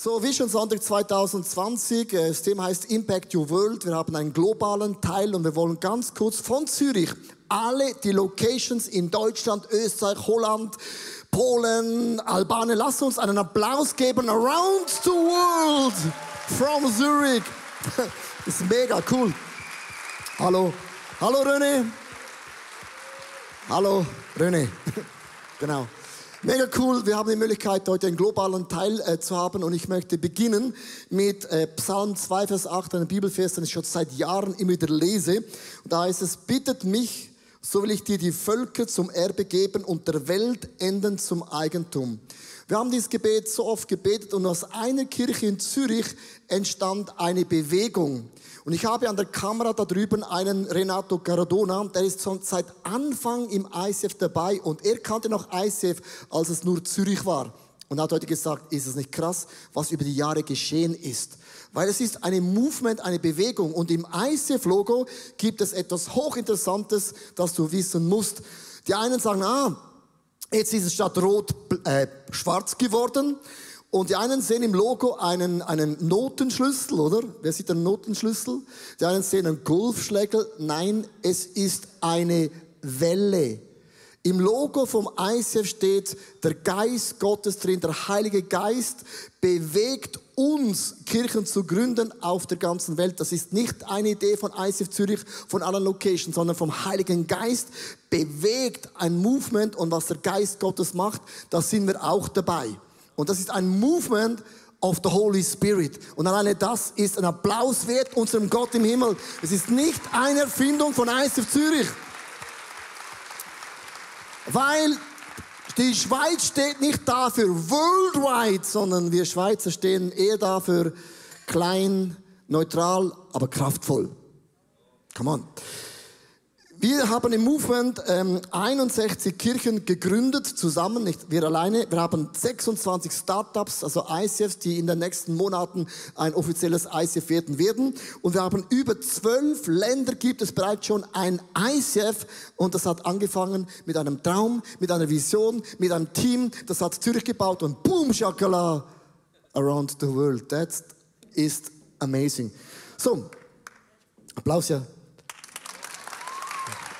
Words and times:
So, 0.00 0.22
Vision 0.22 0.48
Sonntag 0.48 0.80
2020, 0.80 2.12
äh, 2.12 2.28
das 2.28 2.42
Thema 2.42 2.66
heißt 2.66 2.84
Impact 2.84 3.34
Your 3.34 3.50
World. 3.50 3.84
Wir 3.84 3.96
haben 3.96 4.14
einen 4.14 4.32
globalen 4.32 5.00
Teil 5.00 5.34
und 5.34 5.42
wir 5.42 5.56
wollen 5.56 5.80
ganz 5.80 6.14
kurz 6.14 6.36
von 6.40 6.68
Zürich 6.68 7.10
alle 7.48 7.94
die 8.04 8.12
Locations 8.12 8.86
in 8.86 9.10
Deutschland, 9.10 9.66
Österreich, 9.72 10.24
Holland, 10.24 10.76
Polen, 11.32 12.20
Albanien, 12.20 12.78
lass 12.78 13.02
uns 13.02 13.18
einen 13.18 13.38
Applaus 13.38 13.96
geben. 13.96 14.28
Around 14.28 14.88
the 15.02 15.10
world 15.10 15.94
from 16.56 16.96
Zurich. 16.96 17.42
Das 17.96 18.06
ist 18.60 18.70
mega 18.70 19.02
cool. 19.10 19.34
Hallo. 20.38 20.72
Hallo 21.20 21.42
René. 21.42 21.84
Hallo 23.68 24.06
René. 24.38 24.68
Genau. 25.58 25.88
Mega 26.42 26.68
cool, 26.78 27.04
wir 27.04 27.16
haben 27.16 27.28
die 27.28 27.34
Möglichkeit, 27.34 27.88
heute 27.88 28.06
einen 28.06 28.16
globalen 28.16 28.68
Teil 28.68 29.00
äh, 29.00 29.18
zu 29.18 29.36
haben 29.36 29.64
und 29.64 29.72
ich 29.72 29.88
möchte 29.88 30.18
beginnen 30.18 30.72
mit 31.10 31.44
äh, 31.46 31.66
Psalm 31.66 32.14
2, 32.14 32.46
Vers 32.46 32.68
8, 32.68 32.94
einem 32.94 33.08
Bibelvers, 33.08 33.54
den 33.54 33.64
ich 33.64 33.72
schon 33.72 33.82
seit 33.82 34.12
Jahren 34.12 34.54
immer 34.54 34.70
wieder 34.70 34.86
lese. 34.86 35.38
Und 35.82 35.92
da 35.92 36.02
heißt 36.02 36.22
es, 36.22 36.36
bittet 36.36 36.84
mich, 36.84 37.30
so 37.60 37.82
will 37.82 37.90
ich 37.90 38.04
dir 38.04 38.18
die 38.18 38.30
Völker 38.30 38.86
zum 38.86 39.10
Erbe 39.10 39.46
geben 39.46 39.82
und 39.82 40.06
der 40.06 40.28
Welt 40.28 40.68
enden 40.78 41.18
zum 41.18 41.42
Eigentum. 41.42 42.20
Wir 42.68 42.78
haben 42.78 42.92
dieses 42.92 43.08
Gebet 43.08 43.48
so 43.48 43.66
oft 43.66 43.88
gebetet 43.88 44.32
und 44.32 44.46
aus 44.46 44.62
einer 44.62 45.06
Kirche 45.06 45.46
in 45.46 45.58
Zürich 45.58 46.06
entstand 46.46 47.18
eine 47.18 47.46
Bewegung. 47.46 48.30
Und 48.68 48.74
ich 48.74 48.84
habe 48.84 49.08
an 49.08 49.16
der 49.16 49.24
Kamera 49.24 49.72
da 49.72 49.86
drüben 49.86 50.22
einen 50.22 50.66
Renato 50.66 51.16
Caradona, 51.16 51.86
der 51.86 52.02
ist 52.02 52.20
schon 52.20 52.42
seit 52.42 52.66
Anfang 52.82 53.48
im 53.48 53.66
ICF 53.74 54.18
dabei 54.18 54.60
und 54.60 54.84
er 54.84 54.98
kannte 54.98 55.30
noch 55.30 55.48
ICF, 55.50 56.02
als 56.28 56.50
es 56.50 56.64
nur 56.64 56.84
Zürich 56.84 57.24
war. 57.24 57.54
Und 57.88 57.98
hat 57.98 58.12
heute 58.12 58.26
gesagt, 58.26 58.70
ist 58.70 58.86
es 58.86 58.94
nicht 58.94 59.10
krass, 59.10 59.46
was 59.72 59.90
über 59.90 60.04
die 60.04 60.14
Jahre 60.14 60.42
geschehen 60.42 60.94
ist. 60.94 61.38
Weil 61.72 61.88
es 61.88 62.02
ist 62.02 62.22
eine 62.22 62.42
Movement, 62.42 63.00
eine 63.00 63.18
Bewegung. 63.18 63.72
Und 63.72 63.90
im 63.90 64.06
ICF-Logo 64.14 65.06
gibt 65.38 65.62
es 65.62 65.72
etwas 65.72 66.14
Hochinteressantes, 66.14 67.14
das 67.36 67.54
du 67.54 67.72
wissen 67.72 68.06
musst. 68.06 68.42
Die 68.86 68.94
einen 68.94 69.18
sagen, 69.18 69.44
ah, 69.44 69.80
jetzt 70.52 70.74
ist 70.74 70.84
es 70.84 70.92
statt 70.92 71.16
rot 71.16 71.54
äh, 71.86 72.06
schwarz 72.32 72.76
geworden. 72.76 73.38
Und 73.90 74.10
die 74.10 74.16
einen 74.16 74.42
sehen 74.42 74.62
im 74.62 74.74
Logo 74.74 75.14
einen, 75.14 75.62
einen 75.62 75.96
Notenschlüssel, 76.06 77.00
oder? 77.00 77.20
Wer 77.40 77.52
sieht 77.52 77.70
einen 77.70 77.82
Notenschlüssel? 77.82 78.60
Die 79.00 79.04
einen 79.06 79.22
sehen 79.22 79.46
einen 79.46 79.64
Golfschlägel. 79.64 80.46
Nein, 80.58 81.06
es 81.22 81.46
ist 81.46 81.88
eine 82.02 82.50
Welle. 82.82 83.60
Im 84.24 84.40
Logo 84.40 84.84
vom 84.84 85.08
ICF 85.18 85.66
steht 85.66 86.16
der 86.42 86.52
Geist 86.52 87.18
Gottes 87.18 87.58
drin. 87.60 87.80
Der 87.80 88.08
Heilige 88.08 88.42
Geist 88.42 88.98
bewegt 89.40 90.20
uns, 90.34 90.96
Kirchen 91.06 91.46
zu 91.46 91.64
gründen 91.64 92.12
auf 92.20 92.46
der 92.46 92.58
ganzen 92.58 92.98
Welt. 92.98 93.18
Das 93.20 93.32
ist 93.32 93.54
nicht 93.54 93.88
eine 93.88 94.10
Idee 94.10 94.36
von 94.36 94.52
ICF 94.54 94.90
Zürich, 94.90 95.20
von 95.48 95.62
allen 95.62 95.82
Locations, 95.82 96.34
sondern 96.34 96.56
vom 96.56 96.84
Heiligen 96.84 97.26
Geist 97.26 97.68
bewegt 98.10 98.90
ein 98.96 99.16
Movement 99.16 99.76
und 99.76 99.90
was 99.90 100.06
der 100.06 100.18
Geist 100.18 100.60
Gottes 100.60 100.92
macht, 100.92 101.22
da 101.48 101.62
sind 101.62 101.86
wir 101.86 102.04
auch 102.04 102.28
dabei. 102.28 102.76
Und 103.18 103.28
das 103.28 103.40
ist 103.40 103.50
ein 103.50 103.80
Movement 103.80 104.44
of 104.80 105.00
the 105.02 105.10
Holy 105.10 105.42
Spirit. 105.42 105.98
Und 106.14 106.28
alleine 106.28 106.54
das 106.54 106.92
ist 106.94 107.18
ein 107.18 107.24
Applaus 107.24 107.88
wert 107.88 108.16
unserem 108.16 108.48
Gott 108.48 108.76
im 108.76 108.84
Himmel. 108.84 109.16
Es 109.42 109.50
ist 109.50 109.70
nicht 109.70 110.00
eine 110.12 110.42
Erfindung 110.42 110.94
von 110.94 111.08
ICF 111.08 111.50
Zürich. 111.50 111.88
Weil 114.46 114.96
die 115.78 115.96
Schweiz 115.96 116.46
steht 116.46 116.80
nicht 116.80 117.08
dafür 117.08 117.48
worldwide, 117.48 118.64
sondern 118.64 119.10
wir 119.10 119.24
Schweizer 119.24 119.72
stehen 119.72 120.12
eher 120.12 120.38
dafür 120.38 120.92
klein, 121.48 122.16
neutral, 122.46 123.12
aber 123.32 123.48
kraftvoll. 123.48 124.10
Come 125.16 125.30
on. 125.30 125.44
Wir 126.80 127.08
haben 127.08 127.32
im 127.32 127.42
Movement 127.42 128.00
ähm, 128.06 128.40
61 128.52 129.36
Kirchen 129.36 129.84
gegründet, 129.84 130.46
zusammen, 130.46 131.02
nicht 131.02 131.28
wir 131.28 131.42
alleine. 131.42 131.90
Wir 131.90 132.00
haben 132.00 132.28
26 132.32 133.10
Startups, 133.10 133.82
also 133.82 134.04
ICFs, 134.08 134.60
die 134.60 134.78
in 134.78 134.86
den 134.86 135.00
nächsten 135.00 135.34
Monaten 135.34 135.88
ein 136.14 136.34
offizielles 136.34 136.86
ICF 136.94 137.30
werden 137.30 137.58
werden. 137.58 137.94
Und 138.22 138.34
wir 138.34 138.42
haben 138.42 138.64
über 138.70 139.00
zwölf 139.00 139.66
Länder 139.66 140.14
gibt 140.14 140.40
es 140.40 140.52
bereits 140.52 140.86
schon 140.86 141.04
ein 141.14 141.40
ICF. 141.58 142.26
Und 142.54 142.76
das 142.76 142.86
hat 142.86 143.04
angefangen 143.04 143.66
mit 143.84 143.96
einem 143.96 144.22
Traum, 144.22 144.62
mit 144.78 144.92
einer 144.92 145.08
Vision, 145.08 145.64
mit 145.78 145.90
einem 145.90 146.12
Team. 146.12 146.52
Das 146.66 146.80
hat 146.80 146.94
Zürich 146.94 147.24
gebaut 147.24 147.64
und 147.64 147.82
boom, 147.82 148.12
Shakala, 148.12 148.84
around 149.54 149.96
the 149.98 150.06
world. 150.06 150.48
That 150.50 150.68
is 151.34 151.60
amazing. 151.98 152.52
So, 152.96 153.28
Applaus 154.36 154.68
ja. 154.68 154.80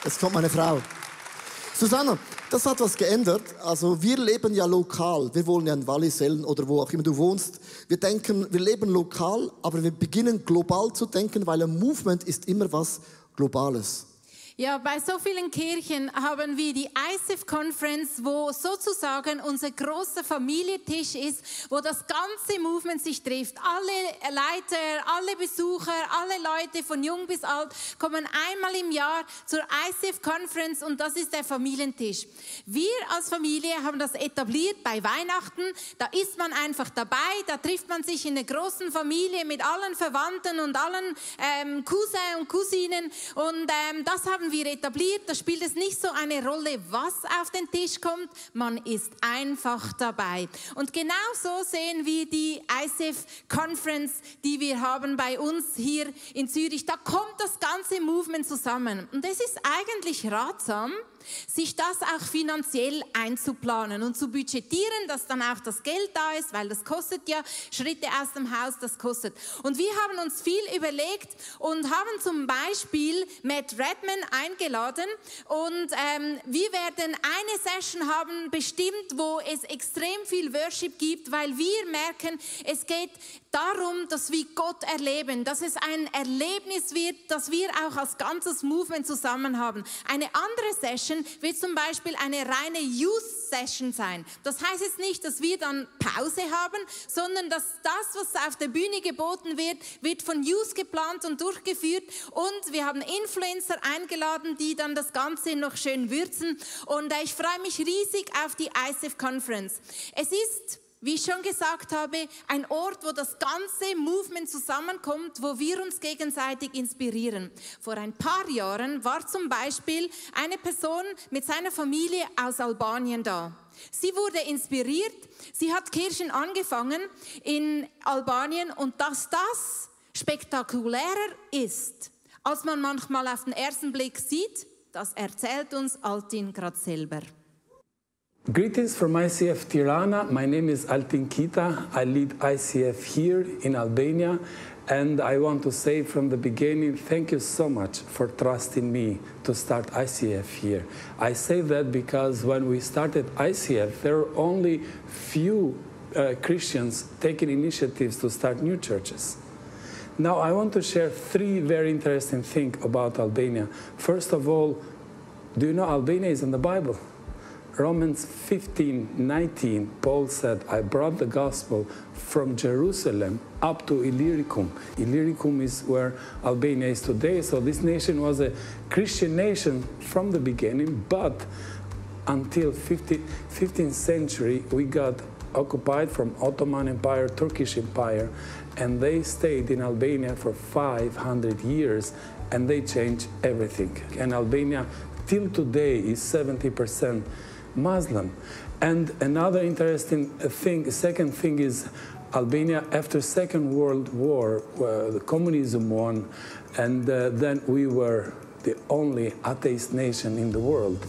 Jetzt 0.04 0.20
kommt 0.20 0.34
meine 0.34 0.48
Frau. 0.48 0.80
Susanna, 1.74 2.18
das 2.50 2.66
hat 2.66 2.80
was 2.80 2.96
geändert. 2.96 3.42
Also 3.64 4.00
wir 4.02 4.16
leben 4.16 4.54
ja 4.54 4.64
lokal. 4.64 5.30
Wir 5.32 5.46
wohnen 5.46 5.66
ja 5.66 5.74
in 5.74 5.86
Wallisellen 5.86 6.44
oder 6.44 6.66
wo 6.66 6.80
auch 6.80 6.90
immer 6.92 7.02
du 7.02 7.16
wohnst. 7.16 7.60
Wir 7.88 7.98
denken, 7.98 8.46
wir 8.50 8.60
leben 8.60 8.88
lokal, 8.90 9.50
aber 9.62 9.82
wir 9.82 9.90
beginnen 9.90 10.44
global 10.44 10.92
zu 10.92 11.06
denken, 11.06 11.46
weil 11.46 11.62
ein 11.62 11.78
Movement 11.78 12.24
ist 12.24 12.46
immer 12.46 12.72
was 12.72 13.00
Globales. 13.36 14.07
Ja, 14.60 14.76
bei 14.78 14.98
so 14.98 15.20
vielen 15.20 15.52
Kirchen 15.52 16.12
haben 16.12 16.56
wir 16.56 16.74
die 16.74 16.86
ICF 16.86 17.46
Conference, 17.46 18.24
wo 18.24 18.50
sozusagen 18.50 19.38
unser 19.38 19.70
großer 19.70 20.24
Familientisch 20.24 21.14
ist, 21.14 21.44
wo 21.70 21.80
das 21.80 22.04
ganze 22.04 22.60
Movement 22.60 23.00
sich 23.00 23.22
trifft. 23.22 23.54
Alle 23.62 24.34
Leiter, 24.34 25.06
alle 25.16 25.36
Besucher, 25.36 25.92
alle 26.10 26.42
Leute 26.42 26.82
von 26.82 27.04
jung 27.04 27.28
bis 27.28 27.44
alt 27.44 27.68
kommen 28.00 28.26
einmal 28.50 28.74
im 28.74 28.90
Jahr 28.90 29.24
zur 29.46 29.60
ICF 29.60 30.20
Conference 30.22 30.82
und 30.82 30.98
das 30.98 31.12
ist 31.12 31.32
der 31.32 31.44
Familientisch. 31.44 32.26
Wir 32.66 32.90
als 33.14 33.28
Familie 33.28 33.80
haben 33.84 34.00
das 34.00 34.14
etabliert 34.14 34.82
bei 34.82 35.00
Weihnachten. 35.04 35.62
Da 35.98 36.06
ist 36.06 36.36
man 36.36 36.52
einfach 36.52 36.90
dabei, 36.90 37.16
da 37.46 37.58
trifft 37.58 37.88
man 37.88 38.02
sich 38.02 38.26
in 38.26 38.34
der 38.34 38.42
großen 38.42 38.90
Familie 38.90 39.44
mit 39.44 39.64
allen 39.64 39.94
Verwandten 39.94 40.58
und 40.58 40.74
allen 40.74 41.16
ähm, 41.38 41.84
Cousins 41.84 42.08
und 42.40 42.48
Cousinen 42.48 43.12
und 43.36 43.70
ähm, 43.92 44.04
das 44.04 44.26
haben 44.26 44.47
haben 44.48 44.52
wir 44.52 44.66
etabliert, 44.66 45.22
da 45.26 45.34
spielt 45.34 45.60
es 45.60 45.74
nicht 45.74 46.00
so 46.00 46.08
eine 46.08 46.42
Rolle, 46.42 46.78
was 46.88 47.22
auf 47.38 47.50
den 47.50 47.70
Tisch 47.70 48.00
kommt, 48.00 48.30
man 48.54 48.78
ist 48.78 49.12
einfach 49.20 49.92
dabei. 49.92 50.48
Und 50.74 50.90
genau 50.90 51.12
so 51.34 51.50
sehen 51.64 52.06
wir 52.06 52.24
die 52.24 52.62
ICF 52.82 53.26
Conference, 53.46 54.22
die 54.42 54.58
wir 54.58 54.80
haben 54.80 55.18
bei 55.18 55.38
uns 55.38 55.76
hier 55.76 56.10
in 56.32 56.48
Zürich. 56.48 56.86
Da 56.86 56.96
kommt 56.96 57.34
das 57.36 57.58
ganze 57.60 58.00
Movement 58.00 58.48
zusammen. 58.48 59.06
Und 59.12 59.22
es 59.22 59.38
ist 59.38 59.60
eigentlich 59.62 60.24
ratsam, 60.32 60.92
sich 61.46 61.76
das 61.76 62.02
auch 62.02 62.24
finanziell 62.26 63.02
einzuplanen 63.12 64.02
und 64.02 64.16
zu 64.16 64.28
budgetieren, 64.28 65.08
dass 65.08 65.26
dann 65.26 65.42
auch 65.42 65.60
das 65.60 65.82
Geld 65.82 66.10
da 66.14 66.32
ist, 66.32 66.52
weil 66.52 66.68
das 66.68 66.84
kostet 66.84 67.28
ja 67.28 67.42
Schritte 67.70 68.06
aus 68.20 68.32
dem 68.34 68.50
Haus, 68.50 68.74
das 68.80 68.98
kostet. 68.98 69.34
Und 69.62 69.78
wir 69.78 69.90
haben 70.02 70.26
uns 70.26 70.42
viel 70.42 70.60
überlegt 70.76 71.28
und 71.58 71.84
haben 71.84 72.20
zum 72.22 72.46
Beispiel 72.46 73.26
Matt 73.42 73.72
Redman 73.72 74.20
eingeladen 74.30 75.06
und 75.46 75.92
ähm, 75.92 76.40
wir 76.46 76.72
werden 76.72 77.14
eine 77.14 77.80
Session 77.80 78.08
haben 78.08 78.50
bestimmt, 78.50 79.16
wo 79.16 79.40
es 79.40 79.64
extrem 79.64 80.24
viel 80.24 80.52
Worship 80.52 80.98
gibt, 80.98 81.30
weil 81.30 81.56
wir 81.56 81.86
merken, 81.90 82.38
es 82.64 82.86
geht 82.86 83.10
darum, 83.50 84.08
dass 84.08 84.30
wir 84.30 84.44
Gott 84.54 84.82
erleben, 84.84 85.44
dass 85.44 85.62
es 85.62 85.76
ein 85.76 86.12
Erlebnis 86.12 86.94
wird, 86.94 87.16
dass 87.30 87.50
wir 87.50 87.68
auch 87.86 87.96
als 87.96 88.18
ganzes 88.18 88.62
Movement 88.62 89.06
zusammen 89.06 89.58
haben. 89.58 89.84
Eine 90.06 90.26
andere 90.34 90.74
Session 90.80 91.17
wird 91.40 91.58
zum 91.58 91.74
Beispiel 91.74 92.14
eine 92.16 92.38
reine 92.38 92.80
Youth 92.80 93.22
Session 93.50 93.92
sein. 93.92 94.24
Das 94.42 94.62
heißt 94.62 94.80
jetzt 94.80 94.98
nicht, 94.98 95.24
dass 95.24 95.40
wir 95.40 95.58
dann 95.58 95.86
Pause 95.98 96.42
haben, 96.42 96.78
sondern 97.08 97.50
dass 97.50 97.64
das, 97.82 98.14
was 98.14 98.46
auf 98.46 98.56
der 98.56 98.68
Bühne 98.68 99.00
geboten 99.00 99.56
wird, 99.56 99.78
wird 100.00 100.22
von 100.22 100.42
Youth 100.42 100.74
geplant 100.74 101.24
und 101.24 101.40
durchgeführt 101.40 102.04
und 102.32 102.72
wir 102.72 102.86
haben 102.86 103.00
Influencer 103.00 103.76
eingeladen, 103.82 104.56
die 104.58 104.76
dann 104.76 104.94
das 104.94 105.12
Ganze 105.12 105.56
noch 105.56 105.76
schön 105.76 106.10
würzen 106.10 106.58
und 106.86 107.12
äh, 107.12 107.22
ich 107.24 107.34
freue 107.34 107.60
mich 107.62 107.78
riesig 107.78 108.30
auf 108.44 108.54
die 108.54 108.66
ICF 108.66 109.16
Conference. 109.18 109.80
Es 110.14 110.28
ist 110.28 110.80
wie 111.00 111.14
ich 111.14 111.24
schon 111.24 111.42
gesagt 111.42 111.92
habe, 111.92 112.28
ein 112.48 112.66
Ort, 112.70 113.04
wo 113.04 113.12
das 113.12 113.38
ganze 113.38 113.96
Movement 113.96 114.48
zusammenkommt, 114.48 115.40
wo 115.40 115.58
wir 115.58 115.82
uns 115.82 116.00
gegenseitig 116.00 116.74
inspirieren. 116.74 117.50
Vor 117.80 117.94
ein 117.94 118.12
paar 118.12 118.48
Jahren 118.48 119.04
war 119.04 119.26
zum 119.26 119.48
Beispiel 119.48 120.10
eine 120.34 120.58
Person 120.58 121.04
mit 121.30 121.44
seiner 121.44 121.70
Familie 121.70 122.24
aus 122.36 122.60
Albanien 122.60 123.22
da. 123.22 123.52
Sie 123.92 124.14
wurde 124.14 124.40
inspiriert, 124.48 125.14
sie 125.52 125.72
hat 125.72 125.92
Kirchen 125.92 126.30
angefangen 126.30 127.00
in 127.44 127.86
Albanien 128.04 128.72
und 128.72 129.00
dass 129.00 129.28
das 129.30 129.88
spektakulärer 130.12 131.32
ist, 131.52 132.10
als 132.42 132.64
man 132.64 132.80
manchmal 132.80 133.28
auf 133.28 133.44
den 133.44 133.52
ersten 133.52 133.92
Blick 133.92 134.18
sieht, 134.18 134.66
das 134.90 135.12
erzählt 135.12 135.74
uns 135.74 136.02
Altin 136.02 136.52
gerade 136.52 136.76
selber. 136.76 137.20
Greetings 138.50 138.96
from 138.96 139.12
ICF 139.12 139.68
Tirana. 139.68 140.24
My 140.24 140.46
name 140.46 140.70
is 140.70 140.86
Altin 140.86 141.28
Kita. 141.28 141.86
I 141.92 142.04
lead 142.04 142.30
ICF 142.38 143.04
here 143.04 143.46
in 143.60 143.76
Albania. 143.76 144.38
And 144.88 145.20
I 145.20 145.36
want 145.36 145.62
to 145.64 145.70
say 145.70 146.02
from 146.02 146.30
the 146.30 146.38
beginning, 146.38 146.96
thank 146.96 147.30
you 147.30 147.40
so 147.40 147.68
much 147.68 147.98
for 147.98 148.28
trusting 148.28 148.90
me 148.90 149.18
to 149.44 149.54
start 149.54 149.88
ICF 149.88 150.46
here. 150.46 150.86
I 151.18 151.34
say 151.34 151.60
that 151.60 151.92
because 151.92 152.42
when 152.42 152.70
we 152.70 152.80
started 152.80 153.26
ICF, 153.36 154.00
there 154.00 154.16
were 154.16 154.34
only 154.34 154.78
few 155.08 155.78
uh, 156.16 156.32
Christians 156.40 157.04
taking 157.20 157.50
initiatives 157.50 158.16
to 158.20 158.30
start 158.30 158.62
new 158.62 158.78
churches. 158.78 159.36
Now, 160.16 160.38
I 160.38 160.52
want 160.52 160.72
to 160.72 160.80
share 160.80 161.10
three 161.10 161.60
very 161.60 161.90
interesting 161.90 162.42
things 162.42 162.82
about 162.82 163.18
Albania. 163.18 163.66
First 163.98 164.32
of 164.32 164.48
all, 164.48 164.82
do 165.58 165.66
you 165.66 165.74
know 165.74 165.84
Albania 165.84 166.30
is 166.30 166.42
in 166.42 166.50
the 166.50 166.56
Bible? 166.56 166.98
Romans 167.78 168.24
15 168.24 169.10
19, 169.16 169.90
Paul 170.02 170.26
said, 170.26 170.64
I 170.68 170.80
brought 170.80 171.18
the 171.18 171.26
gospel 171.26 171.84
from 172.12 172.56
Jerusalem 172.56 173.38
up 173.62 173.86
to 173.86 174.02
Illyricum. 174.02 174.72
Illyricum 174.96 175.60
is 175.60 175.84
where 175.84 176.14
Albania 176.44 176.88
is 176.88 177.00
today. 177.00 177.40
So 177.40 177.60
this 177.60 177.80
nation 177.80 178.20
was 178.20 178.40
a 178.40 178.52
Christian 178.90 179.36
nation 179.36 179.84
from 180.00 180.32
the 180.32 180.40
beginning, 180.40 181.04
but 181.08 181.46
until 182.26 182.72
50, 182.72 183.18
15th 183.48 183.92
century, 183.92 184.64
we 184.72 184.82
got 184.84 185.14
occupied 185.54 186.10
from 186.10 186.34
Ottoman 186.42 186.88
Empire, 186.88 187.28
Turkish 187.28 187.78
Empire, 187.78 188.28
and 188.76 189.00
they 189.00 189.22
stayed 189.22 189.70
in 189.70 189.82
Albania 189.82 190.34
for 190.34 190.52
500 190.52 191.60
years, 191.60 192.12
and 192.50 192.68
they 192.68 192.80
changed 192.80 193.28
everything. 193.44 194.02
And 194.18 194.32
Albania, 194.32 194.84
till 195.26 195.48
today, 195.48 195.98
is 196.00 196.20
70% 196.20 197.22
Muslim. 197.82 198.34
And 198.80 199.10
another 199.20 199.60
interesting 199.60 200.28
thing, 200.38 200.90
second 200.90 201.32
thing 201.32 201.58
is 201.58 201.88
Albania 202.34 202.84
after 202.92 203.20
Second 203.20 203.72
World 203.74 204.12
War, 204.12 204.60
where 204.76 205.10
the 205.10 205.20
communism 205.20 205.88
won, 205.90 206.28
and 206.76 207.08
uh, 207.08 207.30
then 207.30 207.62
we 207.66 207.86
were 207.86 208.34
the 208.64 208.76
only 208.90 209.32
atheist 209.46 209.94
nation 209.94 210.36
in 210.38 210.52
the 210.52 210.58
world. 210.58 211.04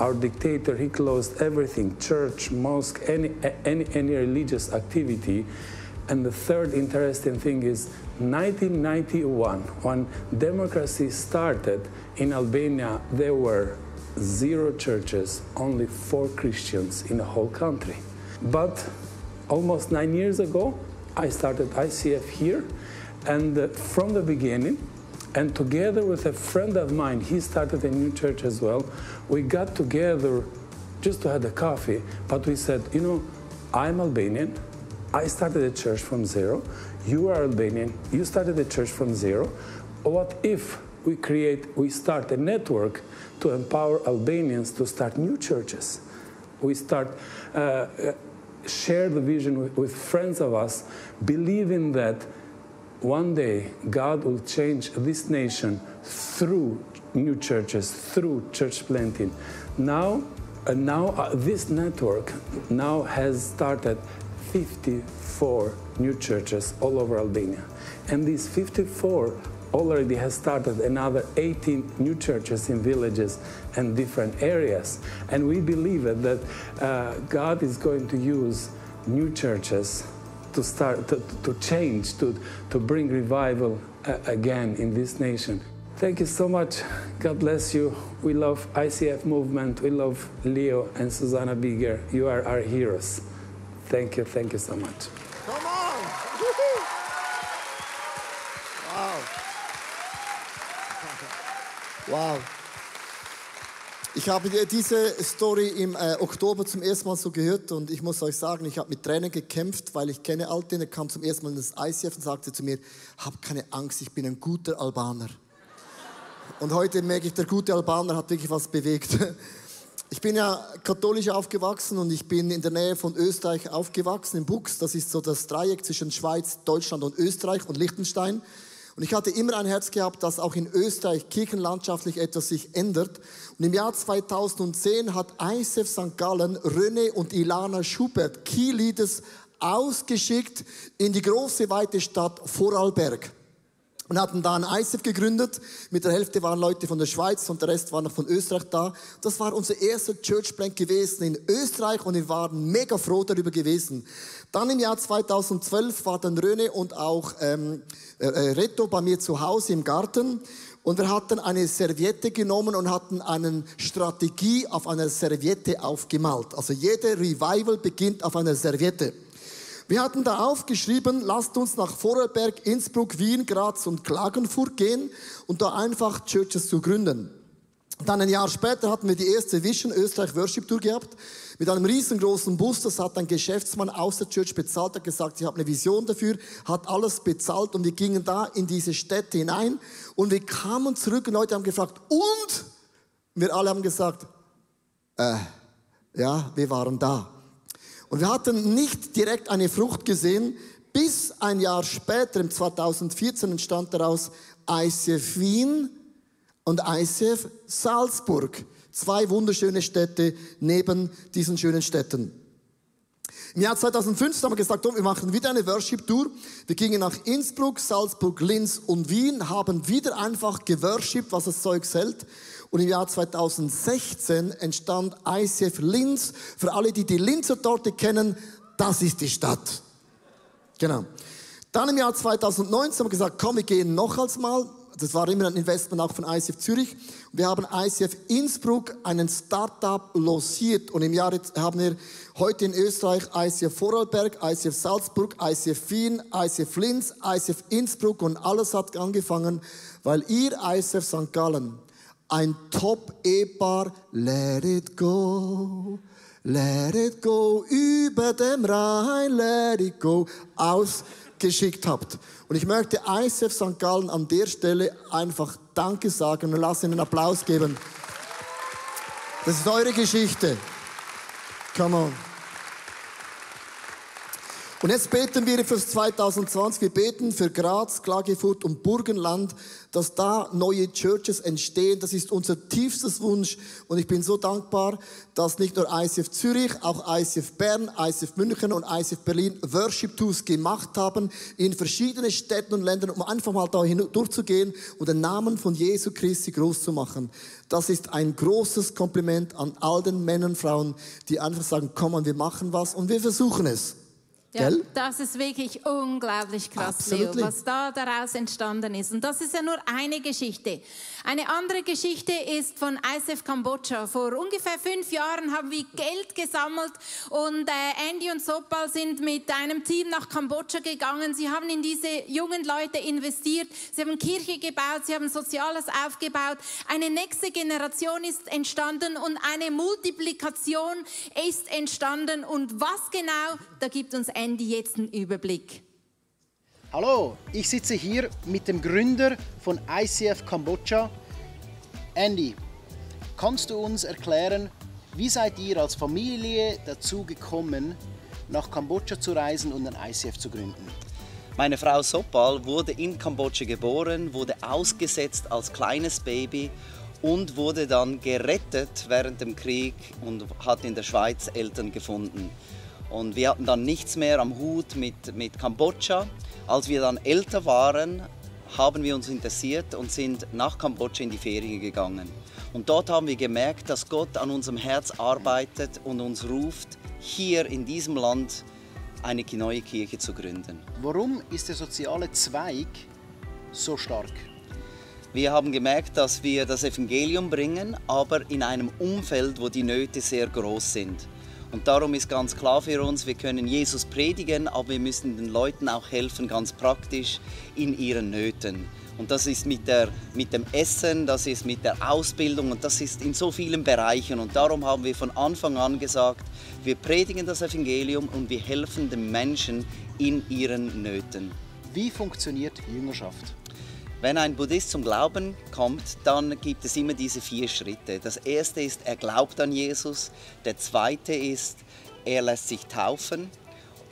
Our 0.00 0.12
dictator, 0.12 0.76
he 0.76 0.88
closed 0.88 1.40
everything, 1.40 1.96
church, 1.98 2.50
mosque, 2.50 3.00
any, 3.06 3.30
any, 3.64 3.86
any 3.94 4.14
religious 4.14 4.72
activity. 4.72 5.46
And 6.08 6.26
the 6.26 6.32
third 6.32 6.74
interesting 6.74 7.38
thing 7.38 7.62
is 7.62 7.86
1991, 8.18 9.60
when 9.82 10.08
democracy 10.36 11.10
started 11.10 11.88
in 12.16 12.32
Albania, 12.32 13.00
there 13.12 13.34
were 13.34 13.78
zero 14.18 14.72
churches, 14.72 15.42
only 15.56 15.86
four 15.86 16.28
Christians 16.28 17.10
in 17.10 17.18
the 17.18 17.24
whole 17.24 17.48
country. 17.48 17.96
But 18.42 18.88
almost 19.48 19.92
nine 19.92 20.14
years 20.14 20.40
ago, 20.40 20.78
I 21.16 21.28
started 21.28 21.70
ICF 21.70 22.28
here, 22.28 22.64
and 23.26 23.56
uh, 23.56 23.68
from 23.68 24.14
the 24.14 24.22
beginning, 24.22 24.78
and 25.34 25.54
together 25.54 26.04
with 26.04 26.26
a 26.26 26.32
friend 26.32 26.76
of 26.76 26.92
mine, 26.92 27.20
he 27.20 27.40
started 27.40 27.84
a 27.84 27.90
new 27.90 28.12
church 28.12 28.44
as 28.44 28.60
well. 28.60 28.84
We 29.28 29.42
got 29.42 29.74
together 29.74 30.44
just 31.00 31.22
to 31.22 31.28
have 31.30 31.44
a 31.44 31.50
coffee, 31.50 32.02
but 32.28 32.46
we 32.46 32.56
said, 32.56 32.82
you 32.92 33.00
know, 33.00 33.22
I'm 33.72 34.00
Albanian. 34.00 34.58
I 35.12 35.26
started 35.26 35.62
a 35.62 35.70
church 35.70 36.00
from 36.00 36.24
zero. 36.24 36.62
You 37.06 37.28
are 37.28 37.42
Albanian. 37.42 37.92
You 38.12 38.24
started 38.24 38.58
a 38.58 38.64
church 38.64 38.88
from 38.90 39.14
zero. 39.14 39.46
What 40.02 40.38
if 40.42 40.78
we 41.04 41.16
create, 41.16 41.76
we 41.76 41.90
start 41.90 42.30
a 42.32 42.36
network 42.36 43.02
to 43.40 43.50
empower 43.50 44.06
Albanians 44.06 44.70
to 44.72 44.86
start 44.86 45.16
new 45.16 45.36
churches? 45.36 46.00
We 46.60 46.74
start 46.74 47.16
uh, 47.54 47.86
share 48.66 49.08
the 49.08 49.20
vision 49.20 49.58
with, 49.58 49.76
with 49.76 49.94
friends 49.94 50.40
of 50.40 50.54
us, 50.54 50.84
believing 51.24 51.92
that 51.92 52.26
one 53.00 53.34
day 53.34 53.70
God 53.90 54.24
will 54.24 54.38
change 54.40 54.90
this 54.92 55.28
nation 55.28 55.80
through 56.02 56.82
new 57.12 57.36
churches, 57.36 57.92
through 57.92 58.48
church 58.52 58.86
planting. 58.86 59.34
Now, 59.76 60.22
uh, 60.66 60.74
now 60.74 61.08
uh, 61.08 61.34
this 61.34 61.68
network 61.68 62.32
now 62.70 63.02
has 63.02 63.50
started 63.50 63.98
54 64.52 65.74
new 65.98 66.18
churches 66.18 66.74
all 66.80 66.98
over 66.98 67.18
Albania. 67.18 67.64
And 68.08 68.24
these 68.24 68.48
54 68.48 69.38
already 69.74 70.14
has 70.14 70.34
started 70.34 70.78
another 70.80 71.26
18 71.36 71.96
new 71.98 72.14
churches 72.14 72.70
in 72.70 72.80
villages 72.80 73.38
and 73.76 73.96
different 73.96 74.40
areas. 74.40 75.00
And 75.30 75.48
we 75.48 75.60
believe 75.60 76.04
that 76.04 76.40
uh, 76.80 77.14
God 77.28 77.62
is 77.62 77.76
going 77.76 78.06
to 78.08 78.16
use 78.16 78.70
new 79.06 79.32
churches 79.34 80.06
to 80.52 80.62
start 80.62 81.08
to, 81.08 81.20
to 81.42 81.54
change, 81.54 82.16
to, 82.18 82.40
to 82.70 82.78
bring 82.78 83.08
revival 83.08 83.80
uh, 84.06 84.18
again 84.26 84.76
in 84.76 84.94
this 84.94 85.18
nation. 85.18 85.60
Thank 85.96 86.20
you 86.20 86.26
so 86.26 86.48
much. 86.48 86.82
God 87.18 87.40
bless 87.40 87.74
you. 87.74 87.96
We 88.22 88.34
love 88.34 88.72
ICF 88.74 89.24
movement. 89.24 89.80
We 89.80 89.90
love 89.90 90.28
Leo 90.44 90.88
and 90.94 91.12
Susanna 91.12 91.54
Bigger. 91.54 92.00
You 92.12 92.28
are 92.28 92.44
our 92.46 92.60
heroes. 92.60 93.22
Thank 93.86 94.16
you. 94.16 94.24
Thank 94.24 94.52
you 94.52 94.58
so 94.58 94.76
much. 94.76 95.08
Come 95.46 95.66
on! 95.66 96.04
Wow. 98.94 99.43
Wow. 102.06 102.38
Ich 104.14 104.28
habe 104.28 104.50
diese 104.66 105.10
Story 105.24 105.68
im 105.68 105.96
äh, 105.96 106.16
Oktober 106.20 106.66
zum 106.66 106.82
ersten 106.82 107.08
Mal 107.08 107.16
so 107.16 107.30
gehört 107.30 107.72
und 107.72 107.90
ich 107.90 108.02
muss 108.02 108.22
euch 108.22 108.36
sagen, 108.36 108.66
ich 108.66 108.78
habe 108.78 108.90
mit 108.90 109.02
Tränen 109.02 109.30
gekämpft, 109.30 109.94
weil 109.94 110.10
ich 110.10 110.22
kenne 110.22 110.48
Alten, 110.48 110.82
er 110.82 110.86
kam 110.86 111.08
zum 111.08 111.22
ersten 111.22 111.44
Mal 111.46 111.50
in 111.50 111.56
das 111.56 111.72
ICF 111.78 112.16
und 112.16 112.22
sagte 112.22 112.52
zu 112.52 112.62
mir, 112.62 112.78
hab 113.16 113.40
keine 113.40 113.64
Angst, 113.70 114.02
ich 114.02 114.12
bin 114.12 114.26
ein 114.26 114.38
guter 114.38 114.78
Albaner. 114.78 115.28
Und 116.60 116.72
heute 116.74 117.00
merke 117.00 117.26
ich, 117.26 117.32
der 117.32 117.46
gute 117.46 117.74
Albaner 117.74 118.16
hat 118.16 118.28
wirklich 118.30 118.50
was 118.50 118.68
bewegt. 118.68 119.18
Ich 120.10 120.20
bin 120.20 120.36
ja 120.36 120.64
katholisch 120.84 121.28
aufgewachsen 121.28 121.98
und 121.98 122.12
ich 122.12 122.28
bin 122.28 122.50
in 122.52 122.62
der 122.62 122.70
Nähe 122.70 122.94
von 122.94 123.16
Österreich 123.16 123.68
aufgewachsen, 123.68 124.36
in 124.36 124.44
Bux. 124.44 124.78
Das 124.78 124.94
ist 124.94 125.10
so 125.10 125.20
das 125.20 125.48
Dreieck 125.48 125.84
zwischen 125.84 126.12
Schweiz, 126.12 126.58
Deutschland 126.64 127.02
und 127.02 127.18
Österreich 127.18 127.68
und 127.68 127.76
Liechtenstein. 127.76 128.40
Und 128.96 129.02
ich 129.02 129.12
hatte 129.12 129.30
immer 129.30 129.56
ein 129.56 129.66
Herz 129.66 129.90
gehabt, 129.90 130.22
dass 130.22 130.38
auch 130.38 130.54
in 130.54 130.68
Österreich 130.68 131.28
kirchenlandschaftlich 131.28 132.18
etwas 132.18 132.48
sich 132.48 132.74
ändert. 132.76 133.20
Und 133.58 133.64
im 133.64 133.74
Jahr 133.74 133.92
2010 133.92 135.14
hat 135.14 135.34
ISF 135.42 135.88
St. 135.88 136.16
Gallen 136.16 136.56
René 136.58 137.10
und 137.10 137.32
Ilana 137.32 137.82
Schubert, 137.82 138.44
Key 138.44 138.70
Leaders, 138.70 139.22
ausgeschickt 139.58 140.64
in 140.98 141.12
die 141.12 141.22
große 141.22 141.68
weite 141.70 142.00
Stadt 142.00 142.40
Vorarlberg 142.44 143.32
und 144.14 144.20
hatten 144.20 144.42
da 144.42 144.54
ein 144.54 144.64
ISF 144.80 145.02
gegründet. 145.02 145.60
Mit 145.90 146.04
der 146.04 146.12
Hälfte 146.12 146.40
waren 146.40 146.60
Leute 146.60 146.86
von 146.86 146.98
der 146.98 147.06
Schweiz 147.06 147.50
und 147.50 147.60
der 147.60 147.68
Rest 147.68 147.90
war 147.90 148.00
noch 148.00 148.12
von 148.12 148.26
Österreich 148.28 148.62
da. 148.70 148.92
Das 149.20 149.40
war 149.40 149.52
unser 149.52 149.80
erster 149.82 150.20
Church 150.22 150.54
Plant 150.54 150.76
gewesen 150.76 151.24
in 151.24 151.38
Österreich 151.48 152.06
und 152.06 152.14
wir 152.14 152.28
waren 152.28 152.70
mega 152.70 152.96
froh 152.96 153.24
darüber 153.24 153.50
gewesen. 153.50 154.06
Dann 154.52 154.70
im 154.70 154.78
Jahr 154.78 154.96
2012 154.96 156.06
war 156.06 156.20
dann 156.20 156.38
Röne 156.38 156.70
und 156.70 156.96
auch 156.96 157.34
ähm, 157.40 157.82
äh, 158.20 158.28
Reto 158.28 158.86
bei 158.86 159.00
mir 159.00 159.18
zu 159.18 159.40
Hause 159.40 159.72
im 159.72 159.82
Garten 159.82 160.40
und 160.84 160.98
wir 160.98 161.08
hatten 161.08 161.40
eine 161.40 161.66
Serviette 161.66 162.30
genommen 162.30 162.76
und 162.76 162.90
hatten 162.90 163.20
eine 163.20 163.64
Strategie 163.78 164.68
auf 164.68 164.86
einer 164.86 165.08
Serviette 165.08 165.82
aufgemalt. 165.82 166.54
Also 166.54 166.72
jede 166.72 167.18
Revival 167.18 167.78
beginnt 167.78 168.22
auf 168.22 168.36
einer 168.36 168.54
Serviette. 168.54 169.12
Wir 169.86 170.02
hatten 170.02 170.24
da 170.24 170.38
aufgeschrieben, 170.38 171.20
lasst 171.20 171.56
uns 171.58 171.76
nach 171.76 171.94
Vorarlberg, 171.94 172.66
Innsbruck, 172.66 173.18
Wien, 173.18 173.44
Graz 173.44 173.86
und 173.86 174.02
Klagenfurt 174.02 174.78
gehen 174.78 175.10
und 175.46 175.60
da 175.60 175.74
einfach 175.74 176.24
Churches 176.24 176.68
zu 176.68 176.80
gründen. 176.80 177.30
Dann 178.04 178.20
ein 178.20 178.28
Jahr 178.28 178.48
später 178.48 178.90
hatten 178.90 179.08
wir 179.08 179.14
die 179.14 179.28
erste 179.28 179.62
Vision 179.62 179.92
Österreich 179.92 180.34
Worship 180.34 180.66
Tour 180.66 180.80
gehabt 180.80 181.16
mit 181.58 181.68
einem 181.68 181.84
riesengroßen 181.84 182.56
Bus. 182.56 182.80
Das 182.80 182.98
hat 182.98 183.16
ein 183.18 183.26
Geschäftsmann 183.26 183.88
aus 183.88 184.18
der 184.18 184.28
Church 184.28 184.54
bezahlt, 184.54 184.96
hat 184.96 185.04
gesagt, 185.04 185.40
ich 185.40 185.46
habe 185.46 185.56
eine 185.56 185.66
Vision 185.66 186.04
dafür, 186.04 186.36
hat 186.64 186.88
alles 186.88 187.20
bezahlt 187.20 187.74
und 187.74 187.84
wir 187.84 187.92
gingen 187.92 188.24
da 188.24 188.46
in 188.46 188.66
diese 188.66 188.94
Städte 188.94 189.38
hinein 189.38 189.78
und 190.16 190.30
wir 190.30 190.44
kamen 190.44 190.96
zurück 190.96 191.28
und 191.28 191.34
Leute 191.34 191.54
haben 191.54 191.62
gefragt, 191.62 192.00
und? 192.08 192.64
Wir 193.36 193.54
alle 193.54 193.70
haben 193.70 193.82
gesagt, 193.82 194.26
äh, 195.16 195.36
ja, 196.14 196.50
wir 196.54 196.70
waren 196.70 196.98
da. 196.98 197.33
Und 198.14 198.20
wir 198.20 198.28
hatten 198.28 198.76
nicht 198.76 199.16
direkt 199.16 199.48
eine 199.48 199.68
Frucht 199.68 200.04
gesehen, 200.04 200.56
bis 200.92 201.32
ein 201.40 201.58
Jahr 201.58 201.82
später, 201.82 202.38
im 202.38 202.48
2014, 202.48 203.50
entstand 203.50 203.92
daraus 203.92 204.30
ICF 204.70 205.36
Wien 205.40 205.90
und 206.62 206.80
ICF 206.86 207.48
Salzburg. 207.66 208.64
Zwei 208.92 209.28
wunderschöne 209.30 209.82
Städte 209.82 210.32
neben 210.60 211.10
diesen 211.34 211.58
schönen 211.58 211.82
Städten. 211.82 212.30
Im 213.56 213.62
Jahr 213.62 213.76
2015 213.76 214.44
haben 214.44 214.52
wir 214.52 214.58
gesagt, 214.58 214.86
oh, 214.86 214.94
wir 214.94 215.02
machen 215.02 215.32
wieder 215.32 215.50
eine 215.50 215.66
Worship-Tour. 215.66 216.30
Wir 216.68 216.76
gingen 216.76 217.00
nach 217.00 217.16
Innsbruck, 217.24 217.80
Salzburg, 217.80 218.40
Linz 218.40 218.80
und 218.86 219.08
Wien, 219.08 219.48
haben 219.48 219.88
wieder 219.88 220.16
einfach 220.18 220.64
geworshipped, 220.64 221.32
was 221.32 221.46
das 221.46 221.62
Zeug 221.62 221.84
hält. 221.92 222.26
Und 222.74 222.80
im 222.80 222.88
Jahr 222.88 223.06
2016 223.06 224.50
entstand 224.50 225.14
ICF 225.24 225.78
Linz. 225.78 226.32
Für 226.56 226.72
alle, 226.72 226.90
die 226.90 227.04
die 227.04 227.18
Linzer 227.18 227.62
Torte 227.62 227.92
kennen, 227.92 228.36
das 228.76 229.00
ist 229.00 229.20
die 229.20 229.28
Stadt. 229.28 229.60
Genau. 230.80 231.04
Dann 231.70 231.90
im 231.90 231.98
Jahr 231.98 232.12
2019 232.12 232.98
haben 232.98 233.06
wir 233.06 233.10
gesagt, 233.10 233.40
komm, 233.40 233.58
wir 233.58 233.62
gehen 233.62 233.94
noch 233.94 234.18
als 234.18 234.38
mal. 234.38 234.66
Das 234.98 235.14
war 235.14 235.28
immer 235.28 235.46
ein 235.46 235.54
Investment 235.54 236.02
auch 236.02 236.12
von 236.12 236.24
ICF 236.24 236.58
Zürich. 236.58 236.96
Wir 237.30 237.46
haben 237.46 237.64
ICF 237.72 238.16
Innsbruck 238.26 238.96
einen 239.04 239.28
Startup 239.28 240.10
losiert 240.14 240.90
und 240.90 241.02
im 241.02 241.12
Jahr 241.12 241.30
haben 241.56 241.78
wir 241.78 241.96
heute 242.40 242.64
in 242.64 242.74
Österreich 242.74 243.22
ICF 243.36 243.72
Vorarlberg, 243.72 244.38
ICF 244.42 244.74
Salzburg, 244.74 245.36
ICF 245.40 245.90
Wien, 245.90 246.22
ICF 246.34 246.74
Linz, 246.78 247.14
ICF 247.24 247.62
Innsbruck 247.68 248.20
und 248.20 248.36
alles 248.36 248.74
hat 248.74 248.96
angefangen, 248.96 249.60
weil 250.02 250.24
ihr 250.26 250.58
ICF 250.60 251.04
St. 251.04 251.32
Gallen 251.32 251.78
ein 252.28 252.54
Top-Ehepaar, 252.70 253.92
let 254.12 254.64
it 254.64 254.96
go, 254.96 255.98
let 256.42 256.94
it 256.94 257.22
go, 257.22 257.64
über 257.68 258.32
dem 258.32 258.64
Rhein, 258.64 259.32
let 259.32 259.80
it 259.80 260.00
go, 260.00 260.26
ausgeschickt 260.56 261.86
habt. 261.86 262.18
Und 262.48 262.56
ich 262.56 262.66
möchte 262.66 263.00
ICF 263.06 263.52
St. 263.52 263.78
Gallen 263.78 264.10
an 264.10 264.26
der 264.28 264.46
Stelle 264.46 264.96
einfach 265.10 265.56
Danke 265.74 266.10
sagen 266.10 266.52
und 266.52 266.60
lass 266.60 266.82
ihnen 266.82 266.94
einen 266.94 267.00
Applaus 267.00 267.44
geben. 267.44 267.76
Das 269.44 269.58
ist 269.58 269.68
eure 269.68 269.92
Geschichte. 269.92 270.56
Come 271.76 271.96
on. 271.96 272.33
Und 274.84 274.90
jetzt 274.90 275.08
beten 275.08 275.46
wir 275.46 275.64
fürs 275.64 275.88
2020. 275.88 276.82
Wir 276.82 276.90
beten 276.90 277.32
für 277.32 277.48
Graz, 277.48 278.02
Klagenfurt 278.02 278.66
und 278.66 278.82
Burgenland, 278.82 279.54
dass 279.92 280.14
da 280.14 280.50
neue 280.52 280.92
Churches 280.92 281.40
entstehen. 281.40 282.00
Das 282.00 282.12
ist 282.12 282.30
unser 282.30 282.68
tiefstes 282.68 283.22
Wunsch. 283.22 283.56
Und 283.88 283.96
ich 283.96 284.06
bin 284.06 284.22
so 284.22 284.36
dankbar, 284.36 284.98
dass 285.34 285.58
nicht 285.58 285.74
nur 285.76 285.88
ICF 285.90 286.30
Zürich, 286.30 286.72
auch 286.82 287.18
ICF 287.18 287.52
Bern, 287.52 287.90
ICF 287.98 288.36
München 288.36 288.74
und 288.74 288.84
ICF 288.86 289.20
Berlin 289.20 289.58
Worship 289.62 290.18
Tours 290.18 290.44
gemacht 290.44 290.90
haben 290.98 291.30
in 291.56 291.72
verschiedenen 291.72 292.30
Städten 292.30 292.74
und 292.74 292.82
Ländern, 292.82 293.08
um 293.08 293.22
einfach 293.22 293.54
mal 293.54 293.68
da 293.68 293.84
durchzugehen 293.84 294.74
und 294.98 295.08
den 295.08 295.22
Namen 295.22 295.56
von 295.56 295.74
Jesu 295.74 296.10
Christi 296.10 296.50
groß 296.50 296.82
zu 296.82 296.92
machen. 296.92 297.30
Das 297.70 297.88
ist 297.88 298.12
ein 298.12 298.36
großes 298.36 298.94
Kompliment 298.94 299.56
an 299.56 299.72
all 299.80 300.02
den 300.02 300.26
Männern 300.26 300.50
und 300.50 300.58
Frauen, 300.58 300.94
die 301.30 301.40
einfach 301.40 301.62
sagen, 301.62 301.92
komm, 301.94 302.22
wir 302.22 302.34
machen 302.34 302.74
was 302.74 302.94
und 302.94 303.08
wir 303.08 303.22
versuchen 303.22 303.64
es. 303.64 304.03
Ja, 304.54 304.68
Gell? 304.68 304.86
das 304.94 305.18
ist 305.18 305.36
wirklich 305.36 305.84
unglaublich 305.84 306.70
krass, 306.70 306.94
Absolutely. 306.94 307.40
Leo, 307.40 307.46
was 307.48 307.64
da 307.64 307.90
daraus 307.90 308.36
entstanden 308.36 308.94
ist. 308.94 309.10
Und 309.10 309.22
das 309.22 309.40
ist 309.40 309.52
ja 309.52 309.62
nur 309.62 309.76
eine 309.84 310.20
Geschichte. 310.20 310.80
Eine 311.26 311.48
andere 311.48 311.82
Geschichte 311.82 312.32
ist 312.32 312.78
von 312.78 312.98
ISF 313.16 313.44
Kambodscha. 313.44 314.06
Vor 314.06 314.38
ungefähr 314.38 314.78
fünf 314.78 315.10
Jahren 315.10 315.52
haben 315.52 315.70
wir 315.70 315.86
Geld 315.96 316.34
gesammelt 316.34 316.92
und 317.30 317.66
äh, 317.66 318.10
Andy 318.10 318.30
und 318.30 318.44
Sopal 318.44 318.90
sind 318.90 319.20
mit 319.20 319.50
einem 319.50 319.82
Team 319.84 320.10
nach 320.10 320.28
Kambodscha 320.28 320.80
gegangen. 320.80 321.34
Sie 321.34 321.48
haben 321.48 321.70
in 321.70 321.80
diese 321.80 322.24
jungen 322.26 322.62
Leute 322.64 322.98
investiert. 322.98 323.68
Sie 323.90 324.02
haben 324.02 324.18
Kirche 324.18 324.58
gebaut, 324.58 325.06
sie 325.06 325.14
haben 325.14 325.30
Soziales 325.30 325.86
aufgebaut. 326.04 326.58
Eine 326.88 327.08
nächste 327.08 327.50
Generation 327.50 328.22
ist 328.22 328.46
entstanden 328.52 329.16
und 329.16 329.38
eine 329.50 329.70
Multiplikation 329.70 330.94
ist 331.48 331.72
entstanden. 331.72 332.44
Und 332.44 332.78
was 332.78 333.10
genau, 333.10 333.58
da 333.80 333.88
gibt 333.88 334.12
uns 334.12 334.28
Andy 334.28 334.68
jetzt 334.68 334.98
einen 334.98 335.08
Überblick. 335.08 335.84
Hallo, 336.94 337.36
ich 337.52 337.68
sitze 337.68 337.94
hier 337.94 338.30
mit 338.46 338.68
dem 338.68 338.80
Gründer 338.80 339.36
von 339.58 339.80
ICF 339.90 340.46
Kambodscha, 340.46 341.10
Andy. 342.14 342.54
Kannst 343.36 343.70
du 343.70 343.78
uns 343.78 344.04
erklären, 344.04 344.70
wie 345.16 345.28
seid 345.28 345.58
ihr 345.58 345.82
als 345.82 345.96
Familie 345.96 346.78
dazu 346.86 347.24
gekommen, 347.24 347.96
nach 348.48 348.70
Kambodscha 348.70 349.18
zu 349.18 349.32
reisen 349.32 349.72
und 349.72 349.88
ein 349.88 350.08
ICF 350.08 350.38
zu 350.38 350.48
gründen? 350.48 350.86
Meine 351.56 351.76
Frau 351.76 352.00
Sopal 352.00 352.64
wurde 352.64 352.92
in 352.92 353.18
Kambodscha 353.18 353.64
geboren, 353.64 354.32
wurde 354.32 354.54
ausgesetzt 354.62 355.50
als 355.50 355.72
kleines 355.72 356.20
Baby 356.20 356.70
und 357.22 357.56
wurde 357.56 357.88
dann 357.88 358.20
gerettet 358.20 359.06
während 359.08 359.40
dem 359.40 359.56
Krieg 359.56 359.96
und 360.24 360.44
hat 360.64 360.84
in 360.84 360.94
der 360.94 361.02
Schweiz 361.02 361.50
Eltern 361.54 361.90
gefunden. 361.90 362.50
Und 363.10 363.34
wir 363.34 363.50
hatten 363.50 363.66
dann 363.66 363.82
nichts 363.82 364.14
mehr 364.14 364.38
am 364.38 364.56
Hut 364.56 364.94
mit, 364.94 365.34
mit 365.34 365.58
Kambodscha. 365.58 366.28
Als 366.66 366.88
wir 366.88 367.02
dann 367.02 367.18
älter 367.18 367.66
waren, 367.66 368.22
haben 368.78 369.02
wir 369.02 369.14
uns 369.14 369.28
interessiert 369.28 369.94
und 369.94 370.10
sind 370.10 370.46
nach 370.52 370.78
Kambodscha 370.78 371.22
in 371.22 371.30
die 371.30 371.36
Ferien 371.36 371.80
gegangen. 371.80 372.28
Und 372.72 372.88
dort 372.88 373.10
haben 373.10 373.26
wir 373.26 373.36
gemerkt, 373.36 373.90
dass 373.90 374.08
Gott 374.08 374.36
an 374.38 374.50
unserem 374.50 374.78
Herz 374.78 375.10
arbeitet 375.12 376.00
und 376.04 376.20
uns 376.20 376.48
ruft, 376.48 376.98
hier 377.20 377.66
in 377.66 377.84
diesem 377.84 378.16
Land 378.16 378.64
eine 379.22 379.44
neue 379.52 379.82
Kirche 379.82 380.18
zu 380.18 380.32
gründen. 380.32 380.80
Warum 381.02 381.42
ist 381.50 381.68
der 381.68 381.76
soziale 381.76 382.30
Zweig 382.32 382.88
so 383.70 383.96
stark? 383.96 384.32
Wir 385.34 385.52
haben 385.52 385.70
gemerkt, 385.70 386.16
dass 386.16 386.42
wir 386.42 386.64
das 386.64 386.84
Evangelium 386.84 387.50
bringen, 387.50 387.96
aber 388.06 388.48
in 388.50 388.62
einem 388.62 388.90
Umfeld, 388.98 389.60
wo 389.60 389.68
die 389.68 389.82
Nöte 389.82 390.20
sehr 390.20 390.46
groß 390.46 390.92
sind. 390.94 391.26
Und 391.74 391.88
darum 391.88 392.14
ist 392.14 392.28
ganz 392.28 392.54
klar 392.54 392.80
für 392.82 393.02
uns, 393.02 393.26
wir 393.26 393.34
können 393.34 393.66
Jesus 393.66 394.04
predigen, 394.04 394.68
aber 394.68 394.90
wir 394.90 395.00
müssen 395.00 395.36
den 395.36 395.48
Leuten 395.48 395.88
auch 395.88 396.08
helfen, 396.12 396.46
ganz 396.46 396.72
praktisch 396.72 397.40
in 397.74 397.98
ihren 397.98 398.30
Nöten. 398.30 398.86
Und 399.18 399.32
das 399.32 399.48
ist 399.48 399.66
mit, 399.66 399.88
der, 399.88 400.06
mit 400.34 400.52
dem 400.52 400.64
Essen, 400.70 401.26
das 401.26 401.48
ist 401.48 401.66
mit 401.66 401.84
der 401.84 401.96
Ausbildung 402.08 402.70
und 402.70 402.84
das 402.84 403.00
ist 403.00 403.22
in 403.22 403.34
so 403.34 403.50
vielen 403.50 403.82
Bereichen. 403.82 404.38
Und 404.38 404.54
darum 404.54 404.84
haben 404.84 405.02
wir 405.02 405.16
von 405.16 405.32
Anfang 405.36 405.76
an 405.76 405.98
gesagt, 405.98 406.46
wir 406.84 406.94
predigen 406.94 407.44
das 407.44 407.60
Evangelium 407.60 408.28
und 408.28 408.48
wir 408.48 408.60
helfen 408.60 409.10
den 409.10 409.32
Menschen 409.32 409.84
in 410.18 410.48
ihren 410.48 411.02
Nöten. 411.02 411.50
Wie 411.92 412.08
funktioniert 412.08 412.74
Jüngerschaft? 412.86 413.52
Wenn 414.24 414.38
ein 414.38 414.56
Buddhist 414.56 414.88
zum 414.88 415.02
Glauben 415.02 415.54
kommt, 415.70 416.16
dann 416.24 416.58
gibt 416.58 416.82
es 416.86 416.96
immer 416.96 417.12
diese 417.12 417.42
vier 417.42 417.68
Schritte. 417.68 418.20
Das 418.20 418.38
erste 418.38 418.80
ist, 418.80 419.02
er 419.04 419.16
glaubt 419.16 419.60
an 419.60 419.70
Jesus. 419.70 420.30
Der 420.64 420.78
zweite 420.78 421.34
ist, 421.34 421.80
er 422.24 422.40
lässt 422.40 422.68
sich 422.68 422.86
taufen. 422.86 423.50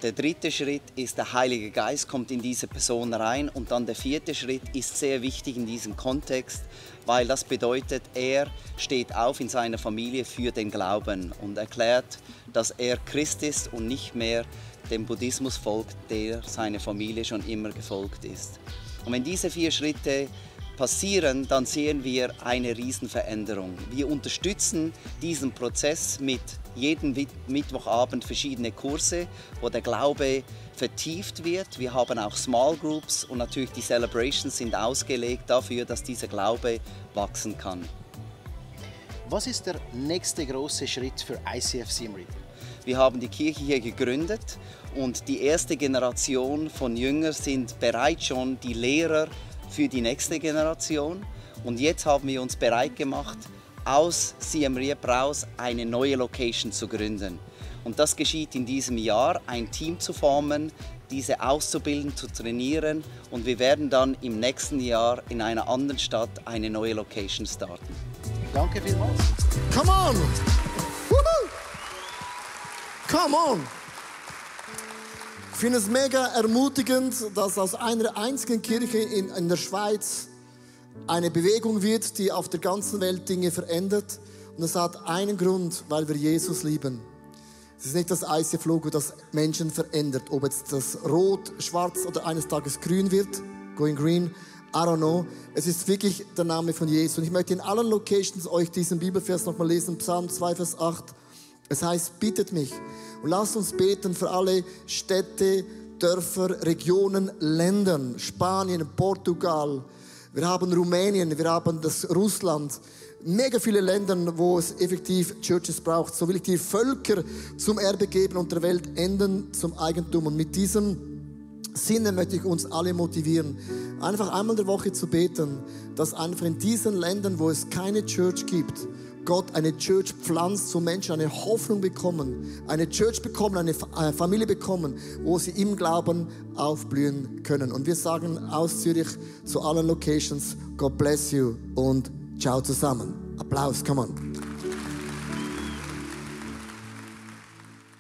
Der 0.03 0.13
dritte 0.13 0.51
Schritt 0.51 0.83
ist, 0.97 1.17
der 1.17 1.33
Heilige 1.33 1.71
Geist 1.71 2.09
kommt 2.09 2.31
in 2.31 2.43
diese 2.43 2.67
Person 2.67 3.15
rein. 3.15 3.49
Und 3.49 3.71
dann 3.71 3.87
der 3.87 3.95
vierte 3.95 4.35
Schritt 4.35 4.77
ist 4.77 4.99
sehr 4.99 5.23
wichtig 5.23 5.57
in 5.57 5.65
diesem 5.65 5.97
Kontext, 5.97 6.61
weil 7.07 7.27
das 7.27 7.43
bedeutet, 7.43 8.03
er 8.13 8.49
steht 8.77 9.15
auf 9.15 9.41
in 9.41 9.49
seiner 9.49 9.79
Familie 9.79 10.27
für 10.27 10.53
den 10.53 10.71
Glauben 10.71 11.33
und 11.41 11.57
erklärt, 11.57 12.19
dass 12.53 12.71
er 12.73 12.99
Christ 12.99 13.43
ist 13.43 13.73
und 13.73 13.87
nicht 13.87 14.15
mehr 14.15 14.45
dem 14.91 15.07
Buddhismus 15.07 15.57
folgt, 15.57 15.97
der 16.11 16.43
seiner 16.43 16.81
Familie 16.81 17.25
schon 17.25 17.43
immer 17.49 17.71
gefolgt 17.71 18.27
ist. 18.27 18.61
Und 19.05 19.13
wenn 19.13 19.25
diese 19.25 19.51
vier 19.51 19.71
Schritte 19.71 20.29
passieren, 20.77 21.47
dann 21.49 21.67
sehen 21.67 22.03
wir 22.03 22.33
eine 22.45 22.77
Riesenveränderung. 22.77 23.77
Wir 23.91 24.09
unterstützen 24.09 24.93
diesen 25.21 25.53
Prozess 25.53 26.19
mit 26.21 26.41
jedem 26.75 27.15
Mittwochabend 27.47 28.25
verschiedene 28.25 28.73
Kurse, 28.73 29.27
wo 29.61 29.69
der 29.69 29.83
Glaube 29.83 30.43
vertieft 30.75 31.45
wird. 31.45 31.79
Wir 31.79 31.93
haben 31.93 32.19
auch 32.19 32.35
Small 32.35 32.77
Groups 32.77 33.25
und 33.25 33.39
natürlich 33.39 33.71
die 33.73 33.83
Celebrations 33.83 34.57
sind 34.57 34.75
ausgelegt 34.75 35.49
dafür, 35.49 35.85
dass 35.85 36.03
dieser 36.03 36.29
Glaube 36.29 36.81
wachsen 37.15 37.57
kann. 37.59 37.87
Was 39.29 39.47
ist 39.47 39.67
der 39.67 39.77
nächste 39.93 40.47
große 40.47 40.87
Schritt 40.87 41.21
für 41.21 41.41
ICF 41.55 41.91
Simri? 41.91 42.27
Wir 42.85 42.99
haben 42.99 43.21
die 43.21 43.29
Kirche 43.29 43.61
hier 43.61 43.81
gegründet 43.81 44.59
und 44.95 45.29
die 45.29 45.43
erste 45.43 45.77
Generation 45.77 46.69
von 46.69 46.97
Jüngern 46.97 47.33
sind 47.33 47.79
bereits 47.81 48.27
schon 48.27 48.59
die 48.61 48.75
Lehrer 48.75 49.29
für 49.71 49.89
die 49.89 50.01
nächste 50.01 50.39
Generation. 50.39 51.25
Und 51.65 51.81
jetzt 51.81 52.05
haben 52.05 52.29
wir 52.29 52.43
uns 52.43 52.57
bereit 52.57 52.97
gemacht, 52.97 53.39
aus 53.85 54.35
Siem 54.39 54.77
Reap 54.77 55.07
raus 55.07 55.47
eine 55.57 55.87
neue 55.87 56.17
Location 56.17 56.73
zu 56.73 56.87
gründen. 56.89 57.39
Und 57.85 57.99
das 57.99 58.15
geschieht 58.15 58.55
in 58.55 58.65
diesem 58.65 58.97
Jahr, 58.97 59.41
ein 59.47 59.71
Team 59.71 59.99
zu 59.99 60.13
formen, 60.13 60.71
diese 61.11 61.41
auszubilden, 61.41 62.17
zu 62.17 62.27
trainieren 62.27 63.05
und 63.31 63.45
wir 63.45 63.59
werden 63.59 63.91
dann 63.91 64.17
im 64.23 64.41
nächsten 64.41 64.81
Jahr 64.81 65.23
in 65.29 65.43
einer 65.43 65.69
anderen 65.69 65.99
Stadt 65.99 66.31
eine 66.45 66.71
neue 66.71 66.95
Location 66.95 67.45
starten. 67.45 67.95
Danke 68.55 68.81
vielmals. 68.81 69.21
Come 69.75 69.91
on! 69.91 70.17
Woohoo! 71.11 71.49
Come 73.09 73.37
on! 73.37 73.82
Finde 75.63 75.79
es 75.79 75.87
mega 75.87 76.27
ermutigend, 76.27 77.15
dass 77.37 77.57
aus 77.57 77.77
einer 77.77 78.17
einzigen 78.17 78.61
Kirche 78.63 78.99
in, 78.99 79.29
in 79.29 79.49
der 79.49 79.57
Schweiz 79.57 80.27
eine 81.07 81.31
Bewegung 81.31 81.83
wird, 81.83 82.19
die 82.19 82.33
auf 82.33 82.49
der 82.49 82.59
ganzen 82.59 83.01
Welt 83.01 83.29
Dinge 83.29 83.53
verändert. 83.53 84.19
Und 84.57 84.65
es 84.65 84.75
hat 84.75 85.07
einen 85.07 85.37
Grund, 85.37 85.85
weil 85.89 86.09
wir 86.09 86.17
Jesus 86.17 86.65
lieben. 86.65 87.01
Es 87.79 87.87
ist 87.87 87.95
nicht 87.95 88.11
das 88.11 88.25
ICF-Logo, 88.29 88.91
das 88.91 89.15
Menschen 89.31 89.71
verändert, 89.71 90.25
ob 90.31 90.43
jetzt 90.43 90.73
das 90.73 90.99
rot, 91.09 91.53
schwarz 91.61 92.07
oder 92.09 92.27
eines 92.27 92.49
Tages 92.49 92.81
grün 92.81 93.13
wird, 93.13 93.41
going 93.77 93.95
green. 93.95 94.35
I 94.75 94.79
don't 94.79 94.97
know. 94.97 95.25
Es 95.55 95.69
ist 95.69 95.87
wirklich 95.87 96.27
der 96.37 96.45
Name 96.45 96.73
von 96.73 96.89
Jesus. 96.89 97.19
Und 97.19 97.25
ich 97.25 97.31
möchte 97.31 97.53
in 97.53 97.61
allen 97.61 97.87
Locations 97.87 98.49
euch 98.49 98.69
diesen 98.73 98.99
Bibelvers 98.99 99.45
nochmal 99.45 99.69
lesen. 99.69 99.97
Psalm 99.99 100.29
2, 100.29 100.57
Vers 100.57 100.77
8. 100.77 101.05
Es 101.69 101.83
heißt, 101.83 102.19
bittet 102.21 102.53
mich. 102.53 102.73
Und 103.23 103.31
lasst 103.31 103.57
uns 103.57 103.73
beten 103.73 104.15
für 104.15 104.31
alle 104.31 104.65
Städte, 104.87 105.65
Dörfer, 105.99 106.65
Regionen, 106.67 107.31
Ländern. 107.39 108.19
Spanien, 108.19 108.87
Portugal. 108.97 109.85
Wir 110.35 110.49
haben 110.49 110.73
Rumänien, 110.73 111.37
wir 111.37 111.51
haben 111.51 111.81
das 111.81 112.09
Russland. 112.11 112.73
Mega 113.25 113.61
viele 113.61 113.81
Länder, 113.81 114.17
wo 114.37 114.59
es 114.59 114.73
effektiv 114.81 115.41
Churches 115.41 115.81
braucht. 115.81 116.15
So 116.15 116.27
will 116.27 116.37
ich 116.37 116.43
die 116.43 116.59
Völker 116.59 117.23
zum 117.57 117.79
Erbe 117.79 118.07
geben 118.07 118.37
und 118.37 118.51
der 118.51 118.63
Welt 118.63 118.99
enden 118.99 119.53
zum 119.53 119.79
Eigentum. 119.79 120.27
Und 120.27 120.37
mit 120.37 120.57
diesem 120.57 121.13
Sinne 121.75 122.13
möchte 122.13 122.37
ich 122.37 122.45
uns 122.45 122.67
alle 122.71 122.93
motivieren, 122.93 123.57
einfach 124.01 124.33
einmal 124.33 124.51
in 124.51 124.57
der 124.57 124.67
Woche 124.67 124.93
zu 124.93 125.07
beten, 125.07 125.59
dass 125.95 126.13
einfach 126.13 126.47
in 126.47 126.59
diesen 126.59 126.97
Ländern, 126.97 127.39
wo 127.39 127.49
es 127.49 127.71
keine 127.71 128.05
Church 128.05 128.45
gibt, 128.47 128.87
Gott 129.25 129.55
eine 129.55 129.77
Church 129.77 130.13
pflanzt, 130.13 130.75
wo 130.75 130.81
Menschen 130.81 131.13
eine 131.13 131.31
Hoffnung 131.31 131.81
bekommen, 131.81 132.63
eine 132.67 132.89
Church 132.89 133.23
bekommen, 133.23 133.57
eine 133.57 134.13
Familie 134.13 134.47
bekommen, 134.47 134.99
wo 135.23 135.39
sie 135.39 135.53
im 135.53 135.77
Glauben 135.77 136.29
aufblühen 136.57 137.43
können. 137.43 137.71
Und 137.71 137.87
wir 137.87 137.95
sagen 137.95 138.39
aus 138.49 138.81
Zürich 138.81 139.09
zu 139.45 139.61
allen 139.61 139.87
Locations, 139.87 140.57
God 140.77 140.99
bless 140.99 141.31
you 141.31 141.55
und 141.77 142.11
ciao 142.39 142.61
zusammen. 142.61 143.37
Applaus, 143.39 143.85
come 143.85 144.03
on. 144.03 144.33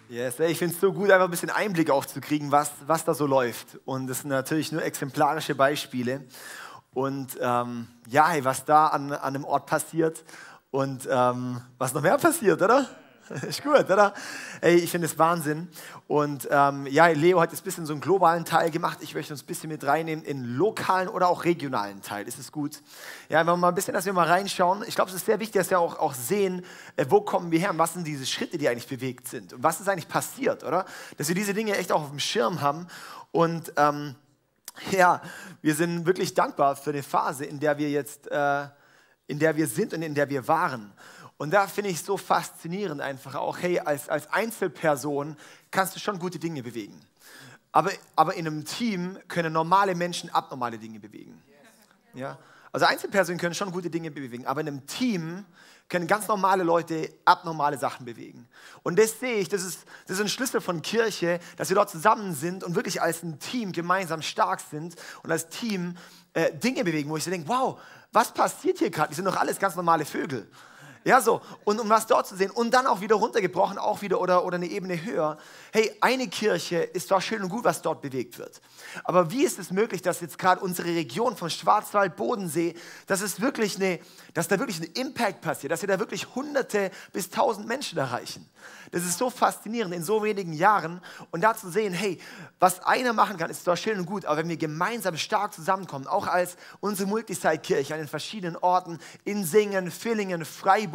Yes, 0.09 0.39
ich 0.41 0.59
finde 0.59 0.75
es 0.75 0.81
so 0.81 0.93
gut, 0.93 1.11
einfach 1.11 1.25
ein 1.25 1.31
bisschen 1.31 1.51
Einblick 1.51 1.89
auch 1.89 2.05
zu 2.05 2.21
kriegen, 2.21 2.51
was, 2.51 2.71
was 2.87 3.05
da 3.05 3.15
so 3.15 3.27
läuft. 3.27 3.79
Und 3.87 4.09
das 4.09 4.21
sind 4.21 4.31
natürlich 4.31 4.71
nur 4.71 4.83
exemplarische 4.83 5.55
Beispiele. 5.55 6.27
Und 6.93 7.39
ähm, 7.41 7.87
ja, 8.09 8.33
was 8.43 8.67
da 8.67 8.89
an, 8.89 9.13
an 9.13 9.21
einem 9.21 9.45
Ort 9.45 9.67
passiert 9.67 10.23
und 10.73 11.07
ähm, 11.09 11.61
was 11.77 11.93
noch 11.93 12.01
mehr 12.01 12.17
passiert, 12.17 12.61
oder? 12.61 12.89
Ist 13.47 13.63
gut, 13.63 13.91
oder? 13.91 14.15
Ey, 14.63 14.77
ich 14.77 14.91
finde 14.91 15.07
es 15.07 15.19
Wahnsinn. 15.19 15.69
Und 16.09 16.49
ähm, 16.51 16.87
ja, 16.87 17.07
Leo 17.09 17.41
hat 17.41 17.53
jetzt 17.53 17.61
ein 17.61 17.65
bisschen 17.65 17.85
so 17.85 17.93
einen 17.93 18.01
globalen 18.01 18.47
Teil 18.47 18.71
gemacht. 18.71 18.99
Ich 19.03 19.15
möchte 19.15 19.35
uns 19.35 19.43
ein 19.43 19.47
bisschen 19.47 19.69
mit 19.69 19.85
reinnehmen 19.85 20.25
in 20.25 20.57
lokalen 20.57 21.09
oder 21.09 21.29
auch 21.29 21.45
regionalen 21.45 22.01
Teil. 22.01 22.27
Ist 22.27 22.39
es 22.39 22.51
gut? 22.51 22.83
Ja, 23.29 23.41
wenn 23.41 23.47
wir 23.49 23.57
mal 23.59 23.69
ein 23.69 23.75
bisschen, 23.75 23.93
dass 23.93 24.07
wir 24.07 24.15
mal 24.15 24.27
reinschauen. 24.27 24.83
Ich 24.87 24.95
glaube, 24.95 25.11
es 25.11 25.17
ist 25.17 25.27
sehr 25.27 25.39
wichtig, 25.41 25.61
dass 25.61 25.69
wir 25.69 25.79
auch, 25.79 25.99
auch 25.99 26.15
sehen, 26.15 26.65
äh, 26.97 27.05
wo 27.07 27.21
kommen 27.21 27.51
wir 27.51 27.59
her 27.59 27.71
und 27.71 27.79
was 27.79 27.93
sind 27.93 28.07
diese 28.07 28.25
Schritte, 28.25 28.57
die 28.57 28.67
eigentlich 28.67 28.89
bewegt 28.89 29.29
sind 29.29 29.53
und 29.53 29.63
was 29.63 29.79
ist 29.79 29.91
eigentlich 29.91 30.09
passiert, 30.09 30.65
oder? 30.65 30.87
Dass 31.19 31.29
wir 31.29 31.35
diese 31.35 31.53
Dinge 31.53 31.77
echt 31.77 31.93
auch 31.93 32.03
auf 32.03 32.11
dem 32.11 32.19
Schirm 32.19 32.63
haben. 32.63 32.87
Und 33.31 33.75
ähm, 33.77 34.15
ja, 34.91 35.21
wir 35.61 35.75
sind 35.75 36.07
wirklich 36.07 36.33
dankbar 36.33 36.77
für 36.77 36.95
die 36.95 37.03
Phase, 37.03 37.45
in 37.45 37.61
der 37.61 37.77
wir 37.77 37.91
jetzt... 37.91 38.31
Äh, 38.31 38.69
in 39.27 39.39
der 39.39 39.57
wir 39.57 39.67
sind 39.67 39.95
und 39.95 40.03
in 40.03 40.15
der 40.15 40.29
wir 40.29 40.47
waren. 40.49 40.93
Und 41.37 41.51
da 41.51 41.67
finde 41.67 41.91
ich 41.91 42.03
so 42.03 42.17
faszinierend 42.17 43.01
einfach 43.01 43.35
auch, 43.35 43.59
hey, 43.59 43.81
als, 43.81 44.09
als 44.09 44.29
Einzelperson 44.29 45.37
kannst 45.71 45.97
du 45.97 46.01
schon 46.01 46.19
gute 46.19 46.39
Dinge 46.39 46.63
bewegen. 46.63 47.01
Aber, 47.73 47.91
aber 48.15 48.35
in 48.35 48.47
einem 48.47 48.65
Team 48.65 49.19
können 49.29 49.53
normale 49.53 49.95
Menschen 49.95 50.31
abnormale 50.31 50.79
Dinge 50.79 51.01
bewegen. 51.01 51.43
Ja? 52.15 52.39
Also 52.71 52.87
Einzelpersonen 52.87 53.39
können 53.39 53.55
schon 53.55 53.71
gute 53.71 53.91
Dinge 53.91 54.11
bewegen, 54.11 54.47
aber 54.47 54.61
in 54.61 54.69
einem 54.69 54.87
Team 54.87 55.45
können 55.89 56.07
ganz 56.07 56.27
normale 56.27 56.63
Leute 56.63 57.13
abnormale 57.27 57.77
Sachen 57.77 58.07
bewegen. 58.07 58.49
Und 58.83 58.99
das 58.99 59.21
sehe 59.21 59.37
ich, 59.37 59.49
das 59.51 59.63
ist, 59.63 59.85
das 60.07 60.17
ist 60.17 60.23
ein 60.23 60.29
Schlüssel 60.29 60.63
von 60.63 60.81
Kirche, 60.81 61.39
dass 61.57 61.69
wir 61.69 61.75
dort 61.75 61.91
zusammen 61.91 62.35
sind 62.35 62.65
und 62.65 62.75
wirklich 62.75 63.03
als 63.03 63.23
ein 63.23 63.39
Team 63.39 63.73
gemeinsam 63.73 64.23
stark 64.23 64.61
sind 64.61 64.97
und 65.23 65.31
als 65.31 65.51
Team 65.51 65.97
äh, 66.35 66.53
Dinge 66.53 66.85
bewegen, 66.85 67.11
wo 67.11 67.17
ich 67.17 67.25
so 67.25 67.31
denke, 67.31 67.49
wow, 67.49 67.81
was 68.13 68.33
passiert 68.33 68.79
hier 68.79 68.91
gerade? 68.91 69.11
Die 69.11 69.15
sind 69.15 69.25
doch 69.25 69.37
alles 69.37 69.59
ganz 69.59 69.75
normale 69.75 70.05
Vögel. 70.05 70.49
Ja, 71.05 71.21
so. 71.21 71.41
Und 71.65 71.81
um 71.81 71.89
was 71.89 72.07
dort 72.07 72.27
zu 72.27 72.37
sehen. 72.37 72.51
Und 72.51 72.73
dann 72.73 72.87
auch 72.87 73.01
wieder 73.01 73.17
runtergebrochen, 73.17 73.79
auch 73.79 74.03
wieder 74.03 74.21
oder, 74.21 74.45
oder 74.45 74.57
eine 74.57 74.67
Ebene 74.67 75.03
höher. 75.03 75.37
Hey, 75.73 75.91
eine 76.01 76.29
Kirche 76.29 76.77
ist 76.77 77.09
zwar 77.09 77.21
schön 77.21 77.43
und 77.43 77.49
gut, 77.49 77.65
was 77.65 77.83
dort 77.83 78.03
bewegt 78.03 78.39
wird. 78.39 78.61
Aber 79.05 79.31
wie 79.31 79.45
ist 79.45 79.59
es 79.59 79.71
möglich, 79.71 80.03
dass 80.03 80.21
jetzt 80.21 80.39
gerade 80.39 80.61
unsere 80.61 80.89
Region 80.89 81.37
vom 81.37 81.51
Schwarzwald, 81.51 82.15
Bodensee, 82.15 82.75
dass 83.07 83.21
es 83.21 83.41
wirklich 83.41 83.77
eine, 83.77 83.99
dass 84.35 84.49
da 84.49 84.59
wirklich 84.59 84.81
ein 84.81 84.93
Impact 84.95 85.41
passiert, 85.41 85.73
dass 85.73 85.83
wir 85.83 85.89
da 85.89 85.99
wirklich 85.99 86.35
hunderte 86.35 86.91
bis 87.13 87.31
tausend 87.31 87.67
Menschen 87.67 87.99
erreichen? 87.99 88.49
Das 88.93 89.05
ist 89.05 89.19
so 89.19 89.31
faszinierend 89.31 89.95
in 89.95 90.03
so 90.03 90.23
wenigen 90.23 90.53
Jahren. 90.53 91.01
Und 91.31 91.41
da 91.41 91.55
zu 91.57 91.71
sehen, 91.71 91.95
hey, 91.95 92.19
was 92.61 92.81
einer 92.81 93.15
machen 93.15 93.39
kann, 93.39 93.51
ist 93.51 93.65
zwar 93.65 93.77
schön 93.77 93.99
und 93.99 94.07
gut, 94.07 94.27
aber 94.27 94.37
wenn 94.37 94.49
wir 94.49 94.59
gemeinsam 94.59 95.17
stark 95.17 95.55
zusammenkommen, 95.55 96.07
auch 96.07 96.27
als 96.27 96.57
unsere 96.81 97.09
Multisite-Kirche 97.09 97.95
an 97.95 98.01
den 98.01 98.09
verschiedenen 98.09 98.57
Orten, 98.57 98.99
in 99.25 99.45
Singen, 99.45 99.91
Villingen, 99.91 100.45
Freiburg, 100.45 100.92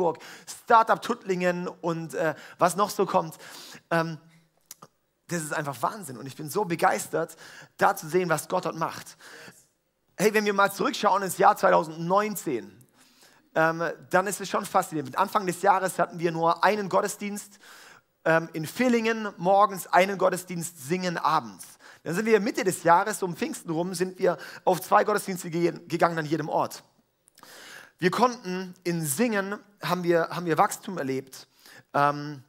Startup 0.64 1.02
Tuttlingen 1.02 1.68
und 1.68 2.14
äh, 2.14 2.36
was 2.58 2.76
noch 2.76 2.90
so 2.90 3.06
kommt, 3.06 3.38
ähm, 3.92 4.18
das 5.28 5.44
ist 5.44 5.54
einfach 5.54 5.82
Wahnsinn. 5.82 6.18
Und 6.18 6.26
ich 6.26 6.36
bin 6.36 6.50
so 6.50 6.66
begeistert, 6.66 7.36
da 7.78 7.96
zu 7.96 8.08
sehen, 8.08 8.30
was 8.30 8.48
Gott 8.48 8.66
dort 8.66 8.78
macht. 8.78 9.18
Hey, 10.18 10.34
wenn 10.34 10.46
wir 10.46 10.54
mal 10.54 10.72
zurückschauen 10.72 11.22
ins 11.22 11.38
Jahr 11.38 11.58
2019, 11.58 12.72
ähm, 13.56 13.84
dann 14.10 14.28
ist 14.28 14.40
es 14.42 14.50
schon 14.50 14.66
faszinierend. 14.66 15.18
Anfang 15.18 15.46
des 15.46 15.62
Jahres 15.62 16.00
hatten 16.00 16.20
wir 16.20 16.32
nur 16.32 16.64
einen 16.64 16.90
Gottesdienst 16.90 17.60
ähm, 18.24 18.50
in 18.54 18.66
Villingen 18.66 19.30
morgens 19.38 19.88
einen 19.88 20.18
Gottesdienst 20.18 20.88
singen 20.88 21.18
abends. 21.18 21.66
Dann 22.04 22.16
sind 22.16 22.26
wir 22.26 22.40
Mitte 22.40 22.64
des 22.64 22.84
Jahres, 22.84 23.22
um 23.24 23.36
Pfingsten 23.36 23.72
rum, 23.72 23.94
sind 23.94 24.20
wir 24.20 24.38
auf 24.64 24.82
zwei 24.82 25.04
Gottesdienste 25.04 25.50
gegangen 25.50 26.18
an 26.18 26.26
jedem 26.26 26.50
Ort. 26.50 26.84
Wir 28.00 28.12
konnten 28.12 28.76
in 28.84 29.04
Singen, 29.04 29.58
haben 29.82 30.04
wir, 30.04 30.30
haben 30.30 30.46
wir 30.46 30.60
Wachstum 30.60 31.00
erlebt. 31.00 31.48
Ähm, 31.96 32.44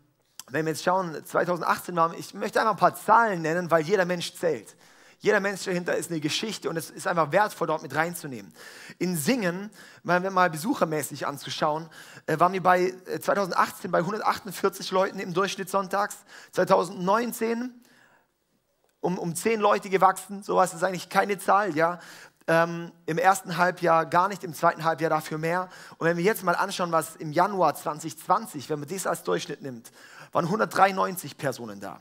wenn 0.49 0.67
wir 0.67 0.73
jetzt 0.73 0.85
schauen, 0.85 1.25
2018 1.25 1.97
waren, 1.97 2.13
ich 2.19 2.35
möchte 2.35 2.61
einfach 2.61 2.73
ein 2.73 2.79
paar 2.79 2.95
Zahlen 2.95 3.41
nennen, 3.41 3.71
weil 3.71 3.83
jeder 3.83 4.05
Mensch 4.05 4.35
zählt. 4.35 4.77
Jeder 5.21 5.41
Mensch 5.41 5.65
dahinter 5.65 5.97
ist 5.97 6.11
eine 6.11 6.21
Geschichte 6.21 6.69
und 6.69 6.77
es 6.77 6.91
ist 6.91 7.07
einfach 7.07 7.33
wertvoll, 7.33 7.67
dort 7.67 7.83
mit 7.83 7.95
reinzunehmen. 7.95 8.53
In 8.99 9.17
Singen, 9.17 9.71
wenn 10.03 10.23
wir 10.23 10.31
mal 10.31 10.51
besuchermäßig 10.51 11.27
anzuschauen, 11.27 11.89
äh, 12.27 12.39
waren 12.39 12.53
wir 12.53 12.63
bei 12.63 12.93
2018 13.19 13.89
äh, 13.89 13.91
bei 13.91 13.99
148 13.99 14.91
Leuten 14.91 15.19
im 15.19 15.33
Durchschnitt 15.33 15.71
sonntags. 15.71 16.19
2019 16.53 17.73
um, 19.01 19.19
um 19.19 19.35
10 19.35 19.61
Leute 19.61 19.89
gewachsen, 19.89 20.43
sowas 20.43 20.75
ist 20.75 20.85
eigentlich 20.85 21.09
keine 21.09 21.39
Zahl, 21.39 21.75
ja. 21.75 22.01
Ähm, 22.51 22.93
Im 23.05 23.19
ersten 23.19 23.59
Halbjahr 23.59 24.07
gar 24.07 24.29
nicht, 24.29 24.43
im 24.43 24.55
zweiten 24.55 24.83
Halbjahr 24.83 25.11
dafür 25.11 25.37
mehr. 25.37 25.69
Und 25.99 26.07
wenn 26.07 26.17
wir 26.17 26.25
jetzt 26.25 26.43
mal 26.43 26.57
anschauen, 26.57 26.91
was 26.91 27.15
im 27.17 27.31
Januar 27.31 27.75
2020, 27.75 28.71
wenn 28.71 28.81
man 28.81 28.89
das 28.89 29.07
als 29.07 29.23
Durchschnitt 29.23 29.61
nimmt, 29.61 29.93
waren 30.33 30.47
193 30.47 31.37
Personen 31.37 31.79
da. 31.79 32.01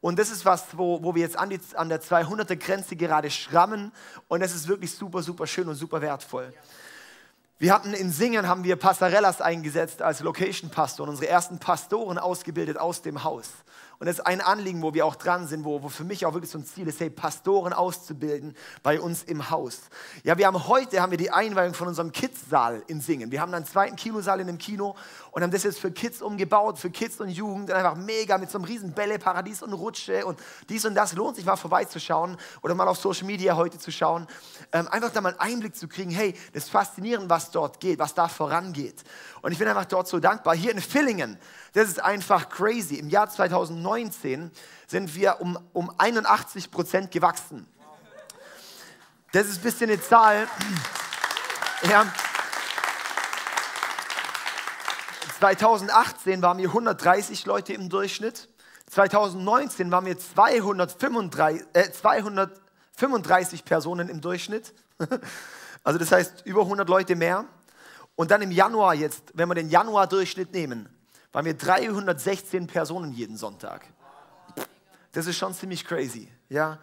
Und 0.00 0.18
das 0.18 0.30
ist 0.30 0.44
was, 0.44 0.76
wo, 0.76 1.02
wo 1.04 1.14
wir 1.14 1.22
jetzt 1.22 1.38
an, 1.38 1.50
die, 1.50 1.60
an 1.74 1.88
der 1.88 2.02
200er 2.02 2.56
Grenze 2.56 2.96
gerade 2.96 3.30
schrammen. 3.30 3.92
Und 4.26 4.40
das 4.40 4.52
ist 4.52 4.66
wirklich 4.66 4.92
super, 4.92 5.22
super 5.22 5.46
schön 5.46 5.68
und 5.68 5.76
super 5.76 6.00
wertvoll. 6.00 6.52
Wir 7.60 7.74
hatten 7.74 7.92
in 7.92 8.12
Singen, 8.12 8.46
haben 8.46 8.62
wir 8.62 8.76
Passarellas 8.76 9.40
eingesetzt 9.40 10.00
als 10.00 10.20
Location-Pastor 10.20 11.02
und 11.02 11.10
unsere 11.10 11.28
ersten 11.28 11.58
Pastoren 11.58 12.16
ausgebildet 12.16 12.78
aus 12.78 13.02
dem 13.02 13.24
Haus. 13.24 13.50
Und 14.00 14.06
das 14.06 14.20
ist 14.20 14.26
ein 14.26 14.40
Anliegen, 14.40 14.80
wo 14.80 14.94
wir 14.94 15.04
auch 15.04 15.16
dran 15.16 15.48
sind, 15.48 15.64
wo, 15.64 15.82
wo 15.82 15.88
für 15.88 16.04
mich 16.04 16.24
auch 16.24 16.32
wirklich 16.32 16.52
so 16.52 16.58
ein 16.58 16.64
Ziel 16.64 16.86
ist, 16.86 17.00
hey, 17.00 17.10
Pastoren 17.10 17.72
auszubilden 17.72 18.54
bei 18.84 19.00
uns 19.00 19.24
im 19.24 19.50
Haus. 19.50 19.80
Ja, 20.22 20.38
wir 20.38 20.46
haben 20.46 20.68
heute 20.68 21.02
haben 21.02 21.10
wir 21.10 21.18
die 21.18 21.32
Einweihung 21.32 21.74
von 21.74 21.88
unserem 21.88 22.12
Kids-Saal 22.12 22.84
in 22.86 23.00
Singen. 23.00 23.32
Wir 23.32 23.40
haben 23.40 23.52
einen 23.52 23.66
zweiten 23.66 23.96
Kinosaal 23.96 24.38
in 24.38 24.46
dem 24.46 24.58
Kino 24.58 24.94
und 25.32 25.42
haben 25.42 25.50
das 25.50 25.64
jetzt 25.64 25.80
für 25.80 25.90
Kids 25.90 26.22
umgebaut, 26.22 26.78
für 26.78 26.90
Kids 26.90 27.20
und 27.20 27.28
Jugend. 27.28 27.72
Einfach 27.72 27.96
mega 27.96 28.38
mit 28.38 28.52
so 28.52 28.58
einem 28.58 28.66
riesen 28.66 28.92
Bälleparadies 28.92 29.64
und 29.64 29.72
Rutsche 29.72 30.24
und 30.24 30.38
dies 30.68 30.86
und 30.86 30.94
das. 30.94 31.14
Lohnt 31.14 31.34
sich 31.34 31.44
mal 31.44 31.56
vorbeizuschauen 31.56 32.36
oder 32.62 32.76
mal 32.76 32.86
auf 32.86 32.98
Social 32.98 33.26
Media 33.26 33.56
heute 33.56 33.80
zu 33.80 33.90
schauen. 33.90 34.28
Ähm, 34.70 34.86
einfach 34.86 35.10
da 35.10 35.20
mal 35.20 35.30
einen 35.30 35.54
Einblick 35.54 35.74
zu 35.74 35.88
kriegen, 35.88 36.12
hey, 36.12 36.34
das 36.52 36.64
ist 36.64 36.70
faszinierend, 36.70 37.28
was 37.28 37.47
dort 37.50 37.80
geht, 37.80 37.98
was 37.98 38.14
da 38.14 38.28
vorangeht. 38.28 39.02
Und 39.42 39.52
ich 39.52 39.58
bin 39.58 39.68
einfach 39.68 39.84
dort 39.84 40.08
so 40.08 40.18
dankbar. 40.18 40.54
Hier 40.54 40.72
in 40.72 40.80
Villingen, 40.80 41.38
das 41.72 41.88
ist 41.88 42.02
einfach 42.02 42.48
crazy. 42.48 42.96
Im 42.96 43.08
Jahr 43.08 43.28
2019 43.28 44.50
sind 44.86 45.14
wir 45.14 45.40
um, 45.40 45.58
um 45.72 45.92
81 45.98 46.70
Prozent 46.70 47.10
gewachsen. 47.10 47.66
Das 49.32 49.46
ist 49.46 49.58
ein 49.58 49.62
bisschen 49.62 49.90
eine 49.90 50.00
Zahl. 50.00 50.48
Ja. 51.88 52.12
2018 55.38 56.42
waren 56.42 56.58
wir 56.58 56.66
130 56.66 57.46
Leute 57.46 57.72
im 57.72 57.88
Durchschnitt. 57.88 58.48
2019 58.90 59.90
waren 59.92 60.06
wir 60.06 60.18
235, 60.18 61.66
äh, 61.74 61.92
235 61.92 63.64
Personen 63.64 64.08
im 64.08 64.20
Durchschnitt. 64.20 64.74
Also 65.88 65.98
das 65.98 66.12
heißt 66.12 66.42
über 66.44 66.64
100 66.64 66.86
Leute 66.86 67.16
mehr. 67.16 67.46
Und 68.14 68.30
dann 68.30 68.42
im 68.42 68.50
Januar 68.50 68.94
jetzt, 68.94 69.32
wenn 69.32 69.48
wir 69.48 69.54
den 69.54 69.70
Januar-Durchschnitt 69.70 70.52
nehmen, 70.52 70.86
waren 71.32 71.46
wir 71.46 71.54
316 71.54 72.66
Personen 72.66 73.10
jeden 73.10 73.38
Sonntag. 73.38 73.86
Das 75.12 75.26
ist 75.26 75.38
schon 75.38 75.54
ziemlich 75.54 75.86
crazy, 75.86 76.30
ja. 76.50 76.78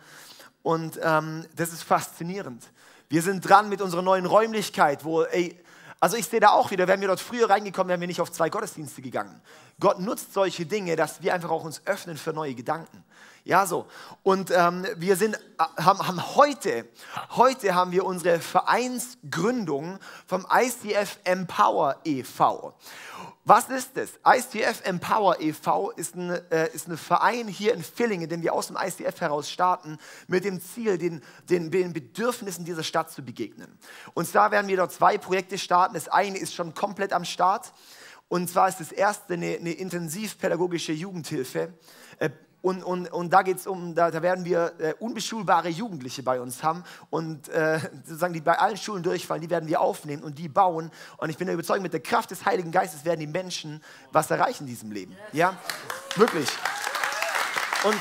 Und 0.63 0.99
ähm, 1.03 1.45
das 1.55 1.71
ist 1.71 1.83
faszinierend. 1.83 2.63
Wir 3.07 3.21
sind 3.21 3.47
dran 3.47 3.69
mit 3.69 3.79
unserer 3.79 4.01
neuen 4.01 4.25
Räumlichkeit, 4.25 5.05
wo, 5.05 5.21
ey, 5.21 5.55
also 5.99 6.17
ich 6.17 6.25
sehe 6.25 6.39
da 6.39 6.49
auch 6.49 6.71
wieder, 6.71 6.87
wären 6.87 6.99
wir 6.99 7.07
dort 7.07 7.21
früher 7.21 7.47
reingekommen, 7.47 7.89
wären 7.89 8.01
wir 8.01 8.07
nicht 8.07 8.21
auf 8.21 8.31
zwei 8.31 8.49
Gottesdienste 8.49 9.03
gegangen. 9.03 9.39
Gott 9.79 9.99
nutzt 9.99 10.33
solche 10.33 10.65
Dinge, 10.65 10.95
dass 10.95 11.21
wir 11.21 11.31
einfach 11.31 11.51
auch 11.51 11.63
uns 11.63 11.83
öffnen 11.85 12.17
für 12.17 12.33
neue 12.33 12.55
Gedanken. 12.55 13.03
Ja, 13.45 13.67
so. 13.67 13.85
Und 14.23 14.49
ähm, 14.49 14.87
wir 14.95 15.15
sind, 15.15 15.35
äh, 15.35 15.81
haben, 15.83 15.99
haben 15.99 16.35
heute, 16.35 16.87
heute 17.35 17.75
haben 17.75 17.91
wir 17.91 18.03
unsere 18.03 18.39
Vereinsgründung 18.39 19.99
vom 20.25 20.47
ICF 20.51 21.19
Empower 21.23 21.97
e.V. 22.05 22.73
Was 23.43 23.69
ist 23.69 23.91
das? 23.97 24.13
ICF 24.25 24.81
Empower 24.83 25.39
e.V. 25.39 25.91
Ist 25.91 26.15
ein, 26.15 26.31
äh, 26.49 26.71
ist 26.73 26.87
ein 26.87 26.97
Verein 26.97 27.47
hier 27.47 27.75
in 27.75 27.83
Villingen, 27.83 28.27
den 28.27 28.41
wir 28.41 28.51
aus 28.51 28.65
dem 28.65 28.77
ICF 28.81 29.21
heraus 29.21 29.47
starten, 29.47 29.99
mit 30.25 30.43
dem 30.43 30.59
Ziel, 30.59 30.97
den, 30.97 31.21
den, 31.47 31.69
den 31.69 31.93
Bedürfnissen 31.93 32.65
dieser 32.65 32.83
Stadt 32.83 33.11
zu 33.11 33.23
begegnen. 33.23 33.77
Und 34.15 34.27
zwar 34.27 34.49
werden 34.49 34.67
wir 34.67 34.77
dort 34.77 34.91
zwei 34.91 35.19
Projekte 35.19 35.59
starten. 35.59 35.93
Das 35.93 36.07
eine 36.07 36.39
ist 36.39 36.55
schon 36.55 36.73
komplett 36.73 37.13
am 37.13 37.25
Start. 37.25 37.71
Und 38.27 38.49
zwar 38.49 38.69
ist 38.69 38.79
das 38.79 38.91
erste 38.91 39.35
eine, 39.35 39.57
eine 39.57 39.73
intensivpädagogische 39.73 40.93
Jugendhilfe. 40.93 41.75
Und, 42.65 42.83
und, 42.83 43.13
und 43.13 43.31
da 43.31 43.43
geht 43.43 43.57
es 43.57 43.67
um, 43.67 43.93
da, 43.93 44.09
da, 44.09 44.23
werden 44.23 44.43
wir 44.43 44.73
äh, 44.79 44.95
unbeschulbare 44.97 45.69
Jugendliche 45.69 46.23
bei 46.23 46.41
uns 46.41 46.63
haben 46.63 46.83
und 47.11 47.47
äh, 47.49 47.79
sozusagen 48.03 48.33
die 48.33 48.41
bei 48.41 48.57
allen 48.57 48.75
Schulen 48.75 49.03
durchfallen, 49.03 49.43
die 49.43 49.51
werden 49.51 49.69
wir 49.69 49.79
aufnehmen 49.79 50.23
und 50.23 50.39
die 50.39 50.49
bauen. 50.49 50.89
Und 51.17 51.29
ich 51.29 51.37
bin 51.37 51.47
überzeugt, 51.47 51.83
mit 51.83 51.93
der 51.93 51.99
Kraft 51.99 52.31
des 52.31 52.43
Heiligen 52.43 52.71
Geistes 52.71 53.05
werden 53.05 53.19
die 53.19 53.27
Menschen 53.27 53.83
was 54.11 54.31
erreichen 54.31 54.63
in 54.63 54.69
diesem 54.69 54.91
Leben. 54.91 55.15
Ja, 55.31 55.55
wirklich. 56.15 56.49
Und 57.83 57.97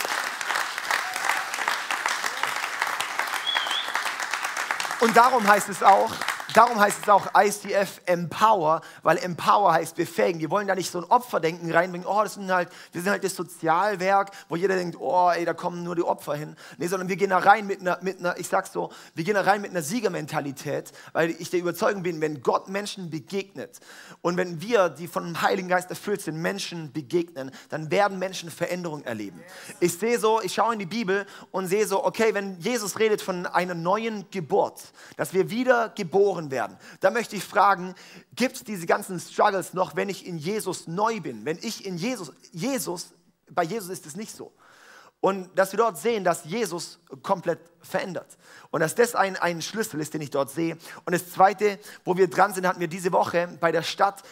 Und 5.01 5.15
darum 5.15 5.47
heißt 5.47 5.69
es 5.69 5.83
auch, 5.83 6.11
Darum 6.53 6.79
heißt 6.79 6.99
es 7.03 7.09
auch 7.09 7.29
ICF 7.37 8.03
Empower, 8.07 8.83
weil 9.03 9.19
Empower 9.19 9.73
heißt 9.73 9.97
befähigen. 9.97 10.41
Wir 10.41 10.51
wollen 10.51 10.69
da 10.69 10.75
nicht 10.75 10.91
so 10.91 10.99
ein 10.99 11.05
Opferdenken 11.05 11.73
reinbringen, 11.73 12.07
oh, 12.07 12.23
das 12.23 12.35
sind 12.35 12.53
halt, 12.53 12.69
wir 12.93 13.01
sind 13.01 13.11
halt 13.11 13.25
das 13.25 13.35
Sozialwerk, 13.35 14.31
wo 14.49 14.57
jeder 14.57 14.77
denkt, 14.77 14.97
oh, 15.01 15.31
ey, 15.31 15.45
da 15.45 15.55
kommen 15.55 15.83
nur 15.83 15.97
die 15.97 16.03
Opfer 16.03 16.35
hin. 16.35 16.55
Nee, 16.77 16.87
sondern 16.87 17.09
wir 17.09 17.17
gehen 17.17 17.31
da 17.31 17.39
rein 17.39 17.67
mit 17.67 17.81
einer, 17.81 17.99
mit 18.03 18.19
einer, 18.19 18.39
ich 18.39 18.49
sag's 18.49 18.73
so, 18.73 18.93
wir 19.15 19.25
gehen 19.25 19.35
da 19.35 19.41
rein 19.41 19.63
mit 19.63 19.71
einer 19.71 19.83
Siegermentalität, 19.83 20.93
weil 21.13 21.31
ich 21.31 21.51
der 21.51 21.61
Überzeugung 21.61 22.03
bin, 22.03 22.21
wenn 22.21 22.43
Gott 22.43 22.69
Menschen 22.69 23.11
begegnet 23.11 23.81
und 24.21 24.37
wenn 24.37 24.61
wir, 24.61 24.91
die 24.91 25.09
von 25.09 25.25
dem 25.25 25.41
Heiligen 25.41 25.69
Geist 25.69 25.89
erfüllt 25.91 26.21
sind, 26.21 26.41
Menschen 26.41 26.93
begegnen, 26.93 27.51
dann 27.71 27.91
werden 27.91 28.19
Menschen 28.19 28.51
Veränderung 28.51 29.03
erleben. 29.05 29.43
Ich 29.81 29.99
sehe 29.99 30.19
so, 30.19 30.43
ich 30.43 30.53
schaue 30.53 30.75
in 30.75 30.79
die 30.79 30.87
Bibel 30.87 31.27
und 31.51 31.69
sehe 31.69 31.87
so, 31.87 32.05
okay, 32.05 32.35
wenn 32.35 32.59
Jesus 32.61 32.99
redet 32.99 33.23
von 33.23 33.47
einer 33.47 33.75
neuen 33.75 34.27
Geburt, 34.31 34.83
dass 35.17 35.33
wir 35.33 35.51
wieder 35.51 35.89
geboren 35.91 36.34
geboren 36.35 36.51
werden. 36.51 36.77
Da 37.01 37.11
möchte 37.11 37.37
ich 37.37 37.45
fragen, 37.45 37.95
gibt 38.35 38.57
es 38.57 38.65
diese 38.65 38.87
ganzen 38.87 39.21
Struggles 39.21 39.75
noch, 39.75 39.97
wenn 39.97 40.09
ich 40.09 40.27
in 40.27 40.39
Jesus 40.39 40.87
neu 40.87 41.21
bin? 41.21 41.45
Wenn 41.45 41.59
ich 41.63 41.87
in 41.87 41.97
Jesus, 41.97 42.33
Jesus, 42.53 43.13
bei 43.51 43.63
Jesus 43.63 43.91
ist 43.91 44.07
es 44.07 44.17
nicht 44.17 44.35
so. 44.35 44.53
Und 45.21 45.57
dass 45.59 45.73
wir 45.73 45.79
dort 45.79 45.97
sehen, 45.97 46.23
dass 46.23 46.45
Jesus 46.45 46.99
komplett 47.23 47.59
verändert. 47.81 48.37
Und 48.71 48.81
dass 48.81 48.95
das 48.95 49.15
ein, 49.15 49.37
ein 49.37 49.63
Schlüssel 49.63 50.01
ist, 50.01 50.13
den 50.13 50.21
ich 50.21 50.31
dort 50.31 50.51
sehe. 50.51 50.77
Und 51.07 51.15
das 51.15 51.31
Zweite, 51.31 51.79
wo 52.05 52.17
wir 52.17 52.29
dran 52.29 52.53
sind, 52.53 52.67
hatten 52.67 52.81
wir 52.81 52.89
diese 52.89 53.11
Woche 53.13 53.49
bei 53.61 53.73
der 53.73 53.83
Stadt 53.83 54.23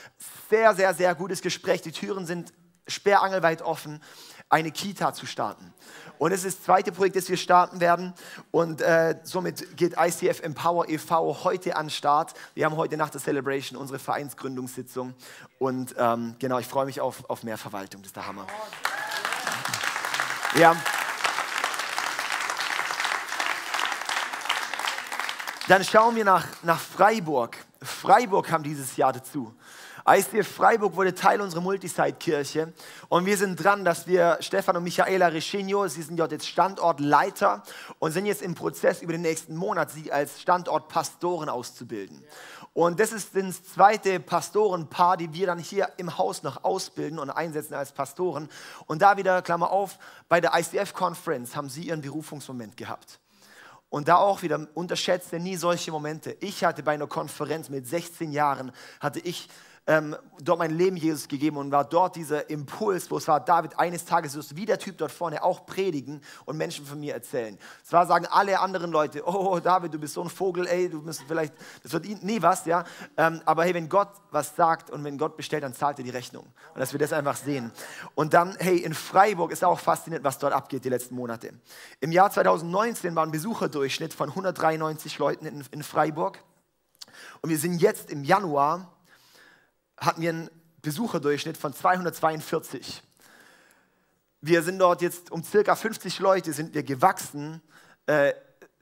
sehr, 0.51 0.75
sehr, 0.75 0.93
sehr 0.93 1.15
gutes 1.15 1.41
Gespräch. 1.41 1.81
Die 1.81 1.93
Türen 1.93 2.27
sind 2.27 2.53
sperrangelweit 2.87 3.63
offen, 3.63 4.03
eine 4.53 4.71
Kita 4.71 5.15
zu 5.15 5.27
starten. 5.27 5.73
Und 6.19 6.31
es 6.31 6.45
ist 6.45 6.59
das 6.59 6.65
zweite 6.67 6.93
Projekt, 6.93 7.17
das 7.17 7.29
wir 7.29 7.37
starten 7.37 7.81
werden. 7.81 8.13
Und 8.53 8.81
äh, 8.81 9.19
somit 9.25 9.77
geht 9.77 9.95
ICF 9.99 10.41
Empower 10.41 10.89
e.V. 10.89 11.43
heute 11.43 11.75
an 11.75 11.87
den 11.87 11.91
Start. 11.91 12.35
Wir 12.55 12.67
haben 12.67 12.77
heute 12.77 12.97
nach 12.97 13.11
der 13.11 13.21
Celebration 13.21 13.79
unsere 13.79 13.99
Vereinsgründungssitzung. 13.99 15.15
Und 15.59 15.95
ähm, 15.99 16.37
genau, 16.39 16.59
ich 16.59 16.67
freue 16.69 16.85
mich 16.85 17.01
auf, 17.01 17.29
auf 17.29 17.43
mehr 17.43 17.59
Verwaltung. 17.59 18.03
Das 18.03 18.11
ist 18.11 18.17
der 18.17 18.27
Hammer. 18.27 18.47
Ja. 20.55 20.77
Dann 25.67 25.83
schauen 25.83 26.15
wir 26.15 26.25
nach, 26.25 26.47
nach 26.63 26.79
Freiburg. 26.79 27.57
Freiburg 27.81 28.47
kam 28.47 28.63
dieses 28.63 28.97
Jahr 28.97 29.13
dazu. 29.13 29.55
ICF 30.09 30.49
Freiburg 30.49 30.97
wurde 30.97 31.15
Teil 31.15 31.41
unserer 31.41 31.61
Multisite-Kirche 31.61 32.73
und 33.09 33.25
wir 33.25 33.37
sind 33.37 33.63
dran, 33.63 33.85
dass 33.85 34.09
wir 34.09 34.39
Stefan 34.41 34.77
und 34.77 34.83
Michaela 34.83 35.29
Reschinho, 35.29 35.87
sie 35.87 36.03
sind 36.03 36.19
dort 36.19 36.33
jetzt 36.33 36.49
Standortleiter 36.49 37.63
und 38.01 38.11
sind 38.11 38.27
jetzt 38.27 38.43
im 38.43 38.57
Prozess 38.57 39.01
über 39.01 39.13
den 39.13 39.23
nächsten 39.23 39.55
Monat, 39.55 39.93
sie 39.93 40.11
als 40.11 40.41
Standortpastoren 40.41 41.49
auszubilden. 41.49 42.25
Und 42.75 42.99
das 42.99 43.13
ist 43.13 43.37
das 43.37 43.63
zweite 43.63 44.19
Pastorenpaar, 44.19 45.19
die 45.19 45.33
wir 45.33 45.47
dann 45.47 45.59
hier 45.59 45.91
im 45.99 46.19
Haus 46.19 46.43
noch 46.43 46.65
ausbilden 46.65 47.19
und 47.19 47.31
einsetzen 47.31 47.75
als 47.75 47.93
Pastoren. 47.93 48.49
Und 48.87 49.03
da 49.03 49.17
wieder, 49.17 49.43
Klammer 49.43 49.71
auf, 49.71 49.99
bei 50.29 50.41
der 50.41 50.53
ICF-Conference 50.55 51.55
haben 51.55 51.69
sie 51.69 51.83
ihren 51.83 52.01
Berufungsmoment 52.01 52.77
gehabt. 52.77 53.21
Und 53.91 54.09
da 54.09 54.17
auch 54.17 54.41
wieder 54.41 54.69
unterschätze 54.73 55.39
nie 55.39 55.57
solche 55.57 55.93
Momente. 55.93 56.35
Ich 56.41 56.65
hatte 56.65 56.83
bei 56.83 56.95
einer 56.95 57.07
Konferenz 57.07 57.69
mit 57.69 57.87
16 57.87 58.33
Jahren, 58.33 58.73
hatte 59.01 59.21
ich 59.21 59.51
ähm, 59.87 60.17
dort 60.41 60.61
mein 60.61 60.71
Leben 60.71 60.97
Jesus 60.97 61.27
gegeben 61.27 61.57
und 61.57 61.73
war 61.73 61.85
dort 61.85 62.15
dieser 62.15 62.49
Impuls, 62.49 63.11
wo 63.11 63.17
es 63.17 63.27
war, 63.27 63.41
David, 63.41 63.79
eines 63.79 64.05
Tages 64.05 64.37
wirst 64.37 64.53
du 64.53 64.57
wie 64.57 64.65
der 64.65 64.79
Typ 64.79 64.97
dort 64.97 65.11
vorne 65.11 65.43
auch 65.43 65.67
predigen 65.67 66.21
und 66.45 66.57
Menschen 66.57 66.87
von 66.87 67.01
mir 67.01 67.15
erzählen. 67.15 67.59
Zwar 67.83 68.07
sagen 68.07 68.27
alle 68.27 68.61
anderen 68.61 68.93
Leute, 68.93 69.27
oh 69.27 69.59
David, 69.59 69.93
du 69.93 69.99
bist 69.99 70.15
so 70.15 70.23
ein 70.23 70.29
Vogel, 70.29 70.69
ey, 70.69 70.89
du 70.89 71.03
bist 71.03 71.25
vielleicht, 71.27 71.53
das 71.83 71.93
wird 71.93 72.23
nie 72.23 72.41
was, 72.41 72.65
ja. 72.65 72.85
Ähm, 73.17 73.43
aber 73.45 73.65
hey, 73.65 73.75
wenn 73.75 73.89
Gott 73.89 74.11
was 74.31 74.55
sagt 74.55 74.91
und 74.91 75.03
wenn 75.03 75.19
Gott 75.19 75.37
bestellt, 75.37 75.65
dann 75.65 75.75
zahlt 75.75 75.99
er 75.99 76.05
die 76.05 76.11
Rechnung. 76.11 76.45
Und 76.75 76.81
dass 76.81 76.93
wir 76.93 77.01
das 77.01 77.13
einfach 77.13 77.37
sehen. 77.37 77.73
Und 78.15 78.35
dann, 78.35 78.55
hey, 78.59 78.79
in 78.79 78.95
Freiburg 78.95 79.51
ist 79.51 79.65
auch 79.65 79.81
faszinierend, 79.81 80.25
was 80.25 80.39
dort 80.39 80.53
abgeht 80.53 80.85
die 80.85 80.91
letzten 80.91 81.17
Monate. 81.17 81.55
Im 82.01 82.13
Jahr 82.13 82.31
2019 82.31 83.17
war 83.17 83.25
ein 83.25 83.33
Besucherdurchschnitt 83.33 84.15
von 84.15 84.29
193 84.29 85.19
Leuten 85.19 85.47
in, 85.47 85.65
in 85.73 85.83
Freiburg. 85.83 86.43
Und 87.41 87.51
wir 87.51 87.59
sind 87.59 87.83
jetzt 87.83 88.11
im 88.11 88.23
Januar 88.23 88.89
hatten 90.05 90.23
wir 90.23 90.31
einen 90.31 90.51
Besucherdurchschnitt 90.83 91.57
von 91.57 91.73
242. 91.73 93.03
Wir 94.41 94.63
sind 94.63 94.79
dort 94.79 95.01
jetzt 95.03 95.31
um 95.31 95.45
circa 95.45 95.77
50 95.77 96.19
Leute 96.19 96.53
sind 96.53 96.75
wir 96.75 96.83
gewachsen, 96.83 97.63
äh, 98.07 98.33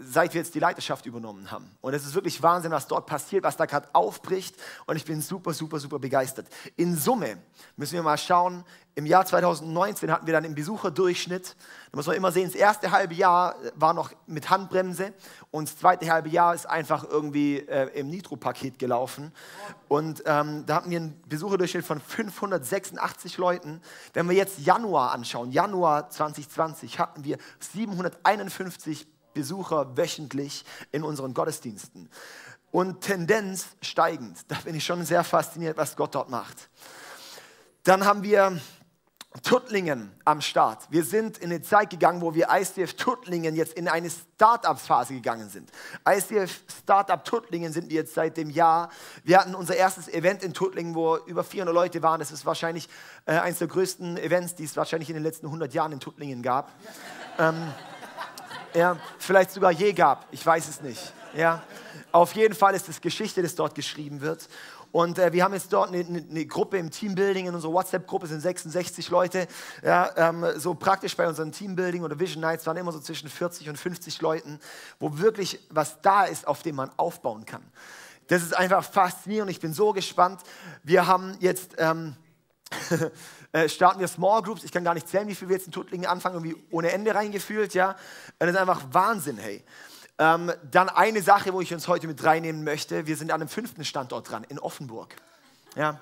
seit 0.02 0.32
wir 0.32 0.40
jetzt 0.40 0.54
die 0.54 0.60
Leiterschaft 0.60 1.04
übernommen 1.04 1.50
haben. 1.50 1.70
Und 1.82 1.92
es 1.92 2.06
ist 2.06 2.14
wirklich 2.14 2.42
Wahnsinn, 2.42 2.72
was 2.72 2.86
dort 2.86 3.06
passiert, 3.06 3.44
was 3.44 3.58
da 3.58 3.66
gerade 3.66 3.86
aufbricht. 3.92 4.56
Und 4.86 4.96
ich 4.96 5.04
bin 5.04 5.20
super, 5.20 5.52
super, 5.52 5.78
super 5.78 5.98
begeistert. 5.98 6.46
In 6.76 6.96
Summe 6.96 7.36
müssen 7.76 7.92
wir 7.94 8.02
mal 8.02 8.16
schauen, 8.16 8.64
im 8.94 9.04
Jahr 9.04 9.26
2019 9.26 10.10
hatten 10.10 10.26
wir 10.26 10.32
dann 10.32 10.44
im 10.44 10.54
Besucherdurchschnitt, 10.54 11.54
da 11.92 11.96
muss 11.96 12.06
man 12.06 12.16
immer 12.16 12.32
sehen, 12.32 12.46
das 12.46 12.54
erste 12.54 12.90
halbe 12.90 13.14
Jahr 13.14 13.54
war 13.74 13.94
noch 13.94 14.10
mit 14.26 14.50
Handbremse 14.50 15.12
und 15.50 15.68
das 15.68 15.78
zweite 15.78 16.10
halbe 16.10 16.28
Jahr 16.30 16.54
ist 16.54 16.66
einfach 16.66 17.04
irgendwie 17.04 17.58
äh, 17.58 17.86
im 17.98 18.08
Nitro-Paket 18.08 18.78
gelaufen. 18.78 19.32
Und 19.88 20.22
ähm, 20.26 20.64
da 20.66 20.76
hatten 20.76 20.90
wir 20.90 20.98
einen 20.98 21.22
Besucherdurchschnitt 21.28 21.84
von 21.84 22.00
586 22.00 23.36
Leuten. 23.36 23.80
Wenn 24.14 24.28
wir 24.28 24.36
jetzt 24.36 24.58
Januar 24.60 25.12
anschauen, 25.12 25.52
Januar 25.52 26.08
2020 26.08 26.98
hatten 26.98 27.22
wir 27.22 27.36
751 27.58 29.06
Besucher 29.35 29.97
wöchentlich 29.97 30.64
in 30.93 31.03
unseren 31.03 31.35
Gottesdiensten. 31.35 32.09
Und 32.71 33.01
Tendenz 33.01 33.66
steigend. 33.83 34.38
Da 34.49 34.57
bin 34.64 34.75
ich 34.75 34.85
schon 34.85 35.05
sehr 35.05 35.25
fasziniert, 35.25 35.77
was 35.77 35.97
Gott 35.97 36.14
dort 36.14 36.31
macht. 36.31 36.69
Dann 37.83 38.05
haben 38.05 38.23
wir 38.23 38.61
Tuttlingen 39.45 40.11
am 40.25 40.40
Start. 40.40 40.90
Wir 40.90 41.05
sind 41.05 41.38
in 41.38 41.51
eine 41.51 41.62
Zeit 41.62 41.90
gegangen, 41.90 42.21
wo 42.21 42.35
wir 42.35 42.49
ICF 42.51 42.95
Tuttlingen 42.95 43.55
jetzt 43.55 43.75
in 43.75 43.87
eine 43.87 44.11
Start-up-Phase 44.11 45.14
gegangen 45.14 45.49
sind. 45.49 45.71
ICF 46.07 46.62
Startup 46.83 47.25
Tuttlingen 47.25 47.73
sind 47.73 47.90
wir 47.90 47.97
jetzt 47.97 48.14
seit 48.14 48.37
dem 48.37 48.51
Jahr. 48.51 48.90
Wir 49.23 49.38
hatten 49.38 49.55
unser 49.55 49.77
erstes 49.77 50.09
Event 50.09 50.43
in 50.43 50.53
Tuttlingen, 50.53 50.97
wo 50.97 51.16
über 51.16 51.45
400 51.45 51.73
Leute 51.73 52.03
waren. 52.03 52.19
Das 52.19 52.33
ist 52.33 52.45
wahrscheinlich 52.45 52.88
äh, 53.25 53.38
eines 53.38 53.61
der 53.61 53.69
größten 53.69 54.16
Events, 54.16 54.57
die 54.57 54.64
es 54.64 54.77
wahrscheinlich 54.77 55.09
in 55.09 55.14
den 55.14 55.23
letzten 55.23 55.47
100 55.47 55.73
Jahren 55.75 55.93
in 55.93 56.01
Tuttlingen 56.01 56.43
gab. 56.43 56.73
ähm, 57.38 57.73
ja, 58.74 58.96
vielleicht 59.18 59.52
sogar 59.52 59.72
je 59.72 59.92
gab, 59.92 60.26
ich 60.30 60.44
weiß 60.44 60.68
es 60.68 60.80
nicht. 60.80 61.12
Ja. 61.35 61.62
Auf 62.12 62.35
jeden 62.35 62.54
Fall 62.54 62.74
ist 62.74 62.88
es 62.88 63.00
Geschichte, 63.00 63.42
das 63.42 63.54
dort 63.54 63.74
geschrieben 63.74 64.20
wird. 64.20 64.48
Und 64.92 65.18
äh, 65.18 65.33
wir 65.33 65.44
haben 65.44 65.54
jetzt 65.54 65.72
dort 65.72 65.92
eine, 65.92 66.04
eine, 66.04 66.46
Gruppe 66.46 66.76
im 66.78 66.90
Teambuilding, 66.90 67.46
in 67.46 67.54
unserer 67.54 67.72
WhatsApp-Gruppe 67.72 68.26
sind 68.26 68.40
66 68.40 69.09
Leute. 69.11 69.46
Ja, 69.85 70.11
ähm, 70.16 70.44
so 70.56 70.74
praktisch 70.74 71.16
bei 71.16 71.28
unseren 71.28 71.52
Teambuilding 71.52 72.02
oder 72.02 72.18
Vision 72.18 72.40
Nights 72.40 72.66
waren 72.66 72.76
immer 72.76 72.90
so 72.90 72.98
zwischen 72.98 73.28
40 73.28 73.68
und 73.68 73.78
50 73.78 74.20
Leuten, 74.20 74.59
wo 74.98 75.18
wirklich 75.18 75.61
was 75.70 76.00
da 76.00 76.24
ist, 76.24 76.48
auf 76.48 76.62
dem 76.62 76.74
man 76.76 76.90
aufbauen 76.96 77.46
kann. 77.46 77.62
Das 78.26 78.42
ist 78.42 78.56
einfach 78.56 78.85
faszinierend. 78.85 79.50
Ich 79.50 79.61
bin 79.61 79.72
so 79.72 79.92
gespannt. 79.92 80.40
Wir 80.83 81.06
haben 81.06 81.37
jetzt... 81.40 81.76
Ähm, 81.78 82.16
äh, 83.52 83.68
starten 83.68 84.00
wir 84.00 84.08
Small 84.08 84.42
Groups. 84.42 84.64
Ich 84.64 84.72
kann 84.72 84.84
gar 84.84 84.94
nicht 84.94 85.08
zählen, 85.08 85.28
wie 85.28 85.34
viel 85.34 85.48
wir 85.48 85.56
jetzt 85.56 85.66
in 85.66 85.72
Tuttlingen 85.72 86.08
anfangen, 86.08 86.36
irgendwie 86.36 86.62
ohne 86.70 86.92
Ende 86.92 87.14
reingefühlt, 87.14 87.74
ja. 87.74 87.96
Das 88.38 88.50
ist 88.50 88.56
einfach 88.56 88.82
Wahnsinn, 88.92 89.38
hey. 89.38 89.62
Ähm, 90.18 90.52
dann 90.70 90.88
eine 90.88 91.22
Sache, 91.22 91.52
wo 91.52 91.60
ich 91.60 91.72
uns 91.72 91.88
heute 91.88 92.06
mit 92.06 92.22
reinnehmen 92.22 92.62
möchte. 92.62 93.06
Wir 93.06 93.16
sind 93.16 93.30
an 93.32 93.40
einem 93.40 93.48
fünften 93.48 93.84
Standort 93.84 94.30
dran, 94.30 94.44
in 94.48 94.58
Offenburg. 94.58 95.16
Ja. 95.76 95.98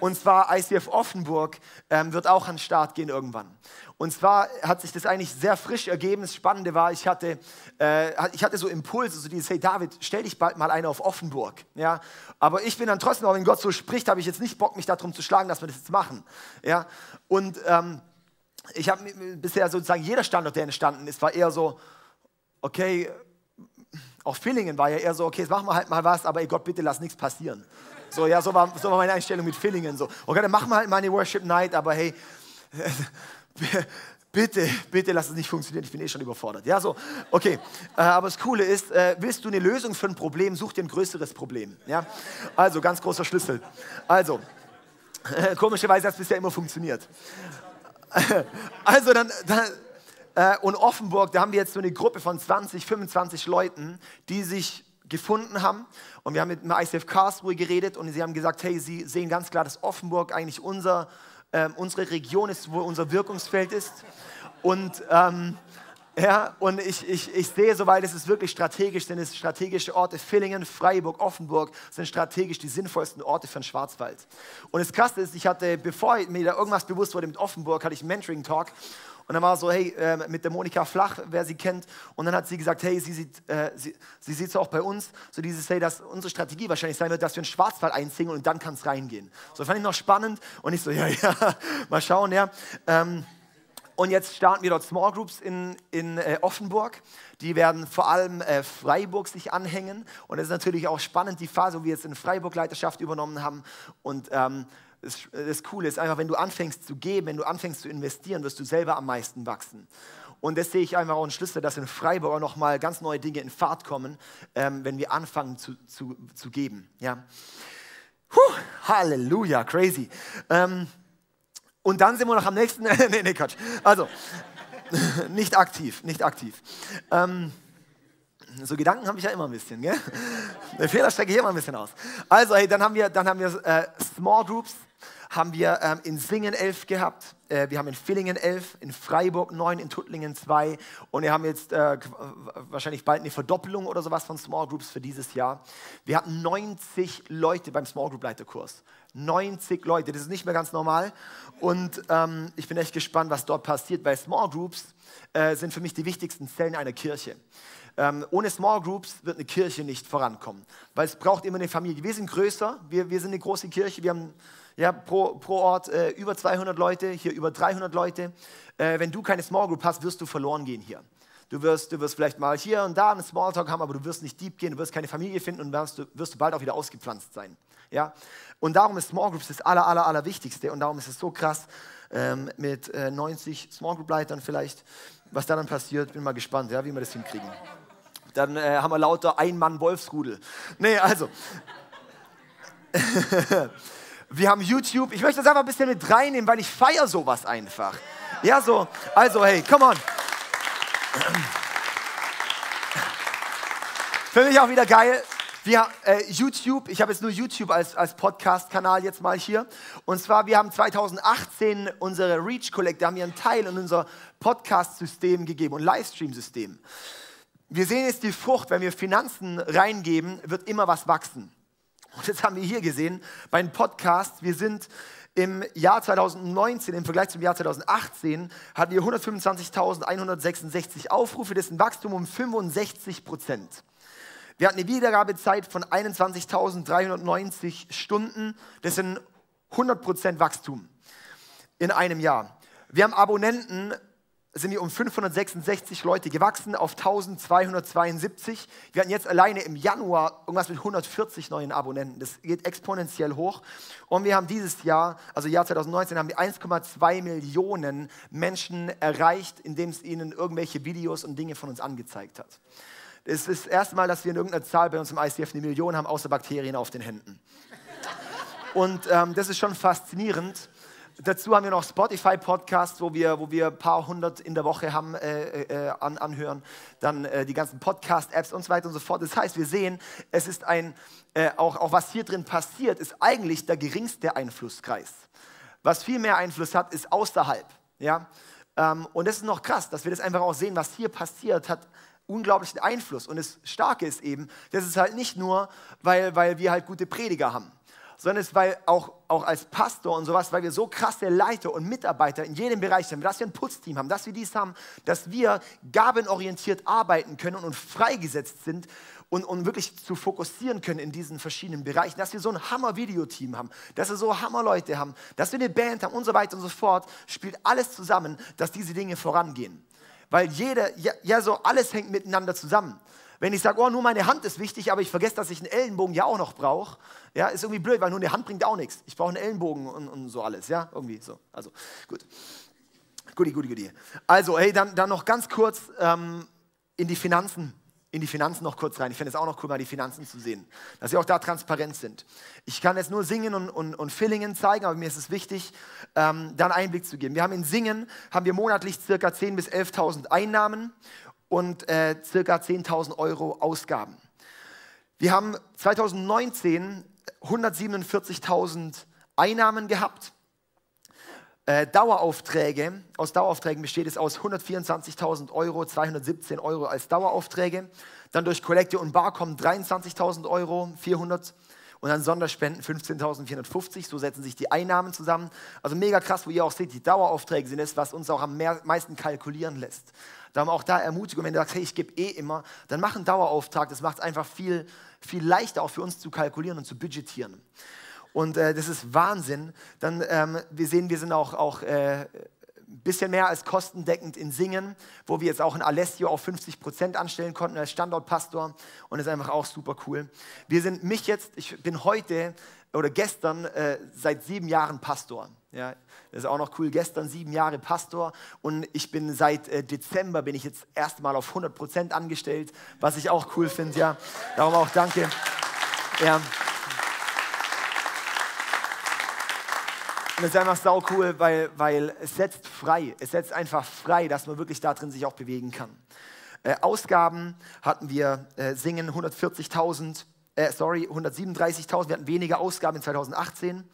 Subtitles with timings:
[0.00, 1.58] Und zwar ICF Offenburg
[1.90, 3.54] ähm, wird auch an den Start gehen irgendwann.
[3.98, 6.22] Und zwar hat sich das eigentlich sehr frisch ergeben.
[6.22, 7.38] Das Spannende war, ich hatte,
[7.78, 11.00] äh, ich hatte so Impulse, so dieses, hey David, stell dich bald mal ein auf
[11.00, 11.64] Offenburg.
[11.74, 12.00] Ja?
[12.38, 14.74] Aber ich bin dann trotzdem, auch wenn Gott so spricht, habe ich jetzt nicht Bock,
[14.76, 16.24] mich darum zu schlagen, dass wir das jetzt machen.
[16.64, 16.86] Ja?
[17.28, 18.00] Und ähm,
[18.74, 19.04] ich habe
[19.36, 21.78] bisher sozusagen jeder Standort, der entstanden ist, war eher so,
[22.62, 23.10] okay,
[24.24, 26.46] auch Fillingen war ja eher so, okay, jetzt machen wir halt mal was, aber ey
[26.46, 27.64] Gott, bitte lass nichts passieren.
[28.10, 29.96] So, ja, so war, so war meine Einstellung mit Fillingen.
[29.96, 32.14] So, okay, dann machen wir halt mal eine Worship Night, aber hey,
[34.32, 36.66] bitte, bitte lass es nicht funktionieren, ich bin eh schon überfordert.
[36.66, 36.96] Ja, so,
[37.30, 37.58] okay.
[37.96, 40.84] Äh, aber das Coole ist, äh, willst du eine Lösung für ein Problem, such dir
[40.84, 41.76] ein größeres Problem.
[41.86, 42.06] Ja,
[42.56, 43.60] also ganz großer Schlüssel.
[44.08, 44.40] Also,
[45.56, 47.08] komischerweise hat es bisher immer funktioniert.
[48.84, 49.68] also dann, dann
[50.34, 54.42] äh, und Offenburg, da haben wir jetzt so eine Gruppe von 20, 25 Leuten, die
[54.42, 55.84] sich gefunden haben.
[56.22, 59.28] Und wir haben mit dem ICF Karlsruhe geredet und sie haben gesagt, hey, sie sehen
[59.28, 61.08] ganz klar, dass Offenburg eigentlich unser,
[61.52, 64.04] äh, unsere Region ist, wo unser Wirkungsfeld ist.
[64.62, 65.58] Und ähm,
[66.18, 70.18] ja, und ich, ich, ich sehe, soweit es ist wirklich strategisch, sind es strategische Orte.
[70.18, 74.26] Villingen, Freiburg, Offenburg sind strategisch die sinnvollsten Orte für den Schwarzwald.
[74.70, 77.94] Und das Krasse ist, ich hatte, bevor mir da irgendwas bewusst wurde mit Offenburg, hatte
[77.94, 78.72] ich einen Mentoring-Talk
[79.30, 81.86] und dann war so, hey, äh, mit der Monika Flach, wer sie kennt.
[82.16, 84.82] Und dann hat sie gesagt, hey, sie sieht äh, sie, sie sieht es auch bei
[84.82, 85.10] uns.
[85.30, 88.44] So dieses, hey, dass unsere Strategie wahrscheinlich sein wird, dass wir in Schwarzwald einsingeln und
[88.44, 89.30] dann kann es reingehen.
[89.54, 90.40] So fand ich noch spannend.
[90.62, 91.36] Und ich so, ja, ja,
[91.88, 92.50] mal schauen, ja.
[92.88, 93.24] Ähm,
[93.94, 97.00] und jetzt starten wir dort Small Groups in, in äh, Offenburg.
[97.40, 100.06] Die werden vor allem äh, Freiburg sich anhängen.
[100.26, 103.44] Und es ist natürlich auch spannend, die Phase, wo wir jetzt in Freiburg Leiterschaft übernommen
[103.44, 103.62] haben.
[104.02, 104.66] Und ähm,
[105.02, 108.42] das, das Coole ist einfach, wenn du anfängst zu geben, wenn du anfängst zu investieren,
[108.42, 109.88] wirst du selber am meisten wachsen.
[110.40, 113.20] Und das sehe ich einfach auch einen Schlüssel, dass in Freiburg auch nochmal ganz neue
[113.20, 114.18] Dinge in Fahrt kommen,
[114.54, 116.88] ähm, wenn wir anfangen zu, zu, zu geben.
[116.98, 117.22] Ja.
[118.28, 118.40] Puh,
[118.84, 120.08] Halleluja, crazy.
[120.48, 120.86] Ähm,
[121.82, 123.56] und dann sind wir noch am nächsten, nee, nee, Quatsch.
[123.84, 124.08] Also,
[125.28, 126.62] nicht aktiv, nicht aktiv.
[127.10, 127.52] Ähm,
[128.62, 129.98] so Gedanken habe ich ja immer ein bisschen, gell?
[130.78, 131.90] Der Fehler strecke ich immer ein bisschen aus.
[132.28, 133.86] Also, hey, dann haben wir, dann haben wir äh,
[134.16, 134.74] Small Groups,
[135.30, 139.52] haben wir ähm, in Singen elf gehabt, äh, wir haben in Villingen elf, in Freiburg
[139.52, 140.76] neun, in Tuttlingen zwei
[141.12, 141.98] und wir haben jetzt äh,
[142.68, 145.62] wahrscheinlich bald eine Verdoppelung oder sowas von Small Groups für dieses Jahr.
[146.04, 148.82] Wir hatten 90 Leute beim Small Group Leiterkurs.
[149.14, 151.12] 90 Leute, das ist nicht mehr ganz normal
[151.60, 154.94] und ähm, ich bin echt gespannt, was dort passiert, weil Small Groups
[155.32, 157.36] äh, sind für mich die wichtigsten Zellen einer Kirche.
[158.00, 162.02] Ähm, ohne Small Groups wird eine Kirche nicht vorankommen, weil es braucht immer eine Familie.
[162.02, 164.32] Wir sind größer, wir, wir sind eine große Kirche, wir haben
[164.78, 168.32] ja, pro, pro Ort äh, über 200 Leute, hier über 300 Leute.
[168.78, 171.04] Äh, wenn du keine Small Group hast, wirst du verloren gehen hier.
[171.50, 174.22] Du wirst, du wirst vielleicht mal hier und da einen Smalltalk haben, aber du wirst
[174.22, 176.62] nicht deep gehen, du wirst keine Familie finden und wirst du, wirst du bald auch
[176.62, 177.54] wieder ausgepflanzt sein.
[177.90, 178.14] Ja?
[178.60, 181.30] Und darum ist Small Groups das aller, aller, aller Wichtigste und darum ist es so
[181.30, 181.66] krass
[182.10, 184.84] ähm, mit äh, 90 Small Group Leitern vielleicht,
[185.32, 186.14] was da dann passiert.
[186.14, 187.50] Bin mal gespannt, ja, wie wir das hinkriegen.
[188.34, 190.40] Dann äh, haben wir lauter Ein-Mann-Wolfsrudel.
[190.78, 191.28] Nee, also.
[194.30, 195.12] wir haben YouTube.
[195.12, 197.94] Ich möchte das einfach ein bisschen mit reinnehmen, weil ich feiere sowas einfach.
[198.42, 198.88] Ja, so.
[199.14, 199.96] Also, hey, come on.
[204.32, 205.22] Für mich auch wieder geil.
[205.62, 209.66] Wir, äh, YouTube, ich habe jetzt nur YouTube als, als Podcast-Kanal jetzt mal hier.
[210.06, 214.06] Und zwar, wir haben 2018 unsere Reach Collect, da haben wir einen Teil in unser
[214.38, 216.78] Podcast-System gegeben und Livestream-System.
[217.72, 221.52] Wir sehen jetzt die Frucht, wenn wir Finanzen reingeben, wird immer was wachsen.
[222.16, 224.88] Und jetzt haben wir hier gesehen, beim Podcast, wir sind
[225.36, 231.78] im Jahr 2019 im Vergleich zum Jahr 2018 hatten wir 125.166 Aufrufe, das ist ein
[231.78, 233.84] Wachstum um 65 Prozent.
[234.58, 239.20] Wir hatten eine Wiedergabezeit von 21.390 Stunden, das sind
[239.70, 240.88] 100 Prozent Wachstum
[241.78, 242.58] in einem Jahr.
[242.88, 243.94] Wir haben Abonnenten
[244.52, 248.68] sind wir um 566 Leute gewachsen auf 1272.
[248.92, 252.18] Wir hatten jetzt alleine im Januar irgendwas mit 140 neuen Abonnenten.
[252.18, 253.62] Das geht exponentiell hoch.
[254.08, 259.90] Und wir haben dieses Jahr, also Jahr 2019, haben wir 1,2 Millionen Menschen erreicht, indem
[259.90, 262.58] es ihnen irgendwelche Videos und Dinge von uns angezeigt hat.
[263.24, 265.64] Es ist das erste Mal, dass wir in irgendeiner Zahl bei uns im ICF eine
[265.64, 267.38] Million haben, außer Bakterien auf den Händen.
[268.74, 270.68] Und ähm, das ist schon faszinierend.
[271.22, 274.94] Dazu haben wir noch Spotify-Podcasts, wo wir, wo wir ein paar hundert in der Woche
[274.94, 276.62] haben, äh, äh, an, anhören.
[276.98, 279.20] Dann äh, die ganzen Podcast-Apps und so weiter und so fort.
[279.20, 279.98] Das heißt, wir sehen,
[280.30, 280.94] es ist ein,
[281.34, 285.12] äh, auch, auch was hier drin passiert, ist eigentlich der geringste Einflusskreis.
[285.82, 287.66] Was viel mehr Einfluss hat, ist außerhalb.
[287.98, 288.26] Ja?
[288.78, 291.68] Ähm, und das ist noch krass, dass wir das einfach auch sehen, was hier passiert,
[291.68, 291.86] hat
[292.26, 293.26] unglaublichen Einfluss.
[293.26, 295.68] Und das Starke ist eben, das ist halt nicht nur,
[296.00, 297.70] weil, weil wir halt gute Prediger haben,
[298.20, 301.72] sondern es ist, weil auch, auch als Pastor und sowas, weil wir so krasse Leiter
[301.72, 304.74] und Mitarbeiter in jedem Bereich haben, dass wir ein Putzteam haben, dass wir dies haben,
[305.06, 308.88] dass wir gabenorientiert arbeiten können und freigesetzt sind
[309.30, 313.56] und, und wirklich zu fokussieren können in diesen verschiedenen Bereichen, dass wir so ein Hammer-Videoteam
[313.56, 316.62] haben, dass wir so Hammer-Leute haben, dass wir eine Band haben und so weiter und
[316.62, 319.82] so fort, spielt alles zusammen, dass diese Dinge vorangehen.
[320.28, 323.00] Weil jeder, ja, ja so alles hängt miteinander zusammen.
[323.40, 325.72] Wenn ich sage, oh, nur meine Hand ist wichtig, aber ich vergesse, dass ich einen
[325.72, 326.98] Ellenbogen ja auch noch brauche,
[327.34, 329.02] ja, ist irgendwie blöd, weil nur eine Hand bringt auch nichts.
[329.06, 331.38] Ich brauche einen Ellenbogen und, und so alles, ja, irgendwie so.
[331.50, 331.72] Also,
[332.06, 332.24] gut.
[333.34, 333.90] Guti, guti, guti.
[334.26, 336.46] Also, hey, dann, dann noch ganz kurz ähm,
[336.96, 337.74] in die Finanzen
[338.12, 339.12] in die Finanzen noch kurz rein.
[339.12, 340.66] Ich finde es auch noch cool, mal die Finanzen zu sehen,
[340.98, 342.26] dass sie auch da transparent sind.
[342.64, 345.72] Ich kann jetzt nur Singen und, und, und Fillingen zeigen, aber mir ist es wichtig,
[346.16, 347.36] ähm, einen Einblick zu geben.
[347.36, 350.92] Wir haben in Singen haben wir monatlich circa 10.000 bis 11.000 Einnahmen
[351.50, 354.16] und äh, circa 10.000 Euro Ausgaben.
[355.18, 357.04] Wir haben 2019
[357.42, 359.04] 147.000
[359.36, 360.32] Einnahmen gehabt
[361.70, 367.88] äh, Daueraufträge, aus Daueraufträgen besteht es aus 124.000 Euro, 217 Euro als Daueraufträge.
[368.32, 371.54] Dann durch Kollekte und Bar kommen 23.000 Euro, 400
[372.00, 374.08] und dann Sonderspenden 15.450.
[374.08, 375.48] So setzen sich die Einnahmen zusammen.
[375.80, 378.58] Also mega krass, wo ihr auch seht, die Daueraufträge sind es, was uns auch am
[378.82, 380.12] meisten kalkulieren lässt.
[380.52, 383.00] Da haben wir auch da Ermutigung, wenn du sagst, hey, ich gebe eh immer, dann
[383.00, 383.88] mach einen Dauerauftrag.
[383.88, 384.86] Das macht es einfach viel,
[385.20, 387.60] viel leichter auch für uns zu kalkulieren und zu budgetieren.
[388.32, 389.72] Und äh, das ist Wahnsinn.
[389.98, 392.26] Dann, ähm, wir sehen, wir sind auch, auch äh,
[393.04, 397.16] bisschen mehr als kostendeckend in Singen, wo wir jetzt auch in Alessio auf 50 Prozent
[397.16, 398.74] anstellen konnten als Standortpastor.
[399.08, 400.28] Und das ist einfach auch super cool.
[400.68, 402.54] Wir sind mich jetzt, ich bin heute
[402.92, 405.48] oder gestern äh, seit sieben Jahren Pastor.
[405.72, 405.94] Ja,
[406.32, 406.90] das ist auch noch cool.
[406.90, 411.48] Gestern sieben Jahre Pastor und ich bin seit äh, Dezember bin ich jetzt erstmal auf
[411.50, 413.98] 100 Prozent angestellt, was ich auch cool finde.
[413.98, 414.16] Ja,
[414.56, 415.28] darum auch danke.
[416.24, 416.40] Ja.
[420.36, 423.14] Und es ist einfach sau cool, weil, weil es setzt frei.
[423.20, 425.90] Es setzt einfach frei, dass man wirklich da drin sich auch bewegen kann.
[426.62, 430.24] Äh, Ausgaben hatten wir, äh, Singen 140.000,
[430.60, 432.08] äh, sorry, 137.000.
[432.08, 433.84] Wir hatten weniger Ausgaben in 2018.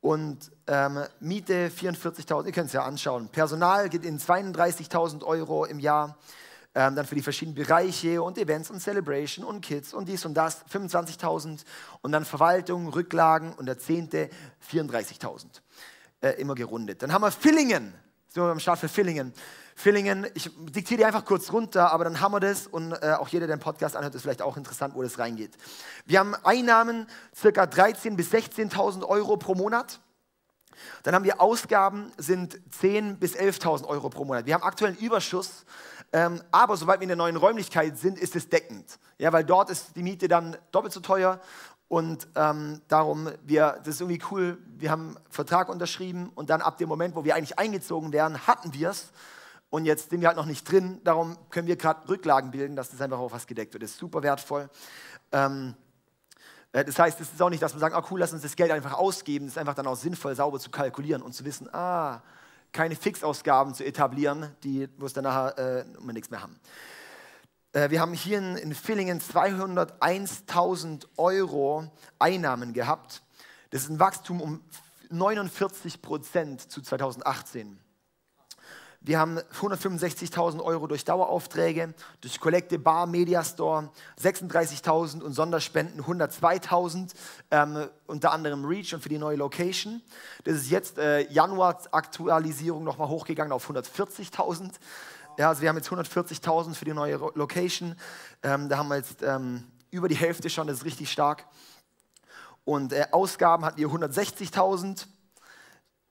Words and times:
Und 0.00 0.50
ähm, 0.66 1.00
Miete 1.18 1.68
44.000, 1.68 2.46
ihr 2.46 2.52
könnt 2.52 2.68
es 2.68 2.72
ja 2.72 2.84
anschauen. 2.84 3.28
Personal 3.28 3.88
geht 3.88 4.04
in 4.04 4.18
32.000 4.18 5.24
Euro 5.24 5.64
im 5.66 5.78
Jahr 5.78 6.16
ähm, 6.74 6.94
dann 6.94 7.04
für 7.04 7.16
die 7.16 7.22
verschiedenen 7.22 7.56
Bereiche 7.56 8.22
und 8.22 8.38
Events 8.38 8.70
und 8.70 8.80
Celebration 8.80 9.44
und 9.44 9.60
Kids 9.60 9.92
und 9.92 10.08
dies 10.08 10.24
und 10.24 10.34
das 10.34 10.64
25.000 10.66 11.64
und 12.00 12.12
dann 12.12 12.24
Verwaltung, 12.24 12.88
Rücklagen 12.88 13.52
und 13.54 13.66
der 13.66 13.78
Zehnte 13.78 14.30
34.000. 14.70 15.46
Äh, 16.22 16.40
immer 16.40 16.54
gerundet. 16.54 17.02
Dann 17.02 17.12
haben 17.12 17.22
wir 17.22 17.32
Fillingen. 17.32 17.92
So 18.28 18.44
am 18.44 18.60
Start 18.60 18.78
für 18.78 18.88
Fillingen. 18.88 19.34
Fillingen, 19.80 20.26
ich 20.34 20.50
diktiere 20.58 20.98
die 20.98 21.04
einfach 21.04 21.24
kurz 21.24 21.52
runter, 21.52 21.90
aber 21.92 22.04
dann 22.04 22.20
haben 22.20 22.32
wir 22.32 22.40
das 22.40 22.66
und 22.66 22.92
äh, 22.92 23.14
auch 23.18 23.28
jeder, 23.28 23.46
der 23.46 23.56
den 23.56 23.62
Podcast 23.62 23.96
anhört, 23.96 24.14
ist 24.14 24.22
vielleicht 24.22 24.42
auch 24.42 24.56
interessant, 24.56 24.94
wo 24.94 25.02
das 25.02 25.18
reingeht. 25.18 25.52
Wir 26.06 26.18
haben 26.18 26.34
Einnahmen 26.44 27.06
circa 27.34 27.64
13.000 27.64 28.16
bis 28.16 28.30
16.000 28.30 29.04
Euro 29.06 29.36
pro 29.36 29.54
Monat. 29.54 30.00
Dann 31.02 31.14
haben 31.14 31.24
wir 31.24 31.40
Ausgaben, 31.40 32.12
sind 32.16 32.60
10.000 32.80 33.16
bis 33.16 33.34
11.000 33.36 33.86
Euro 33.86 34.08
pro 34.10 34.24
Monat. 34.24 34.46
Wir 34.46 34.54
haben 34.54 34.62
aktuell 34.62 34.92
einen 34.92 35.00
Überschuss 35.00 35.64
ähm, 36.12 36.42
aber 36.50 36.76
sobald 36.76 37.00
wir 37.00 37.04
in 37.04 37.08
der 37.08 37.16
neuen 37.16 37.36
Räumlichkeit 37.36 37.96
sind, 37.96 38.18
ist 38.18 38.34
es 38.34 38.48
deckend. 38.48 38.98
Ja, 39.18 39.32
weil 39.32 39.44
dort 39.44 39.70
ist 39.70 39.94
die 39.94 40.02
Miete 40.02 40.26
dann 40.28 40.56
doppelt 40.72 40.92
so 40.92 41.00
teuer. 41.00 41.40
Und 41.88 42.28
ähm, 42.36 42.80
darum, 42.88 43.28
wir, 43.42 43.80
das 43.84 43.96
ist 43.96 44.00
irgendwie 44.00 44.22
cool, 44.30 44.58
wir 44.76 44.90
haben 44.90 45.16
einen 45.16 45.26
Vertrag 45.28 45.68
unterschrieben 45.68 46.30
und 46.36 46.48
dann 46.48 46.62
ab 46.62 46.78
dem 46.78 46.88
Moment, 46.88 47.16
wo 47.16 47.24
wir 47.24 47.34
eigentlich 47.34 47.58
eingezogen 47.58 48.12
wären, 48.12 48.46
hatten 48.46 48.72
wir 48.74 48.90
es. 48.90 49.10
Und 49.70 49.84
jetzt 49.84 50.10
sind 50.10 50.20
wir 50.20 50.28
halt 50.28 50.36
noch 50.36 50.46
nicht 50.46 50.70
drin. 50.70 51.00
Darum 51.04 51.38
können 51.48 51.68
wir 51.68 51.76
gerade 51.76 52.08
Rücklagen 52.08 52.50
bilden, 52.50 52.76
dass 52.76 52.90
das 52.90 53.00
einfach 53.00 53.18
auch 53.18 53.32
was 53.32 53.46
gedeckt 53.46 53.72
wird. 53.72 53.84
Das 53.84 53.92
ist 53.92 53.98
super 53.98 54.22
wertvoll. 54.22 54.68
Ähm, 55.30 55.74
äh, 56.72 56.84
das 56.84 56.98
heißt, 56.98 57.20
es 57.20 57.32
ist 57.32 57.40
auch 57.40 57.50
nicht, 57.50 57.62
dass 57.62 57.72
wir 57.74 57.78
sagen, 57.78 57.94
ah 57.94 58.04
cool, 58.10 58.18
lass 58.20 58.32
uns 58.32 58.42
das 58.42 58.56
Geld 58.56 58.72
einfach 58.72 58.94
ausgeben. 58.94 59.46
Es 59.46 59.52
ist 59.52 59.58
einfach 59.58 59.74
dann 59.74 59.86
auch 59.86 59.96
sinnvoll, 59.96 60.34
sauber 60.34 60.58
zu 60.58 60.70
kalkulieren 60.70 61.22
und 61.22 61.34
zu 61.34 61.44
wissen, 61.44 61.72
ah, 61.72 62.20
keine 62.72 62.96
Fixausgaben 62.96 63.74
zu 63.74 63.84
etablieren, 63.84 64.54
die, 64.62 64.88
wo 64.98 65.06
es 65.06 65.12
dann 65.12 65.24
nachher 65.24 65.58
äh, 65.58 65.84
nichts 66.12 66.30
mehr 66.30 66.42
haben. 66.42 66.58
Äh, 67.72 67.90
wir 67.90 68.00
haben 68.00 68.12
hier 68.12 68.38
in, 68.38 68.56
in 68.56 68.74
Villingen 68.74 69.20
201.000 69.20 71.06
Euro 71.16 71.90
Einnahmen 72.18 72.72
gehabt. 72.72 73.22
Das 73.70 73.82
ist 73.82 73.90
ein 73.90 74.00
Wachstum 74.00 74.40
um 74.40 74.64
49 75.10 76.02
Prozent 76.02 76.70
zu 76.70 76.82
2018. 76.82 77.78
Wir 79.02 79.18
haben 79.18 79.38
165.000 79.38 80.62
Euro 80.62 80.86
durch 80.86 81.06
Daueraufträge, 81.06 81.94
durch 82.20 82.38
Kollekte 82.38 82.78
Bar, 82.78 83.06
Media 83.06 83.42
Store, 83.42 83.88
36.000 84.20 85.22
und 85.22 85.32
Sonderspenden 85.32 86.04
102.000, 86.04 87.14
ähm, 87.50 87.88
unter 88.06 88.30
anderem 88.32 88.66
Reach 88.66 88.92
und 88.92 89.02
für 89.02 89.08
die 89.08 89.16
neue 89.16 89.38
Location. 89.38 90.02
Das 90.44 90.56
ist 90.56 90.70
jetzt 90.70 90.98
äh, 90.98 91.22
Januar-Aktualisierung 91.32 92.84
nochmal 92.84 93.08
hochgegangen 93.08 93.54
auf 93.54 93.70
140.000. 93.70 94.72
Ja, 95.38 95.48
also 95.48 95.62
wir 95.62 95.70
haben 95.70 95.76
jetzt 95.76 95.88
140.000 95.88 96.74
für 96.74 96.84
die 96.84 96.92
neue 96.92 97.16
Location. 97.16 97.96
Ähm, 98.42 98.68
da 98.68 98.76
haben 98.76 98.88
wir 98.88 98.96
jetzt 98.96 99.22
ähm, 99.22 99.64
über 99.90 100.08
die 100.08 100.16
Hälfte 100.16 100.50
schon, 100.50 100.66
das 100.66 100.78
ist 100.78 100.84
richtig 100.84 101.10
stark. 101.10 101.46
Und 102.66 102.92
äh, 102.92 103.06
Ausgaben 103.12 103.64
hatten 103.64 103.78
wir 103.78 103.88
160.000. 103.88 105.06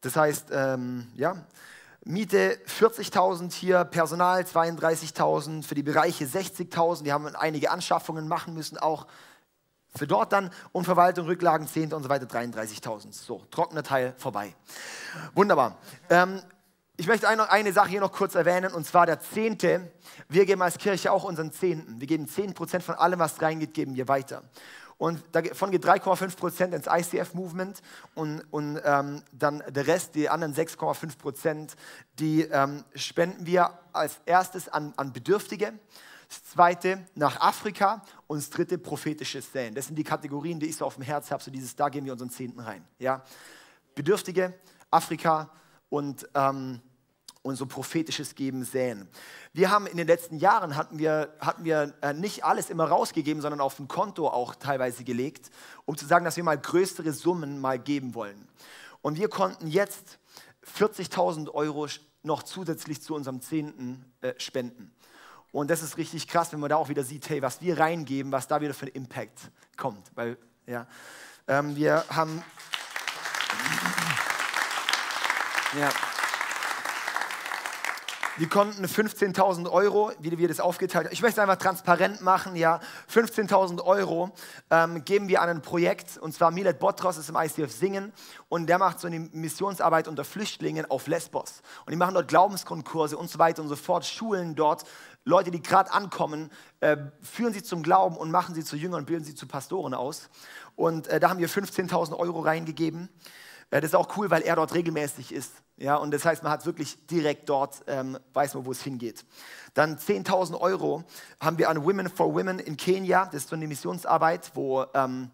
Das 0.02 0.16
heißt, 0.16 0.48
ähm, 0.52 1.08
ja, 1.14 1.46
Miete 2.10 2.57
40.000 2.66 3.53
hier, 3.53 3.84
Personal 3.84 4.41
32.000, 4.41 5.64
für 5.64 5.76
die 5.76 5.84
Bereiche 5.84 6.26
60.000. 6.26 7.03
Wir 7.03 7.14
haben 7.14 7.28
einige 7.36 7.70
Anschaffungen 7.70 8.28
machen 8.28 8.55
müssen, 8.55 8.80
auch 8.80 9.05
für 9.93 10.07
dort 10.07 10.34
dann 10.34 10.49
und 10.72 10.86
Verwaltung, 10.86 11.28
Rücklagen, 11.28 11.68
Zehnte 11.68 11.95
und 11.95 12.01
so 12.01 12.10
weiter 12.10 12.26
33.000. 12.26 13.14
So, 13.14 13.43
trockener 13.51 13.84
Teil 13.84 14.16
vorbei. 14.18 14.55
Wunderbar. 15.36 15.78
Ähm, 16.10 16.41
ich 16.97 17.05
möchte 17.05 17.28
eine, 17.28 17.51
eine 17.51 17.74
Sache 17.74 17.89
hier 17.89 18.01
noch 18.01 18.12
kurz 18.12 18.34
erwähnen 18.34 18.74
und 18.74 18.88
zwar 18.88 19.05
der 19.05 19.20
Zehnte. 19.20 19.91
Wir 20.28 20.47
geben 20.47 20.64
als 20.64 20.80
Kirche 20.80 21.12
auch 21.12 21.26
unseren 21.26 21.51
Zehnten. 21.51 22.01
Wir 22.01 22.07
geben 22.07 22.26
10% 22.26 22.82
von 22.82 22.95
allem, 22.95 23.20
was 23.20 23.39
reingeht, 23.39 23.76
geben 23.76 23.95
wir 23.95 24.07
weiter. 24.07 24.41
Und 25.00 25.24
davon 25.32 25.72
geht 25.72 25.86
3,5 25.86 26.36
Prozent 26.36 26.74
ins 26.74 26.86
ICF-Movement 26.86 27.82
und, 28.16 28.41
und 28.52 28.82
ähm, 28.84 29.24
dann 29.32 29.64
der 29.70 29.88
Rest, 29.88 30.14
die 30.14 30.28
anderen 30.28 30.54
6,5 30.54 31.18
Prozent, 31.18 31.76
die 32.20 32.41
ähm, 32.41 32.84
spenden 32.93 33.45
wir 33.45 33.80
als 33.93 34.20
erstes 34.26 34.68
an, 34.68 34.93
an 34.97 35.14
Bedürftige. 35.14 35.72
Das 36.28 36.43
zweite 36.43 37.06
nach 37.16 37.39
Afrika 37.39 38.04
und 38.28 38.39
das 38.39 38.50
dritte 38.50 38.78
prophetisches 38.78 39.54
Säen. 39.54 39.74
Das 39.74 39.88
sind 39.88 39.95
die 39.95 40.04
Kategorien, 40.04 40.60
die 40.60 40.68
ich 40.68 40.76
so 40.76 40.86
auf 40.86 40.95
dem 40.95 41.04
Herz 41.04 41.32
habe. 41.32 41.41
So 41.41 41.50
dieses, 41.50 41.78
da 41.78 41.88
gehen 41.88 42.04
wir 42.04 42.12
unseren 42.12 42.30
Zehnten 42.30 42.60
rein. 42.60 42.86
Ja? 43.00 43.24
Bedürftige, 43.95 44.54
Afrika 44.91 45.50
und, 45.88 46.28
ähm, 46.36 46.82
und 47.50 47.56
so 47.56 47.66
prophetisches 47.66 48.36
Geben 48.36 48.64
säen. 48.64 49.08
Wir 49.54 49.70
haben 49.70 49.88
in 49.88 49.97
den 49.97 50.08
letzten 50.08 50.38
Jahren 50.38 50.76
hatten 50.76 51.00
wir, 51.00 51.34
hatten 51.39 51.64
wir 51.66 51.93
äh, 52.02 52.14
nicht 52.14 52.45
alles 52.45 52.70
immer 52.70 52.86
rausgegeben, 52.86 53.41
sondern 53.41 53.62
auf 53.62 53.80
ein 53.80 53.88
Konto 53.88 54.28
auch 54.28 54.56
teilweise 54.56 55.04
gelegt, 55.04 55.50
um 55.86 55.97
zu 55.97 56.06
sagen, 56.06 56.26
dass 56.26 56.38
wir 56.38 56.43
mal 56.43 56.58
größere 56.58 57.12
Summen 57.12 57.60
mal 57.60 57.80
geben 57.80 58.16
wollen. 58.16 58.47
Und 59.02 59.18
wir 59.18 59.30
konnten 59.30 59.68
jetzt 59.68 60.20
40.000 60.78 61.50
Euro 61.50 61.88
noch 62.24 62.43
zusätzlich 62.43 63.02
zu 63.02 63.16
unserem 63.16 63.41
Zehnten 63.41 64.06
äh, 64.22 64.34
spenden. 64.38 64.93
Und 65.52 65.72
das 65.72 65.82
ist 65.82 65.97
richtig 65.97 66.28
krass, 66.28 66.52
wenn 66.52 66.60
man 66.60 66.70
da 66.70 66.76
auch 66.76 66.89
wieder 66.89 67.04
sieht, 67.04 67.28
hey, 67.30 67.41
was 67.41 67.62
wir 67.62 67.80
reingeben, 67.80 68.32
was 68.32 68.47
da 68.47 68.62
wieder 68.62 68.74
für 68.74 68.86
ein 68.86 68.91
Impact 68.91 69.52
kommt. 69.78 70.12
Weil, 70.16 70.38
ja, 70.68 70.86
ähm, 71.47 71.76
wir 71.76 72.06
haben. 72.10 72.43
Ja. 75.78 75.89
Wir 78.40 78.48
konnten 78.48 78.86
15.000 78.86 79.70
Euro, 79.70 80.14
wie 80.22 80.38
wir 80.38 80.48
das 80.48 80.62
aufgeteilt 80.62 81.08
haben, 81.08 81.14
ich 81.14 81.22
möchte 81.22 81.42
es 81.42 81.44
einfach 81.44 81.62
transparent 81.62 82.22
machen, 82.22 82.56
ja, 82.56 82.80
15.000 83.14 83.84
Euro 83.84 84.32
ähm, 84.70 85.04
geben 85.04 85.28
wir 85.28 85.42
an 85.42 85.50
ein 85.50 85.62
Projekt, 85.62 86.18
und 86.18 86.34
zwar 86.34 86.50
Milet 86.50 86.80
Botros 86.80 87.18
ist 87.18 87.28
im 87.28 87.36
ICF 87.36 87.70
Singen 87.70 88.14
und 88.48 88.68
der 88.68 88.78
macht 88.78 89.02
so 89.02 89.08
eine 89.08 89.20
Missionsarbeit 89.20 90.08
unter 90.08 90.24
Flüchtlingen 90.24 90.90
auf 90.90 91.08
Lesbos. 91.08 91.62
Und 91.86 91.92
die 91.92 91.98
machen 91.98 92.14
dort 92.14 92.30
Glaubenskonkurse 92.30 93.18
und 93.18 93.30
so 93.30 93.40
weiter 93.40 93.62
und 93.62 93.68
so 93.68 93.76
fort, 93.76 94.06
Schulen 94.06 94.56
dort, 94.56 94.86
Leute, 95.26 95.52
die 95.52 95.62
gerade 95.62 95.92
ankommen, 95.92 96.50
äh, 96.80 96.96
führen 97.22 97.52
sie 97.52 97.62
zum 97.62 97.84
Glauben 97.84 98.16
und 98.16 98.32
machen 98.32 98.56
sie 98.56 98.64
zu 98.64 98.78
Jüngern, 98.78 99.04
bilden 99.04 99.26
sie 99.26 99.36
zu 99.36 99.48
Pastoren 99.48 99.94
aus. 99.94 100.30
Und 100.78 101.08
äh, 101.08 101.20
da 101.20 101.28
haben 101.28 101.40
wir 101.40 101.50
15.000 101.50 102.16
Euro 102.18 102.40
reingegeben. 102.40 103.10
Äh, 103.70 103.82
das 103.82 103.90
ist 103.90 103.96
auch 103.96 104.16
cool, 104.16 104.32
weil 104.32 104.44
er 104.44 104.56
dort 104.56 104.74
regelmäßig 104.74 105.34
ist. 105.34 105.52
Ja, 105.80 105.96
und 105.96 106.12
das 106.12 106.26
heißt, 106.26 106.44
man 106.44 106.52
hat 106.52 106.66
wirklich 106.66 107.08
direkt 107.08 107.48
dort, 107.48 107.84
ähm, 107.88 108.20
weiß 108.34 108.54
man, 108.56 108.66
wo 108.66 108.72
es 108.72 108.84
hingeht. 108.84 109.26
Dann 109.74 109.98
10.000 109.98 110.60
Euro 110.60 111.06
haben 111.40 111.58
wir 111.58 111.70
an 111.70 111.86
Women 111.86 112.10
for 112.10 112.34
Women 112.36 112.60
in 112.60 112.76
Kenia. 112.76 113.26
Das 113.26 113.44
ist 113.44 113.50
so 113.50 113.56
eine 113.56 113.66
Missionsarbeit, 113.66 114.52
wo 114.56 114.86
ähm, 114.94 115.32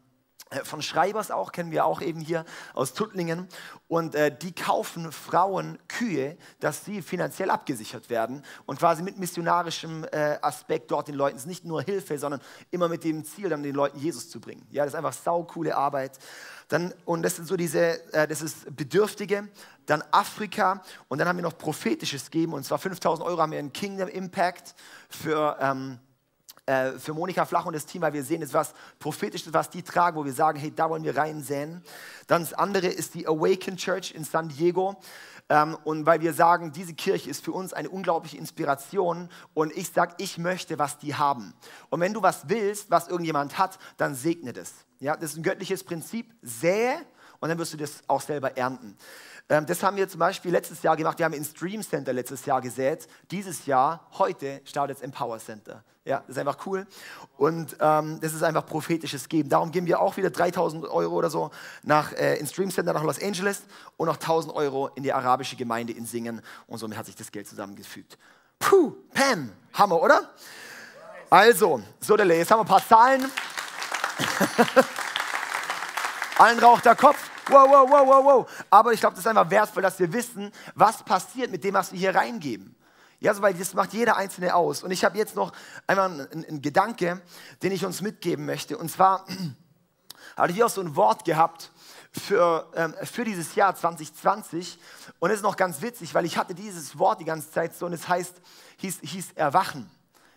äh, 0.51 0.63
von 0.63 0.83
Schreibers 0.83 1.31
auch, 1.31 1.51
kennen 1.51 1.71
wir 1.71 1.85
auch 1.85 1.99
eben 1.99 2.19
hier 2.19 2.45
aus 2.75 2.93
Tuttlingen. 2.93 3.47
Und 3.87 4.13
äh, 4.13 4.35
die 4.35 4.53
kaufen 4.53 5.11
Frauen 5.11 5.79
Kühe, 5.87 6.37
dass 6.59 6.85
sie 6.85 7.01
finanziell 7.01 7.49
abgesichert 7.49 8.11
werden 8.11 8.43
und 8.67 8.77
quasi 8.77 9.01
mit 9.01 9.17
missionarischem 9.17 10.05
äh, 10.11 10.37
Aspekt 10.43 10.91
dort 10.91 11.07
den 11.07 11.15
Leuten, 11.15 11.37
es 11.37 11.43
ist 11.43 11.47
nicht 11.47 11.65
nur 11.65 11.81
Hilfe, 11.81 12.19
sondern 12.19 12.41
immer 12.69 12.87
mit 12.87 13.03
dem 13.03 13.25
Ziel, 13.25 13.49
dann 13.49 13.63
den 13.63 13.73
Leuten 13.75 13.97
Jesus 13.97 14.29
zu 14.29 14.39
bringen. 14.39 14.67
Ja, 14.69 14.83
das 14.83 14.93
ist 14.93 14.97
einfach 14.97 15.13
saukoole 15.13 15.75
Arbeit. 15.75 16.19
Dann, 16.67 16.93
und 17.05 17.21
das 17.23 17.35
sind 17.35 17.47
so 17.47 17.55
diese, 17.55 18.13
äh, 18.13 18.27
das 18.27 18.41
ist 18.41 18.75
Bedürftige, 18.75 19.47
dann 19.85 20.03
Afrika 20.11 20.81
und 21.07 21.19
dann 21.19 21.27
haben 21.27 21.37
wir 21.37 21.43
noch 21.43 21.57
prophetisches 21.57 22.31
geben 22.31 22.53
und 22.53 22.63
zwar 22.63 22.79
5000 22.79 23.27
Euro 23.27 23.41
haben 23.41 23.51
wir 23.51 23.59
in 23.59 23.71
Kingdom 23.71 24.09
Impact 24.09 24.73
für, 25.09 25.57
ähm, 25.59 25.99
äh, 26.65 26.93
für 26.93 27.13
Monika 27.13 27.45
Flach 27.45 27.65
und 27.65 27.73
das 27.73 27.85
Team, 27.85 28.01
weil 28.01 28.13
wir 28.13 28.23
sehen, 28.23 28.41
es 28.41 28.53
was 28.53 28.73
prophetisches, 28.97 29.53
was 29.53 29.69
die 29.69 29.83
tragen, 29.83 30.17
wo 30.17 30.25
wir 30.25 30.33
sagen, 30.33 30.59
hey, 30.59 30.73
da 30.75 30.89
wollen 30.89 31.03
wir 31.03 31.15
reinsäen. 31.15 31.83
Dann 32.25 32.41
das 32.41 32.53
andere 32.53 32.87
ist 32.87 33.13
die 33.13 33.27
Awaken 33.27 33.77
Church 33.77 34.13
in 34.15 34.23
San 34.23 34.49
Diego. 34.49 34.95
Ähm, 35.47 35.77
und 35.83 36.07
weil 36.07 36.21
wir 36.21 36.33
sagen, 36.33 36.71
diese 36.71 36.95
Kirche 36.95 37.29
ist 37.29 37.43
für 37.43 37.51
uns 37.51 37.71
eine 37.71 37.89
unglaubliche 37.89 38.37
Inspiration 38.37 39.29
und 39.53 39.71
ich 39.77 39.91
sage, 39.91 40.15
ich 40.17 40.39
möchte, 40.39 40.79
was 40.79 40.97
die 40.97 41.13
haben. 41.13 41.53
Und 41.91 41.99
wenn 41.99 42.13
du 42.13 42.23
was 42.23 42.49
willst, 42.49 42.89
was 42.89 43.07
irgendjemand 43.07 43.59
hat, 43.59 43.77
dann 43.97 44.15
segne 44.15 44.53
das. 44.53 44.84
Ja, 45.05 45.15
das 45.15 45.33
ist 45.33 45.37
ein 45.37 45.43
göttliches 45.43 45.83
Prinzip. 45.83 46.33
Sähe 46.41 46.95
und 47.39 47.49
dann 47.49 47.59
wirst 47.59 47.73
du 47.73 47.77
das 47.77 48.01
auch 48.07 48.21
selber 48.21 48.57
ernten. 48.57 48.97
Ähm, 49.47 49.67
das 49.67 49.83
haben 49.83 49.97
wir 49.97 50.09
zum 50.09 50.17
Beispiel 50.17 50.51
letztes 50.51 50.81
Jahr 50.81 50.97
gemacht. 50.97 51.19
Wir 51.19 51.25
haben 51.25 51.33
in 51.33 51.45
Stream 51.45 51.83
Center 51.83 52.11
letztes 52.11 52.43
Jahr 52.47 52.59
gesät. 52.59 53.07
Dieses 53.29 53.67
Jahr, 53.67 54.07
heute, 54.17 54.61
startet 54.65 54.97
es 54.97 55.03
im 55.03 55.11
Power 55.11 55.37
Center. 55.37 55.83
Ja, 56.05 56.21
das 56.21 56.29
ist 56.29 56.39
einfach 56.39 56.57
cool. 56.65 56.87
Und 57.37 57.77
ähm, 57.81 58.19
das 58.19 58.33
ist 58.33 58.41
einfach 58.41 58.65
prophetisches 58.65 59.29
Geben. 59.29 59.47
Darum 59.47 59.71
geben 59.71 59.85
wir 59.85 59.99
auch 59.99 60.17
wieder 60.17 60.31
3000 60.31 60.85
Euro 60.85 61.13
oder 61.13 61.29
so 61.29 61.51
nach, 61.83 62.11
äh, 62.13 62.39
in 62.39 62.47
Stream 62.47 62.71
Center 62.71 62.91
nach 62.91 63.03
Los 63.03 63.21
Angeles 63.21 63.61
und 63.97 64.07
noch 64.07 64.15
1000 64.15 64.55
Euro 64.55 64.87
in 64.95 65.03
die 65.03 65.13
arabische 65.13 65.55
Gemeinde 65.55 65.93
in 65.93 66.07
Singen. 66.07 66.41
Und 66.65 66.79
somit 66.79 66.97
hat 66.97 67.05
sich 67.05 67.15
das 67.15 67.31
Geld 67.31 67.47
zusammengefügt. 67.47 68.17
Puh, 68.57 68.95
Pam, 69.13 69.51
Hammer, 69.73 70.01
oder? 70.01 70.31
Also, 71.29 71.83
so 71.99 72.17
der 72.17 72.25
jetzt 72.25 72.49
haben 72.49 72.57
wir 72.57 72.63
ein 72.63 72.67
paar 72.67 72.87
Zahlen. 72.87 73.29
Allen 76.37 76.59
raucht 76.59 76.85
der 76.85 76.95
Kopf. 76.95 77.17
Wow, 77.47 77.69
wow, 77.69 77.89
wow, 77.89 78.07
wow, 78.07 78.25
wow. 78.25 78.49
Aber 78.69 78.93
ich 78.93 78.99
glaube, 78.99 79.15
das 79.15 79.25
ist 79.25 79.27
einfach 79.27 79.49
wertvoll, 79.49 79.83
dass 79.83 79.99
wir 79.99 80.11
wissen, 80.11 80.51
was 80.73 81.03
passiert 81.03 81.51
mit 81.51 81.63
dem, 81.63 81.75
was 81.75 81.91
wir 81.91 81.99
hier 81.99 82.15
reingeben. 82.15 82.75
Ja, 83.19 83.33
so, 83.33 83.41
weil 83.41 83.53
das 83.53 83.73
macht 83.73 83.93
jeder 83.93 84.17
Einzelne 84.17 84.55
aus. 84.55 84.83
Und 84.83 84.91
ich 84.91 85.05
habe 85.05 85.17
jetzt 85.17 85.35
noch 85.35 85.53
einmal 85.87 86.11
einen, 86.11 86.45
einen, 86.45 86.61
Gedanke, 86.61 87.21
den 87.63 87.71
ich 87.71 87.85
uns 87.85 88.01
mitgeben 88.01 88.45
möchte. 88.45 88.77
Und 88.77 88.89
zwar 88.89 89.25
hatte 90.37 90.53
ich 90.53 90.63
auch 90.63 90.69
so 90.69 90.81
ein 90.81 90.95
Wort 90.95 91.23
gehabt 91.23 91.71
für, 92.11 92.69
ähm, 92.75 92.93
für 93.03 93.23
dieses 93.23 93.55
Jahr 93.55 93.75
2020. 93.75 94.79
Und 95.19 95.29
es 95.29 95.37
ist 95.37 95.43
noch 95.43 95.55
ganz 95.55 95.81
witzig, 95.81 96.13
weil 96.13 96.25
ich 96.25 96.37
hatte 96.37 96.55
dieses 96.55 96.99
Wort 96.99 97.21
die 97.21 97.25
ganze 97.25 97.51
Zeit 97.51 97.75
so 97.75 97.85
und 97.85 97.93
es 97.93 98.07
heißt, 98.07 98.33
hieß, 98.77 98.99
hieß 99.01 99.31
Erwachen 99.35 99.89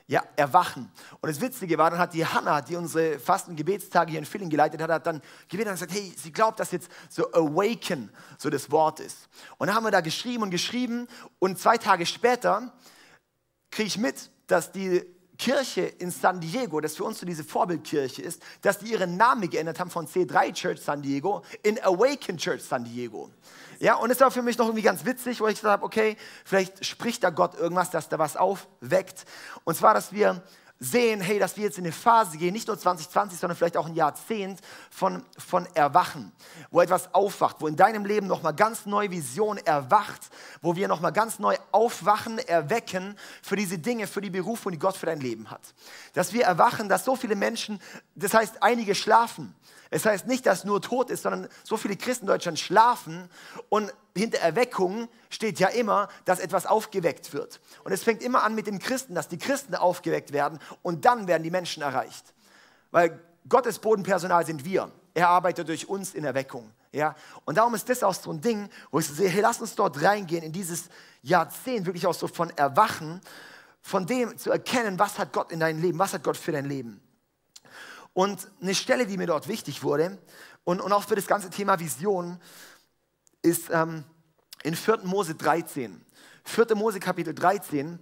ja, 0.08 0.24
erwachen. 0.36 0.90
Und 1.20 1.28
das 1.28 1.38
Witzige 1.40 1.76
war, 1.76 1.90
dann 1.90 1.98
hat 1.98 2.14
die 2.14 2.24
Hannah, 2.24 2.62
die 2.62 2.76
unsere 2.76 3.18
Fasten- 3.18 3.50
und 3.50 3.56
Gebetstage 3.56 4.10
hier 4.10 4.18
in 4.18 4.24
Filling 4.24 4.48
geleitet 4.48 4.80
hat, 4.80 4.90
hat 4.90 5.06
dann 5.06 5.20
gebetet 5.48 5.68
und 5.68 5.74
gesagt, 5.74 5.92
hey, 5.92 6.12
sie 6.16 6.32
glaubt, 6.32 6.58
dass 6.58 6.72
jetzt 6.72 6.90
so 7.10 7.30
awaken 7.30 8.10
so 8.38 8.48
das 8.48 8.70
Wort 8.70 9.00
ist. 9.00 9.28
Und 9.58 9.66
dann 9.66 9.76
haben 9.76 9.84
wir 9.84 9.90
da 9.90 10.00
geschrieben 10.00 10.44
und 10.44 10.50
geschrieben 10.50 11.06
und 11.38 11.58
zwei 11.58 11.76
Tage 11.76 12.06
später 12.06 12.72
kriege 13.70 13.86
ich 13.86 13.98
mit, 13.98 14.30
dass 14.46 14.72
die 14.72 15.04
Kirche 15.38 15.82
in 15.82 16.10
San 16.10 16.40
Diego, 16.40 16.80
das 16.80 16.96
für 16.96 17.04
uns 17.04 17.20
so 17.20 17.26
diese 17.26 17.44
Vorbildkirche 17.44 18.22
ist, 18.22 18.42
dass 18.60 18.80
die 18.80 18.92
ihren 18.92 19.16
Namen 19.16 19.48
geändert 19.48 19.78
haben 19.78 19.90
von 19.90 20.06
C3 20.06 20.52
Church 20.52 20.80
San 20.80 21.00
Diego 21.00 21.42
in 21.62 21.80
Awaken 21.80 22.36
Church 22.36 22.62
San 22.62 22.84
Diego. 22.84 23.30
Ja, 23.78 23.94
und 23.94 24.10
es 24.10 24.20
war 24.20 24.32
für 24.32 24.42
mich 24.42 24.58
noch 24.58 24.66
irgendwie 24.66 24.82
ganz 24.82 25.04
witzig, 25.04 25.40
wo 25.40 25.46
ich 25.46 25.54
gesagt 25.54 25.72
habe, 25.72 25.84
okay, 25.84 26.16
vielleicht 26.44 26.84
spricht 26.84 27.22
da 27.22 27.30
Gott 27.30 27.54
irgendwas, 27.56 27.90
dass 27.90 28.08
da 28.08 28.18
was 28.18 28.36
aufweckt. 28.36 29.24
Und 29.62 29.76
zwar, 29.76 29.94
dass 29.94 30.12
wir 30.12 30.42
sehen, 30.80 31.20
hey, 31.20 31.38
dass 31.38 31.56
wir 31.56 31.64
jetzt 31.64 31.78
in 31.78 31.84
eine 31.84 31.92
Phase 31.92 32.38
gehen, 32.38 32.52
nicht 32.52 32.68
nur 32.68 32.78
2020, 32.78 33.38
sondern 33.38 33.56
vielleicht 33.56 33.76
auch 33.76 33.86
ein 33.86 33.94
Jahrzehnt 33.94 34.60
von, 34.90 35.24
von 35.36 35.66
Erwachen, 35.74 36.32
wo 36.70 36.80
etwas 36.80 37.12
aufwacht, 37.14 37.56
wo 37.60 37.66
in 37.66 37.76
deinem 37.76 38.04
Leben 38.04 38.28
nochmal 38.28 38.54
ganz 38.54 38.86
neue 38.86 39.10
Vision 39.10 39.58
erwacht, 39.58 40.30
wo 40.62 40.76
wir 40.76 40.86
nochmal 40.86 41.12
ganz 41.12 41.38
neu 41.38 41.56
aufwachen, 41.72 42.38
erwecken 42.38 43.16
für 43.42 43.56
diese 43.56 43.78
Dinge, 43.78 44.06
für 44.06 44.20
die 44.20 44.30
Berufung, 44.30 44.70
die 44.72 44.78
Gott 44.78 44.96
für 44.96 45.06
dein 45.06 45.20
Leben 45.20 45.50
hat. 45.50 45.74
Dass 46.14 46.32
wir 46.32 46.44
erwachen, 46.44 46.88
dass 46.88 47.04
so 47.04 47.16
viele 47.16 47.34
Menschen, 47.34 47.80
das 48.14 48.34
heißt, 48.34 48.62
einige 48.62 48.94
schlafen, 48.94 49.54
es 49.90 50.04
heißt 50.04 50.26
nicht, 50.26 50.46
dass 50.46 50.64
nur 50.64 50.82
Tod 50.82 51.10
ist, 51.10 51.22
sondern 51.22 51.48
so 51.64 51.76
viele 51.76 51.96
Christen 51.96 52.24
in 52.24 52.28
Deutschland 52.28 52.58
schlafen 52.58 53.30
und 53.68 53.92
hinter 54.14 54.38
Erweckung 54.38 55.08
steht 55.30 55.58
ja 55.60 55.68
immer, 55.68 56.08
dass 56.24 56.40
etwas 56.40 56.66
aufgeweckt 56.66 57.32
wird. 57.32 57.60
Und 57.84 57.92
es 57.92 58.02
fängt 58.02 58.22
immer 58.22 58.42
an 58.42 58.54
mit 58.54 58.66
dem 58.66 58.78
Christen, 58.78 59.14
dass 59.14 59.28
die 59.28 59.38
Christen 59.38 59.74
aufgeweckt 59.74 60.32
werden 60.32 60.58
und 60.82 61.04
dann 61.04 61.26
werden 61.26 61.42
die 61.42 61.50
Menschen 61.50 61.82
erreicht. 61.82 62.34
Weil 62.90 63.18
Gottes 63.48 63.78
Bodenpersonal 63.78 64.44
sind 64.44 64.64
wir. 64.64 64.90
Er 65.14 65.28
arbeitet 65.28 65.68
durch 65.68 65.88
uns 65.88 66.14
in 66.14 66.24
Erweckung. 66.24 66.70
Ja? 66.92 67.14
Und 67.44 67.56
darum 67.56 67.74
ist 67.74 67.88
das 67.88 68.02
auch 68.02 68.14
so 68.14 68.30
ein 68.30 68.40
Ding, 68.40 68.68
wo 68.90 68.98
ich 68.98 69.08
sehe, 69.08 69.28
hey, 69.28 69.40
lass 69.40 69.60
uns 69.60 69.74
dort 69.74 70.02
reingehen 70.02 70.42
in 70.42 70.52
dieses 70.52 70.88
Jahrzehnt, 71.22 71.86
wirklich 71.86 72.06
auch 72.06 72.14
so 72.14 72.28
von 72.28 72.50
Erwachen, 72.50 73.20
von 73.80 74.06
dem 74.06 74.36
zu 74.36 74.50
erkennen, 74.50 74.98
was 74.98 75.18
hat 75.18 75.32
Gott 75.32 75.50
in 75.50 75.60
deinem 75.60 75.80
Leben, 75.80 75.98
was 75.98 76.12
hat 76.12 76.22
Gott 76.22 76.36
für 76.36 76.52
dein 76.52 76.66
Leben. 76.66 77.00
Und 78.18 78.50
eine 78.60 78.74
Stelle, 78.74 79.06
die 79.06 79.16
mir 79.16 79.28
dort 79.28 79.46
wichtig 79.46 79.84
wurde 79.84 80.18
und, 80.64 80.80
und 80.80 80.92
auch 80.92 81.04
für 81.04 81.14
das 81.14 81.28
ganze 81.28 81.50
Thema 81.50 81.78
Vision, 81.78 82.40
ist 83.42 83.70
ähm, 83.70 84.02
in 84.64 84.74
4. 84.74 85.02
Mose 85.04 85.36
13. 85.36 86.04
4. 86.42 86.74
Mose 86.74 86.98
Kapitel 86.98 87.32
13. 87.32 88.00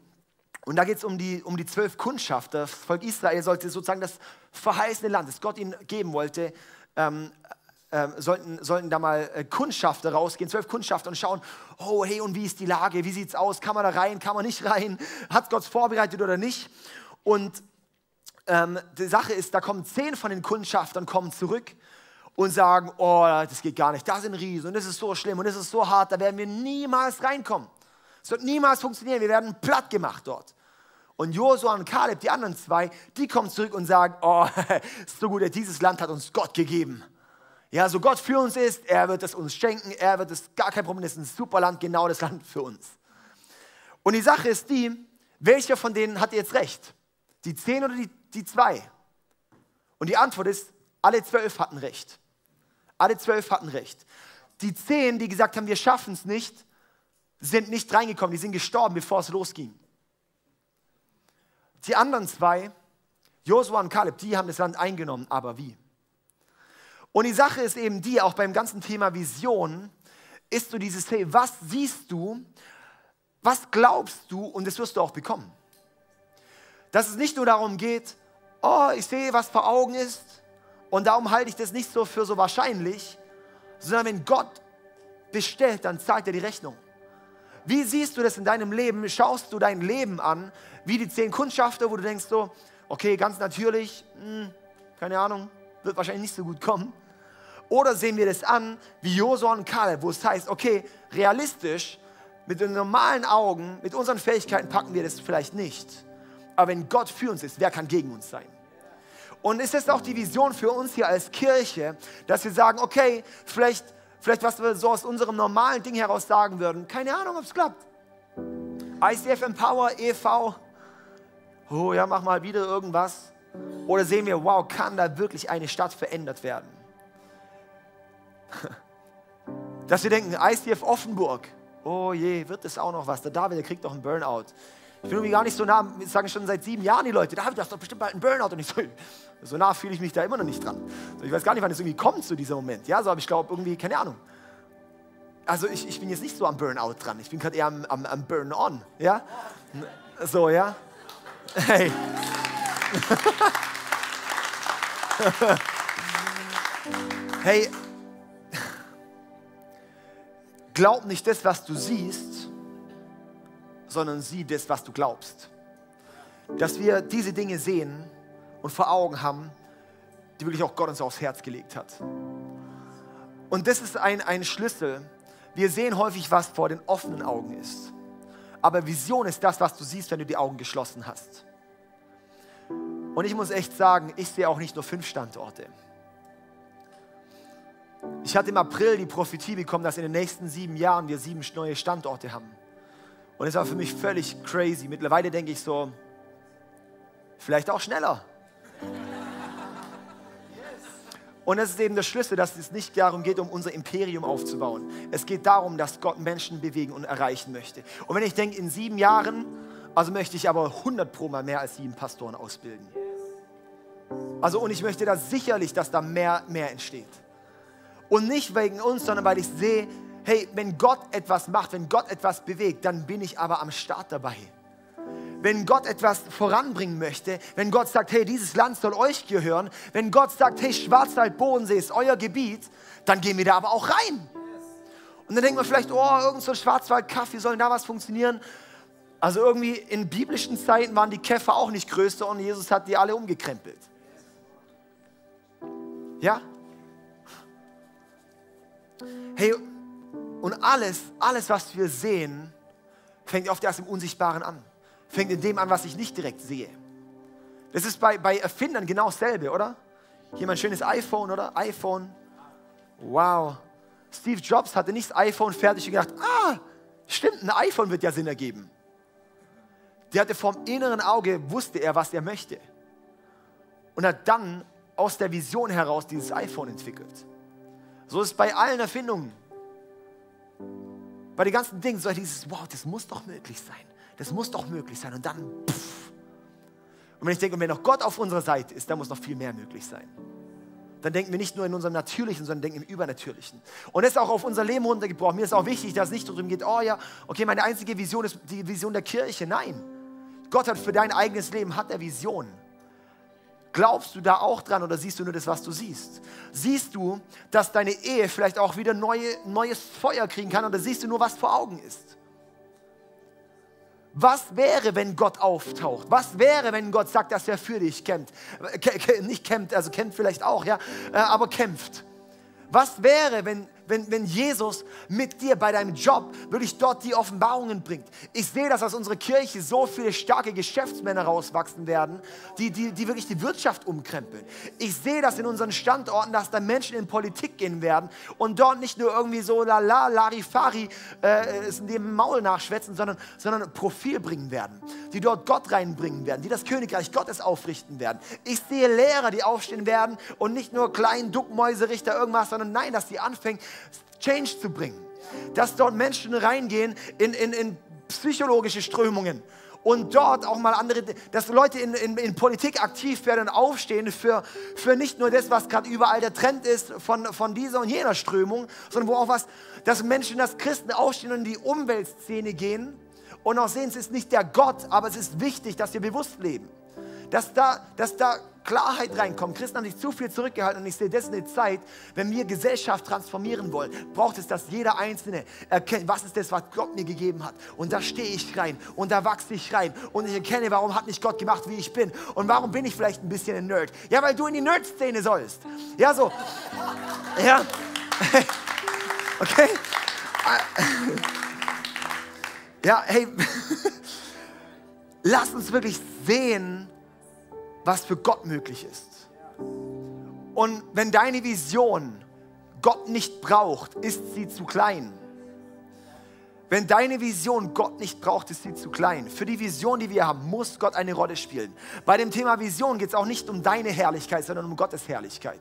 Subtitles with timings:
[0.64, 2.60] Und da geht es um die, um die zwölf Kundschafter.
[2.60, 4.14] Das Volk Israel sollte sozusagen das
[4.52, 6.54] verheißene Land, das Gott ihnen geben wollte,
[6.96, 7.30] ähm,
[7.90, 11.42] äh, sollten, sollten da mal äh, Kundschafter rausgehen, zwölf Kundschafter und schauen,
[11.76, 14.18] oh hey, und wie ist die Lage, wie sieht es aus, kann man da rein,
[14.18, 14.96] kann man nicht rein,
[15.28, 16.70] hat Gott vorbereitet oder nicht.
[17.22, 17.62] Und
[18.46, 21.72] ähm, die Sache ist, da kommen zehn von den Kundschaftern kommen zurück
[22.34, 25.38] und sagen, oh, das geht gar nicht, da sind Riesen und das ist so schlimm
[25.38, 27.68] und das ist so hart, da werden wir niemals reinkommen.
[28.22, 30.54] Es wird niemals funktionieren, wir werden platt gemacht dort.
[31.16, 34.46] Und Josua und Kaleb, die anderen zwei, die kommen zurück und sagen, oh,
[35.06, 37.02] ist so gut, dieses Land hat uns Gott gegeben.
[37.70, 40.70] Ja, so Gott für uns ist, er wird es uns schenken, er wird es gar
[40.70, 42.86] kein Problem, es ist ein super Land, genau das Land für uns.
[44.02, 44.92] Und die Sache ist die,
[45.40, 46.94] welcher von denen hat jetzt recht?
[47.46, 48.82] Die zehn oder die, die zwei?
[49.98, 52.18] Und die Antwort ist, alle zwölf hatten recht.
[52.98, 54.04] Alle zwölf hatten recht.
[54.60, 56.66] Die zehn, die gesagt haben, wir schaffen es nicht,
[57.38, 59.78] sind nicht reingekommen, die sind gestorben, bevor es losging.
[61.86, 62.72] Die anderen zwei,
[63.44, 65.76] Josua und Kaleb, die haben das Land eingenommen, aber wie?
[67.12, 69.90] Und die Sache ist eben die, auch beim ganzen Thema Vision,
[70.50, 72.44] ist so dieses, hey, was siehst du,
[73.40, 75.52] was glaubst du und das wirst du auch bekommen.
[76.92, 78.14] Dass es nicht nur darum geht,
[78.62, 80.22] oh, ich sehe, was vor Augen ist
[80.90, 83.18] und darum halte ich das nicht so für so wahrscheinlich,
[83.78, 84.62] sondern wenn Gott
[85.32, 86.76] bestellt, dann zahlt er die Rechnung.
[87.64, 89.08] Wie siehst du das in deinem Leben?
[89.08, 90.52] Schaust du dein Leben an,
[90.84, 92.50] wie die zehn Kundschafter, wo du denkst so,
[92.88, 94.50] okay, ganz natürlich, hm,
[95.00, 95.50] keine Ahnung,
[95.82, 96.92] wird wahrscheinlich nicht so gut kommen.
[97.68, 101.98] Oder sehen wir das an wie Josua und Kaleb, wo es heißt, okay, realistisch,
[102.46, 106.04] mit den normalen Augen, mit unseren Fähigkeiten packen wir das vielleicht nicht.
[106.56, 108.46] Aber wenn Gott für uns ist, wer kann gegen uns sein?
[109.42, 111.96] Und ist es auch die Vision für uns hier als Kirche,
[112.26, 113.84] dass wir sagen, okay, vielleicht,
[114.18, 117.54] vielleicht was wir so aus unserem normalen Ding heraus sagen würden, keine Ahnung, ob es
[117.54, 117.86] klappt.
[119.00, 120.54] ICF Empower, EV,
[121.70, 123.32] oh ja, mach mal wieder irgendwas.
[123.86, 126.68] Oder sehen wir, wow, kann da wirklich eine Stadt verändert werden?
[129.86, 131.46] Dass wir denken, ICF Offenburg,
[131.84, 133.22] oh je, wird das auch noch was?
[133.22, 134.46] Der David, der kriegt doch einen Burnout.
[135.06, 137.56] Ich bin irgendwie gar nicht so nah, sagen schon seit sieben Jahren die Leute, David,
[137.56, 138.52] du hast doch bestimmt bald einen Burnout.
[138.52, 138.82] Und ich so,
[139.42, 140.82] so nah fühle ich mich da immer noch nicht dran.
[141.22, 142.88] Ich weiß gar nicht, wann es irgendwie kommt zu diesem Moment.
[142.88, 144.16] Ja, so, aber ich glaube irgendwie, keine Ahnung.
[145.46, 147.84] Also ich, ich bin jetzt nicht so am Burnout dran, ich bin gerade eher am,
[147.84, 148.82] am, am Burn-on.
[148.98, 149.22] Ja?
[150.24, 150.74] So, ja?
[151.54, 151.92] Hey.
[157.44, 157.70] hey,
[160.74, 162.35] glaub nicht das, was du siehst,
[163.96, 165.48] sondern sieh das, was du glaubst.
[166.58, 168.04] Dass wir diese Dinge sehen
[168.60, 169.50] und vor Augen haben,
[170.38, 171.98] die wirklich auch Gott uns aufs Herz gelegt hat.
[173.48, 175.00] Und das ist ein, ein Schlüssel.
[175.54, 177.90] Wir sehen häufig, was vor den offenen Augen ist.
[178.60, 181.46] Aber Vision ist das, was du siehst, wenn du die Augen geschlossen hast.
[183.14, 185.66] Und ich muss echt sagen, ich sehe auch nicht nur fünf Standorte.
[188.24, 191.40] Ich hatte im April die Prophetie bekommen, dass in den nächsten sieben Jahren wir sieben
[191.54, 192.55] neue Standorte haben.
[193.38, 194.88] Und es war für mich völlig crazy.
[194.88, 195.92] Mittlerweile denke ich so,
[197.38, 198.24] vielleicht auch schneller.
[201.44, 204.90] Und das ist eben der Schlüssel, dass es nicht darum geht, um unser Imperium aufzubauen.
[205.12, 207.84] Es geht darum, dass Gott Menschen bewegen und erreichen möchte.
[208.08, 209.46] Und wenn ich denke, in sieben Jahren,
[209.94, 212.88] also möchte ich aber 100 pro mal mehr als sieben Pastoren ausbilden.
[214.40, 217.06] Also und ich möchte da sicherlich, dass da mehr, mehr entsteht.
[218.08, 219.86] Und nicht wegen uns, sondern weil ich sehe,
[220.26, 224.10] hey, wenn Gott etwas macht, wenn Gott etwas bewegt, dann bin ich aber am Start
[224.10, 224.36] dabei.
[225.40, 230.10] Wenn Gott etwas voranbringen möchte, wenn Gott sagt, hey, dieses Land soll euch gehören, wenn
[230.10, 232.68] Gott sagt, hey, Schwarzwald, Bodensee ist euer Gebiet,
[233.04, 234.28] dann gehen wir da aber auch rein.
[235.28, 238.40] Und dann denkt man vielleicht, oh, irgend so ein Schwarzwald-Kaffee, soll da was funktionieren?
[239.20, 242.96] Also irgendwie in biblischen Zeiten waren die Käfer auch nicht größer und Jesus hat die
[242.96, 243.78] alle umgekrempelt.
[246.20, 246.40] Ja?
[249.36, 249.54] Hey,
[250.40, 252.52] und alles, alles, was wir sehen,
[253.24, 254.62] fängt oft erst im Unsichtbaren an.
[255.08, 256.68] Fängt in dem an, was ich nicht direkt sehe.
[257.72, 259.76] Das ist bei, bei Erfindern genau dasselbe, oder?
[260.34, 261.56] Hier mein schönes iPhone, oder?
[261.56, 262.14] iPhone.
[262.98, 263.56] Wow.
[264.10, 266.58] Steve Jobs hatte nicht das iPhone fertig und gedacht, ah,
[267.06, 268.70] stimmt, ein iPhone wird ja Sinn ergeben.
[270.12, 272.58] Der hatte vom inneren Auge, wusste er, was er möchte.
[273.94, 274.64] Und hat dann
[274.94, 277.26] aus der Vision heraus dieses iPhone entwickelt.
[278.06, 279.32] So ist es bei allen Erfindungen.
[281.36, 283.76] Bei den ganzen Dingen so dieses, wow, das muss doch möglich sein.
[284.16, 285.12] Das muss doch möglich sein.
[285.14, 285.36] Und dann,
[285.68, 286.10] pff.
[287.20, 289.36] Und wenn ich denke, wenn noch Gott auf unserer Seite ist, dann muss noch viel
[289.36, 290.08] mehr möglich sein.
[291.02, 293.60] Dann denken wir nicht nur in unserem Natürlichen, sondern denken im Übernatürlichen.
[293.92, 295.36] Und das ist auch auf unser Leben runtergebrochen.
[295.36, 298.24] Mir ist auch wichtig, dass es nicht darum geht, oh ja, okay, meine einzige Vision
[298.24, 299.46] ist die Vision der Kirche.
[299.46, 299.82] Nein.
[300.50, 302.52] Gott hat für dein eigenes Leben, hat er Visionen.
[303.76, 306.22] Glaubst du da auch dran oder siehst du nur das, was du siehst?
[306.50, 307.20] Siehst du,
[307.50, 311.20] dass deine Ehe vielleicht auch wieder neue, neues Feuer kriegen kann oder siehst du nur,
[311.20, 312.16] was vor Augen ist?
[314.14, 316.06] Was wäre, wenn Gott auftaucht?
[316.08, 318.32] Was wäre, wenn Gott sagt, dass er für dich kämpft?
[319.20, 320.78] Nicht kämpft, also kämpft vielleicht auch, ja,
[321.12, 322.02] äh, aber kämpft.
[322.70, 327.82] Was wäre, wenn wenn, wenn Jesus mit dir bei deinem Job wirklich dort die Offenbarungen
[327.82, 328.06] bringt.
[328.32, 332.20] Ich sehe, dass aus unserer Kirche so viele starke Geschäftsmänner rauswachsen werden,
[332.58, 334.44] die, die, die wirklich die Wirtschaft umkrempeln.
[334.78, 338.80] Ich sehe das in unseren Standorten, dass da Menschen in Politik gehen werden und dort
[338.80, 340.88] nicht nur irgendwie so la la, larifari
[341.22, 344.80] äh, es in dem Maul nachschwätzen, sondern, sondern Profil bringen werden,
[345.12, 348.18] die dort Gott reinbringen werden, die das Königreich Gottes aufrichten werden.
[348.44, 353.06] Ich sehe Lehrer, die aufstehen werden und nicht nur kleinen Duckmäuserichter irgendwas, sondern nein, dass
[353.06, 353.58] die anfangen,
[354.20, 355.00] Change zu bringen.
[355.54, 357.76] Dass dort Menschen reingehen in, in, in
[358.08, 359.42] psychologische Strömungen
[359.86, 364.10] und dort auch mal andere, dass Leute in, in, in Politik aktiv werden und aufstehen
[364.10, 364.42] für,
[364.74, 368.14] für nicht nur das, was gerade überall der Trend ist von, von dieser und jener
[368.14, 369.46] Strömung, sondern wo auch was,
[369.84, 372.98] dass Menschen, dass Christen aufstehen und in die Umweltszene gehen
[373.44, 376.40] und auch sehen, es ist nicht der Gott, aber es ist wichtig, dass wir bewusst
[376.40, 376.68] leben.
[377.30, 379.56] Dass da, dass da Klarheit reinkommt.
[379.56, 381.80] Christen haben sich zu viel zurückgehalten und ich sehe, das ist eine Zeit,
[382.14, 386.64] wenn wir Gesellschaft transformieren wollen, braucht es, dass jeder Einzelne erkennt, was ist das, was
[386.74, 387.54] Gott mir gegeben hat.
[387.76, 391.06] Und da stehe ich rein und da wachse ich rein und ich erkenne, warum hat
[391.06, 393.92] nicht Gott gemacht, wie ich bin und warum bin ich vielleicht ein bisschen ein Nerd.
[394.10, 395.62] Ja, weil du in die Nerd-Szene sollst.
[395.96, 396.30] Ja, so.
[397.42, 397.64] Ja.
[399.38, 399.68] Okay.
[402.82, 403.26] Ja, hey,
[405.22, 406.88] lass uns wirklich sehen,
[407.86, 409.28] was für Gott möglich ist.
[410.54, 412.24] Und wenn deine Vision
[412.82, 415.12] Gott nicht braucht, ist sie zu klein.
[416.68, 419.28] Wenn deine Vision Gott nicht braucht, ist sie zu klein.
[419.28, 421.72] Für die Vision, die wir haben, muss Gott eine Rolle spielen.
[422.04, 425.60] Bei dem Thema Vision geht es auch nicht um deine Herrlichkeit, sondern um Gottes Herrlichkeit.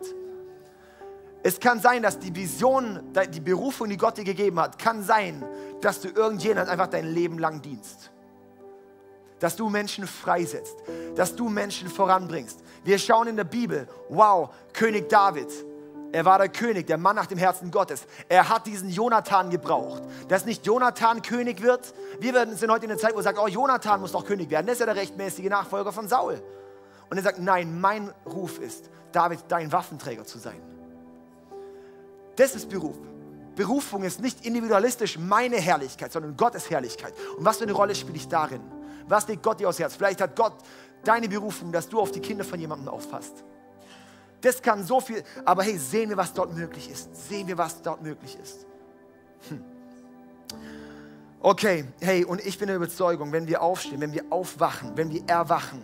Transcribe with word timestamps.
Es 1.43 1.59
kann 1.59 1.79
sein, 1.79 2.01
dass 2.01 2.17
die 2.17 2.35
Vision, 2.35 3.13
die 3.29 3.39
Berufung, 3.39 3.87
die 3.87 3.97
Gott 3.97 4.17
dir 4.17 4.23
gegeben 4.23 4.59
hat, 4.59 4.79
kann 4.79 5.03
sein, 5.03 5.45
dass 5.81 6.01
du 6.01 6.07
irgendjemand 6.07 6.69
einfach 6.69 6.87
dein 6.87 7.05
Leben 7.05 7.37
lang 7.37 7.61
dienst 7.61 8.09
dass 9.45 9.55
du 9.55 9.69
Menschen 9.69 10.07
freisetzt, 10.07 10.75
dass 11.15 11.35
du 11.35 11.49
Menschen 11.49 11.87
voranbringst. 11.87 12.63
Wir 12.83 12.97
schauen 12.97 13.27
in 13.27 13.35
der 13.35 13.43
Bibel, 13.43 13.87
wow, 14.09 14.49
König 14.73 15.07
David, 15.07 15.49
er 16.11 16.25
war 16.25 16.39
der 16.39 16.49
König, 16.49 16.87
der 16.87 16.97
Mann 16.97 17.15
nach 17.15 17.27
dem 17.27 17.37
Herzen 17.37 17.69
Gottes. 17.69 18.07
Er 18.27 18.49
hat 18.49 18.65
diesen 18.65 18.89
Jonathan 18.89 19.51
gebraucht. 19.51 20.01
Dass 20.29 20.45
nicht 20.45 20.65
Jonathan 20.65 21.21
König 21.21 21.61
wird. 21.61 21.93
Wir 22.19 22.33
sind 22.55 22.71
heute 22.71 22.85
in 22.85 22.89
der 22.89 22.97
Zeit, 22.97 23.13
wo 23.13 23.17
er 23.17 23.23
sagt, 23.23 23.37
oh, 23.37 23.45
Jonathan 23.45 24.01
muss 24.01 24.13
doch 24.13 24.25
König 24.25 24.49
werden. 24.49 24.65
Das 24.65 24.77
ist 24.77 24.79
ja 24.79 24.87
der 24.87 24.95
rechtmäßige 24.95 25.45
Nachfolger 25.45 25.91
von 25.91 26.07
Saul. 26.07 26.41
Und 27.11 27.17
er 27.17 27.21
sagt, 27.21 27.37
nein, 27.37 27.79
mein 27.79 28.11
Ruf 28.25 28.57
ist, 28.57 28.89
David, 29.11 29.41
dein 29.47 29.71
Waffenträger 29.71 30.25
zu 30.25 30.39
sein. 30.39 30.59
Das 32.35 32.55
ist 32.55 32.67
Beruf. 32.67 32.97
Berufung 33.55 34.05
ist 34.05 34.21
nicht 34.21 34.43
individualistisch 34.43 35.19
meine 35.19 35.57
Herrlichkeit, 35.57 36.11
sondern 36.11 36.35
Gottes 36.35 36.67
Herrlichkeit. 36.71 37.13
Und 37.37 37.45
was 37.45 37.57
für 37.57 37.65
eine 37.65 37.73
Rolle 37.73 37.93
spiele 37.93 38.17
ich 38.17 38.27
darin? 38.27 38.61
Was 39.07 39.27
legt 39.27 39.43
Gott 39.43 39.59
dir 39.59 39.69
aufs 39.69 39.79
Herz? 39.79 39.95
Vielleicht 39.95 40.21
hat 40.21 40.35
Gott 40.35 40.53
deine 41.03 41.29
Berufung, 41.29 41.71
dass 41.71 41.87
du 41.87 41.99
auf 41.99 42.11
die 42.11 42.19
Kinder 42.19 42.43
von 42.43 42.59
jemandem 42.59 42.87
aufpasst. 42.87 43.43
Das 44.41 44.61
kann 44.61 44.83
so 44.83 44.99
viel, 44.99 45.23
aber 45.43 45.63
hey, 45.63 45.77
sehen 45.77 46.09
wir, 46.09 46.17
was 46.17 46.33
dort 46.33 46.55
möglich 46.55 46.89
ist. 46.89 47.27
Sehen 47.27 47.47
wir, 47.47 47.57
was 47.57 47.81
dort 47.81 48.01
möglich 48.01 48.37
ist. 48.41 48.65
Hm. 49.49 49.63
Okay, 51.39 51.85
hey, 51.99 52.25
und 52.25 52.45
ich 52.45 52.57
bin 52.57 52.67
der 52.67 52.75
Überzeugung, 52.75 53.31
wenn 53.31 53.47
wir 53.47 53.61
aufstehen, 53.61 54.01
wenn 54.01 54.13
wir 54.13 54.25
aufwachen, 54.31 54.91
wenn 54.95 55.11
wir 55.11 55.23
erwachen 55.27 55.81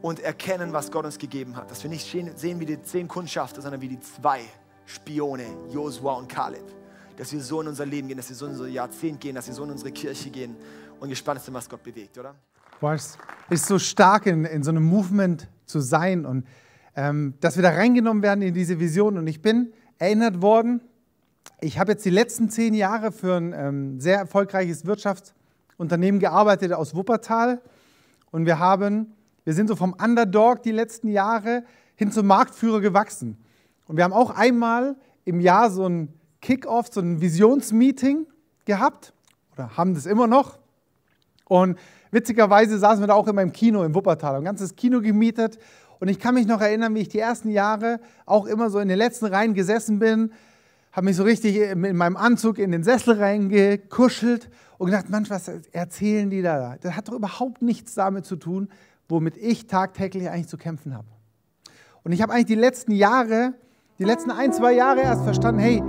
und 0.00 0.20
erkennen, 0.20 0.72
was 0.72 0.90
Gott 0.90 1.04
uns 1.04 1.18
gegeben 1.18 1.56
hat, 1.56 1.70
dass 1.70 1.82
wir 1.82 1.90
nicht 1.90 2.10
sehen 2.10 2.60
wie 2.60 2.66
die 2.66 2.82
zehn 2.82 3.08
Kundschafter, 3.08 3.60
sondern 3.60 3.80
wie 3.80 3.88
die 3.88 4.00
zwei 4.00 4.40
Spione, 4.86 5.44
Josua 5.70 6.14
und 6.14 6.28
Kaleb. 6.28 6.64
Dass 7.16 7.32
wir 7.32 7.40
so 7.40 7.60
in 7.60 7.68
unser 7.68 7.84
Leben 7.84 8.08
gehen, 8.08 8.16
dass 8.16 8.28
wir 8.30 8.36
so 8.36 8.46
in 8.46 8.52
unser 8.52 8.68
Jahrzehnt 8.68 9.20
gehen, 9.20 9.34
dass 9.34 9.46
wir 9.46 9.54
so 9.54 9.64
in 9.64 9.70
unsere 9.70 9.92
Kirche 9.92 10.30
gehen 10.30 10.56
und 11.02 11.08
gespannt 11.08 11.40
sind, 11.40 11.52
was 11.52 11.68
Gott 11.68 11.82
bewegt, 11.82 12.16
oder? 12.16 12.36
Boah, 12.80 12.92
es 12.94 13.18
ist 13.50 13.66
so 13.66 13.80
stark, 13.80 14.26
in, 14.26 14.44
in 14.44 14.62
so 14.62 14.70
einem 14.70 14.84
Movement 14.84 15.48
zu 15.66 15.80
sein 15.80 16.24
und 16.24 16.46
ähm, 16.94 17.34
dass 17.40 17.56
wir 17.56 17.62
da 17.64 17.70
reingenommen 17.70 18.22
werden 18.22 18.40
in 18.40 18.54
diese 18.54 18.78
Vision. 18.78 19.18
Und 19.18 19.26
ich 19.26 19.42
bin 19.42 19.72
erinnert 19.98 20.42
worden, 20.42 20.80
ich 21.60 21.80
habe 21.80 21.92
jetzt 21.92 22.04
die 22.04 22.10
letzten 22.10 22.50
zehn 22.50 22.72
Jahre 22.72 23.10
für 23.10 23.36
ein 23.36 23.52
ähm, 23.52 24.00
sehr 24.00 24.16
erfolgreiches 24.16 24.86
Wirtschaftsunternehmen 24.86 26.20
gearbeitet 26.20 26.72
aus 26.72 26.94
Wuppertal. 26.94 27.60
Und 28.30 28.46
wir 28.46 28.60
haben, 28.60 29.12
wir 29.42 29.54
sind 29.54 29.66
so 29.66 29.74
vom 29.74 29.94
Underdog 29.94 30.62
die 30.62 30.70
letzten 30.70 31.08
Jahre 31.08 31.64
hin 31.96 32.12
zum 32.12 32.28
Marktführer 32.28 32.80
gewachsen. 32.80 33.38
Und 33.88 33.96
wir 33.96 34.04
haben 34.04 34.12
auch 34.12 34.30
einmal 34.30 34.94
im 35.24 35.40
Jahr 35.40 35.68
so 35.68 35.84
ein 35.84 36.14
Kick-off, 36.40 36.92
so 36.92 37.00
ein 37.00 37.20
Visionsmeeting 37.20 38.26
gehabt 38.66 39.12
oder 39.54 39.76
haben 39.76 39.94
das 39.94 40.06
immer 40.06 40.28
noch. 40.28 40.61
Und 41.52 41.78
witzigerweise 42.10 42.78
saßen 42.78 43.02
wir 43.02 43.08
da 43.08 43.12
auch 43.12 43.28
immer 43.28 43.42
im 43.42 43.52
Kino 43.52 43.82
in 43.84 43.94
Wuppertal, 43.94 44.36
ein 44.36 44.44
ganzes 44.44 44.74
Kino 44.74 45.02
gemietet. 45.02 45.58
Und 46.00 46.08
ich 46.08 46.18
kann 46.18 46.34
mich 46.34 46.46
noch 46.46 46.62
erinnern, 46.62 46.94
wie 46.94 47.00
ich 47.00 47.10
die 47.10 47.18
ersten 47.18 47.50
Jahre 47.50 48.00
auch 48.24 48.46
immer 48.46 48.70
so 48.70 48.78
in 48.78 48.88
den 48.88 48.96
letzten 48.96 49.26
Reihen 49.26 49.52
gesessen 49.52 49.98
bin, 49.98 50.32
habe 50.92 51.04
mich 51.04 51.16
so 51.16 51.24
richtig 51.24 51.56
in 51.56 51.96
meinem 51.96 52.16
Anzug 52.16 52.58
in 52.58 52.72
den 52.72 52.84
Sessel 52.84 53.18
reingekuschelt 53.18 54.48
und 54.78 54.86
gedacht, 54.86 55.10
Mensch, 55.10 55.28
was 55.28 55.50
erzählen 55.72 56.30
die 56.30 56.40
da? 56.40 56.76
Das 56.80 56.96
hat 56.96 57.08
doch 57.08 57.14
überhaupt 57.14 57.60
nichts 57.60 57.94
damit 57.94 58.24
zu 58.24 58.36
tun, 58.36 58.70
womit 59.10 59.36
ich 59.36 59.66
tagtäglich 59.66 60.30
eigentlich 60.30 60.48
zu 60.48 60.56
kämpfen 60.56 60.96
habe. 60.96 61.08
Und 62.02 62.12
ich 62.12 62.22
habe 62.22 62.32
eigentlich 62.32 62.46
die 62.46 62.54
letzten 62.54 62.92
Jahre, 62.92 63.52
die 63.98 64.04
letzten 64.04 64.30
ein, 64.30 64.54
zwei 64.54 64.72
Jahre 64.72 65.02
erst 65.02 65.24
verstanden, 65.24 65.60
hey, 65.60 65.82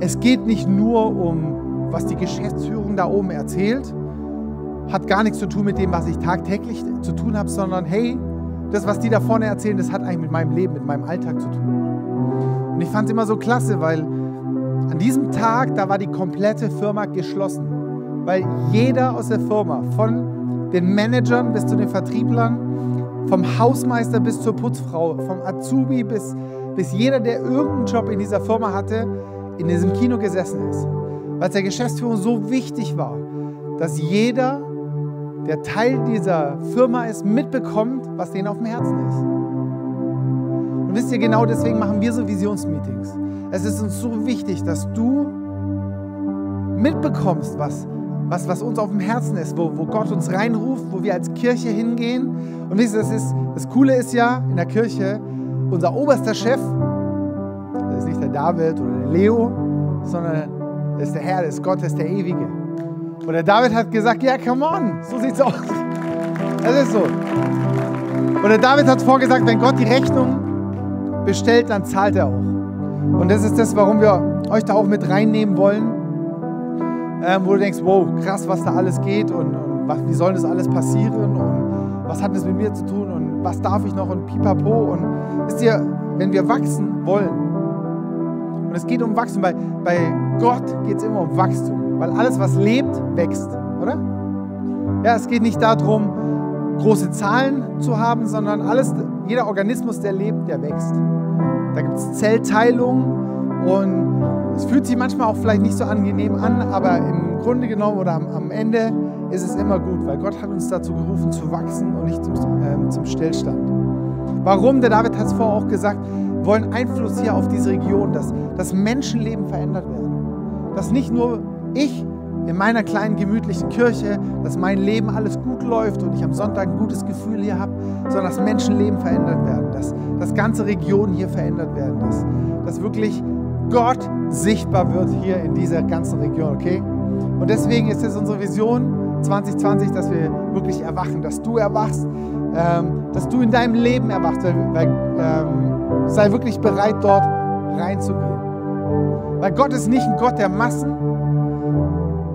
es 0.00 0.18
geht 0.18 0.44
nicht 0.44 0.66
nur 0.66 1.06
um, 1.06 1.92
was 1.92 2.04
die 2.06 2.16
Geschäftsführung 2.16 2.96
da 2.96 3.06
oben 3.06 3.30
erzählt, 3.30 3.94
hat 4.90 5.06
gar 5.06 5.22
nichts 5.22 5.38
zu 5.38 5.46
tun 5.46 5.64
mit 5.64 5.78
dem, 5.78 5.92
was 5.92 6.06
ich 6.06 6.18
tagtäglich 6.18 6.84
zu 7.02 7.12
tun 7.12 7.36
habe, 7.36 7.48
sondern 7.48 7.84
hey, 7.84 8.18
das, 8.70 8.86
was 8.86 8.98
die 8.98 9.08
da 9.08 9.20
vorne 9.20 9.46
erzählen, 9.46 9.76
das 9.76 9.90
hat 9.92 10.02
eigentlich 10.02 10.18
mit 10.18 10.30
meinem 10.30 10.52
Leben, 10.52 10.74
mit 10.74 10.84
meinem 10.84 11.04
Alltag 11.04 11.40
zu 11.40 11.48
tun. 11.48 12.72
Und 12.74 12.80
ich 12.80 12.88
fand 12.88 13.06
es 13.06 13.12
immer 13.12 13.26
so 13.26 13.36
klasse, 13.36 13.80
weil 13.80 14.00
an 14.00 14.98
diesem 14.98 15.30
Tag, 15.30 15.74
da 15.74 15.88
war 15.88 15.98
die 15.98 16.06
komplette 16.06 16.70
Firma 16.70 17.06
geschlossen. 17.06 17.66
Weil 18.24 18.44
jeder 18.72 19.16
aus 19.16 19.28
der 19.28 19.40
Firma, 19.40 19.82
von 19.96 20.70
den 20.72 20.94
Managern 20.94 21.52
bis 21.52 21.66
zu 21.66 21.76
den 21.76 21.88
Vertrieblern, 21.88 22.58
vom 23.28 23.58
Hausmeister 23.58 24.20
bis 24.20 24.40
zur 24.40 24.54
Putzfrau, 24.56 25.16
vom 25.18 25.40
Azubi 25.42 26.04
bis, 26.04 26.34
bis 26.74 26.92
jeder, 26.92 27.20
der 27.20 27.40
irgendeinen 27.40 27.86
Job 27.86 28.08
in 28.08 28.18
dieser 28.18 28.40
Firma 28.40 28.72
hatte, 28.72 29.06
in 29.58 29.68
diesem 29.68 29.92
Kino 29.92 30.18
gesessen 30.18 30.68
ist. 30.68 30.86
Weil 31.38 31.48
es 31.48 31.54
der 31.54 31.62
Geschäftsführung 31.62 32.16
so 32.16 32.50
wichtig 32.50 32.96
war, 32.96 33.16
dass 33.78 33.98
jeder 33.98 34.60
der 35.46 35.62
Teil 35.62 36.00
dieser 36.04 36.58
Firma 36.72 37.04
ist, 37.04 37.24
mitbekommt, 37.24 38.08
was 38.16 38.30
denen 38.32 38.48
auf 38.48 38.56
dem 38.56 38.66
Herzen 38.66 39.08
ist. 39.08 39.16
Und 39.16 40.90
wisst 40.94 41.12
ihr, 41.12 41.18
genau 41.18 41.44
deswegen 41.44 41.78
machen 41.78 42.00
wir 42.00 42.12
so 42.12 42.26
Visionsmeetings. 42.26 43.14
Es 43.50 43.64
ist 43.64 43.80
uns 43.80 44.00
so 44.00 44.26
wichtig, 44.26 44.62
dass 44.62 44.90
du 44.92 45.26
mitbekommst, 46.76 47.58
was, 47.58 47.86
was, 48.28 48.48
was 48.48 48.62
uns 48.62 48.78
auf 48.78 48.88
dem 48.88 49.00
Herzen 49.00 49.36
ist, 49.36 49.56
wo, 49.56 49.70
wo 49.76 49.86
Gott 49.86 50.10
uns 50.10 50.32
reinruft, 50.32 50.84
wo 50.90 51.02
wir 51.02 51.14
als 51.14 51.32
Kirche 51.34 51.68
hingehen. 51.68 52.28
Und 52.70 52.78
wisst 52.78 52.94
ihr, 52.94 53.00
das, 53.00 53.10
ist, 53.10 53.34
das 53.54 53.68
Coole 53.68 53.96
ist 53.96 54.12
ja 54.12 54.42
in 54.48 54.56
der 54.56 54.66
Kirche, 54.66 55.20
unser 55.70 55.94
oberster 55.94 56.34
Chef, 56.34 56.60
das 57.90 57.98
ist 57.98 58.06
nicht 58.06 58.22
der 58.22 58.30
David 58.30 58.80
oder 58.80 58.98
der 58.98 59.08
Leo, 59.08 59.50
sondern 60.04 60.48
das 60.98 61.08
ist 61.08 61.14
der 61.14 61.22
Herr, 61.22 61.42
das 61.42 61.54
ist 61.54 61.62
Gott, 61.62 61.78
das 61.78 61.88
ist 61.88 61.98
der 61.98 62.08
Ewige. 62.08 62.63
Und 63.26 63.32
der 63.32 63.42
David 63.42 63.74
hat 63.74 63.90
gesagt, 63.90 64.22
ja, 64.22 64.36
come 64.36 64.66
on, 64.66 65.02
so 65.02 65.18
sieht's 65.18 65.40
aus. 65.40 65.54
Das 66.62 66.82
ist 66.82 66.92
so. 66.92 67.00
Und 67.00 68.48
der 68.48 68.58
David 68.58 68.86
hat 68.86 69.00
vorgesagt, 69.00 69.46
wenn 69.46 69.58
Gott 69.58 69.78
die 69.78 69.84
Rechnung 69.84 71.24
bestellt, 71.24 71.70
dann 71.70 71.84
zahlt 71.84 72.16
er 72.16 72.26
auch. 72.26 72.32
Und 72.32 73.30
das 73.30 73.42
ist 73.42 73.58
das, 73.58 73.74
warum 73.74 74.00
wir 74.00 74.42
euch 74.50 74.64
da 74.64 74.74
auch 74.74 74.84
mit 74.84 75.08
reinnehmen 75.08 75.56
wollen, 75.56 75.84
ähm, 77.24 77.42
wo 77.46 77.54
du 77.54 77.60
denkst, 77.60 77.78
wow, 77.82 78.06
krass, 78.22 78.46
was 78.46 78.62
da 78.62 78.74
alles 78.74 79.00
geht 79.00 79.30
und, 79.30 79.54
und 79.54 79.88
was, 79.88 80.06
wie 80.06 80.12
soll 80.12 80.34
das 80.34 80.44
alles 80.44 80.68
passieren 80.68 81.14
und 81.14 82.08
was 82.08 82.22
hat 82.22 82.36
das 82.36 82.44
mit 82.44 82.56
mir 82.56 82.74
zu 82.74 82.84
tun 82.84 83.10
und 83.10 83.42
was 83.42 83.60
darf 83.62 83.86
ich 83.86 83.94
noch 83.94 84.10
und 84.10 84.26
pipapo. 84.26 84.92
Und 84.92 85.00
wisst 85.46 85.62
ihr, 85.62 85.80
wenn 86.18 86.30
wir 86.32 86.46
wachsen 86.46 87.06
wollen, 87.06 87.44
und 88.68 88.74
es 88.74 88.86
geht 88.86 89.02
um 89.02 89.16
Wachstum, 89.16 89.42
weil 89.42 89.54
bei 89.84 89.98
Gott 90.40 90.64
geht 90.86 90.98
es 90.98 91.04
immer 91.04 91.22
um 91.22 91.36
Wachstum, 91.36 91.83
weil 91.98 92.10
alles, 92.10 92.38
was 92.38 92.56
lebt, 92.56 93.00
wächst, 93.14 93.48
oder? 93.80 93.98
Ja, 95.04 95.16
es 95.16 95.28
geht 95.28 95.42
nicht 95.42 95.60
darum, 95.60 96.10
große 96.78 97.10
Zahlen 97.10 97.80
zu 97.80 97.98
haben, 97.98 98.26
sondern 98.26 98.62
alles, 98.62 98.94
jeder 99.26 99.46
Organismus, 99.46 100.00
der 100.00 100.12
lebt, 100.12 100.48
der 100.48 100.62
wächst. 100.62 100.94
Da 101.74 101.82
gibt 101.82 101.96
es 101.96 102.14
Zellteilung 102.14 103.04
und 103.66 104.54
es 104.56 104.64
fühlt 104.64 104.86
sich 104.86 104.96
manchmal 104.96 105.28
auch 105.28 105.36
vielleicht 105.36 105.62
nicht 105.62 105.76
so 105.76 105.84
angenehm 105.84 106.36
an, 106.36 106.62
aber 106.62 106.98
im 106.98 107.38
Grunde 107.38 107.68
genommen 107.68 107.98
oder 107.98 108.12
am, 108.12 108.28
am 108.28 108.50
Ende 108.50 108.92
ist 109.30 109.42
es 109.42 109.56
immer 109.56 109.78
gut, 109.78 110.06
weil 110.06 110.18
Gott 110.18 110.40
hat 110.40 110.48
uns 110.48 110.68
dazu 110.68 110.94
gerufen 110.94 111.32
zu 111.32 111.50
wachsen 111.50 111.94
und 111.96 112.04
nicht 112.04 112.24
zum, 112.24 112.62
äh, 112.62 112.88
zum 112.90 113.04
Stillstand. 113.04 113.70
Warum? 114.44 114.80
Der 114.80 114.90
David 114.90 115.16
hat 115.18 115.26
es 115.26 115.32
vorher 115.32 115.56
auch 115.56 115.68
gesagt, 115.68 115.98
wir 116.04 116.46
wollen 116.46 116.72
Einfluss 116.72 117.20
hier 117.20 117.34
auf 117.34 117.48
diese 117.48 117.70
Region, 117.70 118.12
dass, 118.12 118.32
dass 118.56 118.72
Menschenleben 118.72 119.48
verändert 119.48 119.88
werden. 119.90 120.74
Dass 120.76 120.90
nicht 120.90 121.12
nur 121.12 121.40
ich 121.74 122.04
in 122.46 122.56
meiner 122.56 122.82
kleinen 122.82 123.16
gemütlichen 123.16 123.68
Kirche, 123.70 124.18
dass 124.42 124.56
mein 124.58 124.78
Leben 124.78 125.08
alles 125.08 125.38
gut 125.40 125.62
läuft 125.62 126.02
und 126.02 126.14
ich 126.14 126.22
am 126.22 126.34
Sonntag 126.34 126.68
ein 126.68 126.78
gutes 126.78 127.04
Gefühl 127.04 127.42
hier 127.42 127.58
habe, 127.58 127.72
sondern 128.08 128.26
dass 128.26 128.40
Menschenleben 128.40 128.98
verändert 128.98 129.44
werden, 129.46 129.72
dass, 129.72 129.94
dass 130.18 130.34
ganze 130.34 130.66
Regionen 130.66 131.14
hier 131.14 131.28
verändert 131.28 131.74
werden, 131.74 131.98
dass, 132.00 132.24
dass 132.66 132.82
wirklich 132.82 133.22
Gott 133.70 133.98
sichtbar 134.28 134.92
wird 134.92 135.08
hier 135.22 135.42
in 135.42 135.54
dieser 135.54 135.82
ganzen 135.82 136.20
Region, 136.20 136.54
okay? 136.54 136.82
Und 137.40 137.48
deswegen 137.48 137.88
ist 137.88 138.02
es 138.02 138.16
unsere 138.16 138.40
Vision 138.40 139.22
2020, 139.22 139.90
dass 139.92 140.10
wir 140.10 140.30
wirklich 140.52 140.82
erwachen, 140.82 141.22
dass 141.22 141.40
du 141.40 141.56
erwachst, 141.56 142.06
ähm, 142.54 143.04
dass 143.12 143.28
du 143.28 143.40
in 143.40 143.50
deinem 143.50 143.74
Leben 143.74 144.10
erwachst, 144.10 144.44
weil, 144.44 144.86
ähm, 145.18 146.08
sei 146.08 146.30
wirklich 146.30 146.58
bereit, 146.58 146.96
dort 147.00 147.24
reinzugehen. 147.78 148.34
Weil 149.40 149.52
Gott 149.52 149.72
ist 149.72 149.88
nicht 149.88 150.02
ein 150.02 150.16
Gott 150.18 150.38
der 150.38 150.48
Massen, 150.48 150.94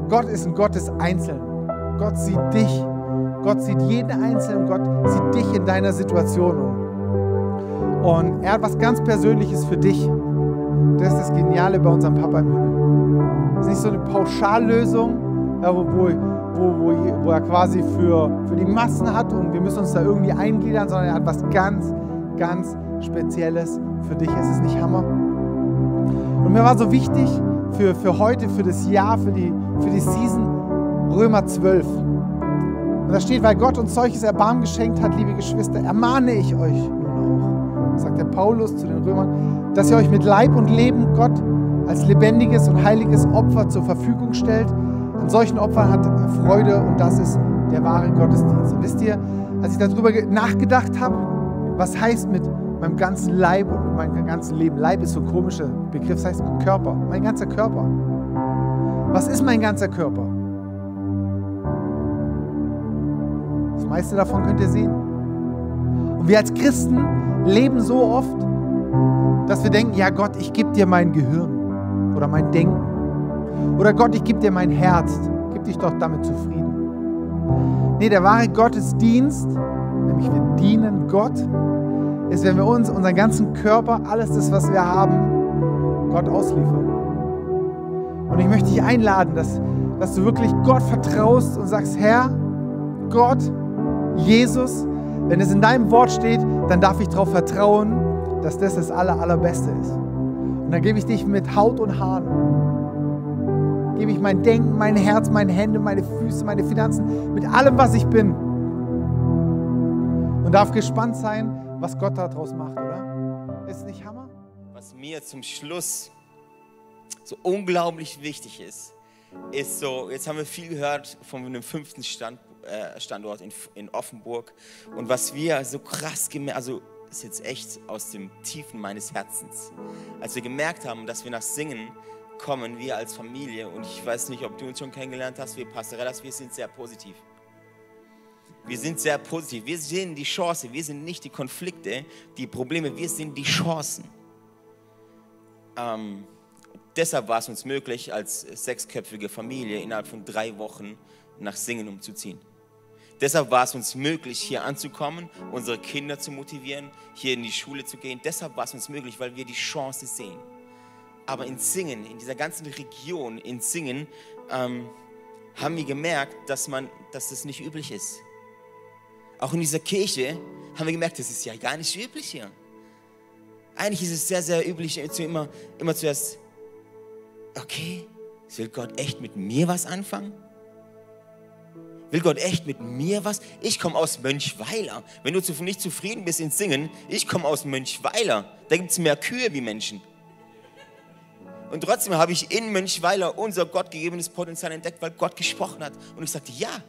Gott 0.10 0.26
ist 0.26 0.48
ein 0.48 0.56
Gott 0.56 0.74
des 0.74 0.90
Einzelnen. 0.98 1.42
Gott 2.00 2.18
sieht 2.18 2.40
dich. 2.54 2.86
Gott 3.44 3.62
sieht 3.62 3.80
jeden 3.84 4.12
Einzelnen. 4.12 4.68
Gott 4.68 4.82
sieht 5.06 5.36
dich 5.36 5.56
in 5.56 5.66
deiner 5.66 5.94
Situation. 5.94 6.56
Und 8.04 8.42
er 8.44 8.54
hat 8.54 8.64
was 8.64 8.78
ganz 8.80 9.04
Persönliches 9.04 9.66
für 9.66 9.78
dich. 9.78 10.10
Das 10.98 11.14
ist 11.14 11.20
das 11.20 11.34
Geniale 11.34 11.80
bei 11.80 11.90
unserem 11.90 12.16
Papa 12.16 12.40
im 12.40 12.52
Himmel. 12.52 13.60
Es 13.60 13.68
ist 13.68 13.68
nicht 13.68 13.82
so 13.82 13.90
eine 13.90 14.00
Pauschallösung, 14.00 15.16
wo, 15.62 15.86
wo, 15.86 16.10
wo, 16.56 17.26
wo, 17.26 17.32
er 17.32 17.42
quasi 17.42 17.84
für, 17.84 18.32
für 18.48 18.56
die 18.56 18.66
Massen 18.66 19.14
hat 19.14 19.32
und 19.32 19.54
wir 19.54 19.62
müssen 19.62 19.80
uns 19.80 19.94
da 19.94 20.02
irgendwie 20.02 20.32
eingliedern, 20.32 20.90
sondern 20.90 21.08
er 21.08 21.14
hat 21.16 21.26
was 21.26 21.48
ganz, 21.50 21.94
ganz 22.38 22.76
Spezielles 23.02 23.80
für 24.08 24.16
dich. 24.16 24.30
Es 24.40 24.50
ist 24.50 24.64
nicht 24.64 24.82
Hammer. 24.82 25.04
Und 25.04 26.52
mir 26.52 26.64
war 26.64 26.78
so 26.78 26.92
wichtig, 26.92 27.30
für, 27.74 27.94
für 27.96 28.18
heute, 28.18 28.50
für 28.50 28.64
das 28.64 28.90
Jahr, 28.90 29.18
für 29.18 29.32
die, 29.32 29.54
für 29.82 29.90
die 29.90 30.00
Season 30.00 31.10
Römer 31.12 31.46
12. 31.46 31.86
Und 31.88 33.12
da 33.12 33.20
steht, 33.20 33.42
weil 33.44 33.56
Gott 33.56 33.78
uns 33.78 33.96
solches 33.96 34.24
Erbarmen 34.24 34.62
geschenkt 34.62 35.02
hat, 35.02 35.16
liebe 35.18 35.34
Geschwister, 35.34 35.80
ermahne 35.80 36.34
ich 36.34 36.56
euch 36.56 36.90
nun 36.90 37.42
auch, 37.42 37.98
sagt 37.98 38.20
der 38.20 38.26
Paulus 38.26 38.76
zu 38.76 38.86
den 38.86 39.04
Römern, 39.04 39.74
dass 39.74 39.90
ihr 39.90 39.98
euch 39.98 40.10
mit 40.10 40.24
Leib 40.24 40.56
und 40.56 40.70
Leben 40.70 41.08
Gott 41.16 41.42
als 41.88 42.06
lebendiges 42.06 42.70
und 42.70 42.84
heiliges 42.84 43.26
Opfer 43.34 43.68
zur 43.68 43.84
Verfügung 43.84 44.34
stellt. 44.34 44.68
An 45.20 45.30
solchen 45.30 45.58
Opfern 45.58 45.92
hat 45.92 46.06
er 46.06 46.30
Freude 46.46 46.78
und 46.82 47.00
das 47.00 47.18
ist 47.18 47.40
der 47.72 47.84
wahre 47.84 48.12
Gottesdienst. 48.12 48.74
Und 48.74 48.84
wisst 48.84 49.02
ihr, 49.02 49.18
als 49.62 49.74
ich 49.74 49.80
darüber 49.80 50.12
nachgedacht 50.30 51.00
habe, 51.00 51.16
was 51.78 52.00
heißt 52.00 52.30
mit 52.30 52.44
meinem 52.80 52.96
ganzen 52.96 53.34
Leib 53.38 53.68
und 53.72 53.96
meinem 53.96 54.26
ganzen 54.26 54.58
Leben. 54.58 54.78
Leib 54.78 55.02
ist 55.02 55.14
so 55.14 55.20
ein 55.20 55.28
komischer 55.28 55.68
Begriff, 55.92 56.22
das 56.22 56.26
heißt 56.26 56.44
Körper, 56.64 56.94
mein 56.94 57.24
ganzer 57.24 57.46
Körper. 57.46 57.86
Was 59.12 59.28
ist 59.28 59.44
mein 59.44 59.60
ganzer 59.60 59.88
Körper? 59.88 60.24
Das 63.76 63.86
meiste 63.86 64.16
davon 64.16 64.44
könnt 64.44 64.60
ihr 64.60 64.70
sehen. 64.70 64.92
Und 66.20 66.28
wir 66.28 66.38
als 66.38 66.54
Christen 66.54 67.04
leben 67.46 67.80
so 67.80 68.04
oft, 68.04 68.38
dass 69.48 69.64
wir 69.64 69.72
denken, 69.72 69.96
ja 69.96 70.12
Gott, 70.12 70.36
ich 70.38 70.54
gebe 70.54 70.72
dir 70.74 70.86
mein 70.86 71.12
Gehirn 71.12 72.14
oder 72.16 72.28
mein 72.28 72.52
Denken. 72.52 73.78
Oder 73.80 73.94
Gott, 73.94 74.14
ich 74.14 74.24
gebe 74.24 74.40
dir 74.40 74.52
mein 74.52 74.70
Herz. 74.70 75.20
Gib 75.54 75.64
dich 75.64 75.78
doch 75.78 75.94
damit 76.00 76.26
zufrieden. 76.26 77.98
Nee, 78.00 78.10
der 78.10 78.24
wahre 78.24 78.48
Gottesdienst, 78.48 79.50
nämlich 80.06 80.32
wir 80.32 80.42
dienen 80.60 81.08
Gott, 81.08 81.34
ist, 82.30 82.44
wenn 82.44 82.58
wir 82.58 82.66
uns, 82.66 82.90
unseren 82.90 83.16
ganzen 83.16 83.54
Körper, 83.54 84.02
alles 84.08 84.32
das, 84.32 84.52
was 84.52 84.72
wir 84.72 84.86
haben, 84.86 86.10
Gott 86.12 86.30
ausliefern. 86.30 86.89
Und 88.30 88.40
ich 88.40 88.48
möchte 88.48 88.70
dich 88.70 88.82
einladen, 88.82 89.36
dass, 89.36 89.60
dass 90.00 90.16
du 90.16 90.24
wirklich 90.24 90.52
Gott 90.64 90.84
vertraust 90.84 91.58
und 91.58 91.68
sagst, 91.68 92.00
Herr, 92.00 92.30
Gott, 93.10 93.40
Jesus, 94.18 94.86
wenn 95.28 95.42
es 95.42 95.52
in 95.52 95.62
deinem 95.62 95.90
Wort 95.92 96.12
steht, 96.12 96.42
dann 96.68 96.80
darf 96.82 97.00
ich 97.00 97.08
darauf 97.08 97.32
vertrauen, 97.32 98.42
dass 98.42 98.58
das 98.58 98.76
das 98.76 98.92
Aller, 98.92 99.20
Allerbeste 99.20 99.70
ist. 99.82 99.92
Und 99.92 100.72
dann 100.72 100.82
gebe 100.82 101.00
ich 101.00 101.06
dich 101.06 101.26
mit 101.26 101.56
Haut 101.56 101.80
und 101.80 102.00
Haaren. 102.00 102.26
Gebe 103.98 104.12
ich 104.12 104.20
mein 104.20 104.44
Denken, 104.44 104.78
mein 104.78 104.96
Herz, 104.96 105.30
meine 105.30 105.52
Hände, 105.52 105.80
meine 105.80 106.04
Füße, 106.04 106.46
meine 106.46 106.64
Finanzen, 106.64 107.34
mit 107.34 107.46
allem, 107.46 107.78
was 107.78 107.94
ich 107.96 108.06
bin. 108.06 108.34
Und 110.46 110.52
darf 110.54 110.72
gespannt 110.72 111.16
sein, 111.16 111.52
was 111.80 111.98
Gott 111.98 112.18
daraus 112.18 112.54
macht, 112.54 112.74
oder? 112.74 113.66
Ist 113.68 113.86
nicht 113.86 114.06
Hammer? 114.06 114.30
Was 114.74 114.96
mir 114.96 115.22
zum 115.22 115.44
Schluss 115.44 116.12
so 117.30 117.38
unglaublich 117.44 118.22
wichtig 118.22 118.60
ist, 118.60 118.96
ist 119.52 119.80
so, 119.80 120.10
jetzt 120.10 120.28
haben 120.28 120.38
wir 120.38 120.46
viel 120.46 120.70
gehört 120.70 121.18
von 121.22 121.46
einem 121.46 121.62
fünften 121.62 122.04
Stand, 122.04 122.40
äh, 122.64 123.00
Standort 123.00 123.42
in, 123.42 123.54
in 123.76 123.90
Offenburg 123.90 124.52
und 124.96 125.10
was 125.10 125.36
wir 125.36 125.64
so 125.64 125.78
krass 125.78 126.30
gemerkt, 126.30 126.56
also 126.56 126.82
ist 127.12 127.24
jetzt 127.24 127.46
echt 127.46 127.80
aus 127.88 128.12
dem 128.12 128.32
Tiefen 128.44 128.80
meines 128.80 129.14
Herzens, 129.14 129.72
als 130.20 130.34
wir 130.34 130.42
gemerkt 130.42 130.86
haben, 130.86 131.06
dass 131.06 131.24
wir 131.24 131.32
nach 131.32 131.44
Singen 131.44 131.92
kommen, 132.40 132.80
wir 132.80 132.98
als 132.98 133.16
Familie 133.16 133.70
und 133.70 133.86
ich 133.86 134.04
weiß 134.04 134.30
nicht, 134.30 134.44
ob 134.44 134.58
du 134.58 134.66
uns 134.66 134.80
schon 134.80 134.92
kennengelernt 134.92 135.38
hast, 135.38 135.56
wir 135.56 135.70
Pastorellas, 135.70 136.24
wir 136.24 136.32
sind 136.32 136.54
sehr 136.54 136.68
positiv. 136.68 137.16
Wir 138.66 138.78
sind 138.78 139.00
sehr 139.00 139.18
positiv. 139.18 139.66
Wir 139.66 139.80
sehen 139.80 140.14
die 140.14 140.24
Chance. 140.24 140.72
Wir 140.72 140.84
sind 140.84 141.04
nicht 141.04 141.24
die 141.24 141.30
Konflikte, 141.30 142.06
die 142.38 142.46
Probleme. 142.46 142.96
Wir 142.96 143.10
sind 143.10 143.36
die 143.36 143.44
Chancen. 143.44 144.04
Ähm, 145.76 146.28
deshalb 147.00 147.30
war 147.30 147.40
es 147.40 147.48
uns 147.48 147.64
möglich, 147.66 148.14
als 148.14 148.42
sechsköpfige 148.42 149.30
Familie 149.30 149.82
innerhalb 149.82 150.06
von 150.06 150.26
drei 150.26 150.58
Wochen 150.58 150.98
nach 151.40 151.56
Singen 151.56 151.88
umzuziehen. 151.88 152.38
Deshalb 153.22 153.52
war 153.52 153.64
es 153.64 153.74
uns 153.74 153.96
möglich, 153.96 154.40
hier 154.40 154.64
anzukommen, 154.64 155.30
unsere 155.52 155.78
Kinder 155.78 156.20
zu 156.20 156.32
motivieren, 156.32 156.92
hier 157.16 157.34
in 157.34 157.44
die 157.44 157.52
Schule 157.52 157.86
zu 157.86 157.98
gehen. 157.98 158.20
Deshalb 158.24 158.56
war 158.56 158.66
es 158.66 158.74
uns 158.74 158.90
möglich, 158.90 159.20
weil 159.20 159.36
wir 159.36 159.46
die 159.46 159.54
Chance 159.54 160.06
sehen. 160.08 160.38
Aber 161.26 161.46
in 161.46 161.58
Singen, 161.58 162.06
in 162.06 162.18
dieser 162.18 162.36
ganzen 162.36 162.66
Region, 162.68 163.38
in 163.38 163.62
Singen, 163.62 164.08
ähm, 164.50 164.90
haben 165.56 165.76
wir 165.76 165.86
gemerkt, 165.86 166.50
dass, 166.50 166.68
man, 166.68 166.90
dass 167.12 167.30
das 167.30 167.46
nicht 167.46 167.62
üblich 167.62 167.92
ist. 167.92 168.20
Auch 169.40 169.54
in 169.54 169.60
dieser 169.62 169.80
Kirche 169.80 170.38
haben 170.76 170.86
wir 170.86 170.94
gemerkt, 170.94 171.20
das 171.20 171.30
ist 171.30 171.46
ja 171.46 171.56
gar 171.56 171.78
nicht 171.78 171.96
üblich 171.96 172.28
hier. 172.32 172.52
Eigentlich 173.76 174.02
ist 174.04 174.12
es 174.12 174.28
sehr, 174.28 174.42
sehr 174.42 174.68
üblich, 174.68 174.98
immer, 175.20 175.48
immer 175.78 175.96
zuerst, 175.96 176.40
okay, 177.62 178.08
will 178.56 178.70
Gott 178.70 179.00
echt 179.00 179.22
mit 179.22 179.36
mir 179.36 179.68
was 179.68 179.86
anfangen? 179.86 180.34
Will 182.12 182.22
Gott 182.22 182.38
echt 182.38 182.66
mit 182.66 182.82
mir 182.82 183.24
was? 183.24 183.40
Ich 183.62 183.80
komme 183.80 183.96
aus 183.96 184.20
Mönchweiler. 184.20 185.04
Wenn 185.24 185.34
du 185.34 185.64
nicht 185.64 185.80
zufrieden 185.80 186.26
bist 186.26 186.40
in 186.40 186.50
Singen, 186.50 186.90
ich 187.08 187.28
komme 187.28 187.46
aus 187.46 187.66
Mönchweiler. 187.66 188.46
Da 188.68 188.78
gibt 188.78 188.92
es 188.92 188.98
mehr 188.98 189.16
Kühe 189.16 189.54
wie 189.54 189.62
Menschen. 189.62 190.02
Und 191.72 191.82
trotzdem 191.82 192.16
habe 192.16 192.32
ich 192.32 192.52
in 192.52 192.72
Mönchweiler 192.72 193.38
unser 193.38 193.66
gottgegebenes 193.66 194.30
Potenzial 194.30 194.72
entdeckt, 194.72 195.02
weil 195.02 195.12
Gott 195.12 195.36
gesprochen 195.36 195.84
hat. 195.84 195.94
Und 196.16 196.24
ich 196.24 196.32
sagte, 196.32 196.52
ja, 196.52 196.84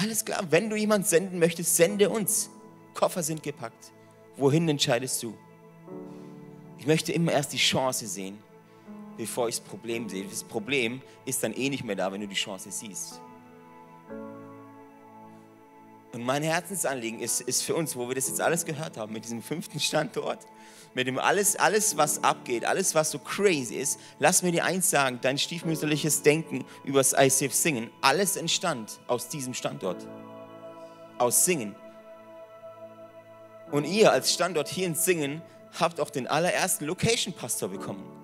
alles 0.00 0.24
klar, 0.24 0.44
wenn 0.50 0.70
du 0.70 0.76
jemand 0.76 1.06
senden 1.06 1.40
möchtest, 1.40 1.74
sende 1.74 2.08
uns. 2.08 2.50
Koffer 2.94 3.24
sind 3.24 3.42
gepackt. 3.42 3.92
Wohin 4.36 4.68
entscheidest 4.68 5.20
du? 5.22 5.34
Ich 6.78 6.86
möchte 6.86 7.12
immer 7.12 7.32
erst 7.32 7.52
die 7.52 7.58
Chance 7.58 8.06
sehen, 8.06 8.38
bevor 9.16 9.48
ich 9.48 9.56
das 9.56 9.64
Problem 9.64 10.08
sehe. 10.08 10.24
Das 10.24 10.44
Problem 10.44 11.02
ist 11.24 11.42
dann 11.42 11.52
eh 11.54 11.68
nicht 11.68 11.84
mehr 11.84 11.96
da, 11.96 12.12
wenn 12.12 12.20
du 12.20 12.28
die 12.28 12.34
Chance 12.34 12.70
siehst. 12.70 13.20
Und 16.14 16.22
mein 16.22 16.44
Herzensanliegen 16.44 17.18
ist, 17.18 17.40
ist 17.40 17.62
für 17.62 17.74
uns, 17.74 17.96
wo 17.96 18.06
wir 18.06 18.14
das 18.14 18.28
jetzt 18.28 18.40
alles 18.40 18.64
gehört 18.64 18.96
haben, 18.96 19.12
mit 19.12 19.24
diesem 19.24 19.42
fünften 19.42 19.80
Standort, 19.80 20.46
mit 20.94 21.08
dem 21.08 21.18
alles, 21.18 21.56
alles, 21.56 21.96
was 21.96 22.22
abgeht, 22.22 22.64
alles, 22.64 22.94
was 22.94 23.10
so 23.10 23.18
crazy 23.18 23.74
ist, 23.74 23.98
lass 24.20 24.42
mir 24.42 24.52
dir 24.52 24.64
eins 24.64 24.90
sagen, 24.90 25.18
dein 25.20 25.38
stiefmütterliches 25.38 26.22
Denken 26.22 26.64
über 26.84 27.00
das 27.00 27.14
ICF 27.14 27.52
Singen, 27.52 27.90
alles 28.00 28.36
entstand 28.36 29.00
aus 29.08 29.28
diesem 29.28 29.54
Standort. 29.54 30.06
Aus 31.18 31.44
Singen. 31.44 31.74
Und 33.72 33.84
ihr 33.84 34.12
als 34.12 34.32
Standort 34.32 34.68
hier 34.68 34.86
in 34.86 34.94
Singen 34.94 35.42
habt 35.80 35.98
auch 35.98 36.10
den 36.10 36.28
allerersten 36.28 36.84
Location-Pastor 36.84 37.70
bekommen. 37.70 38.23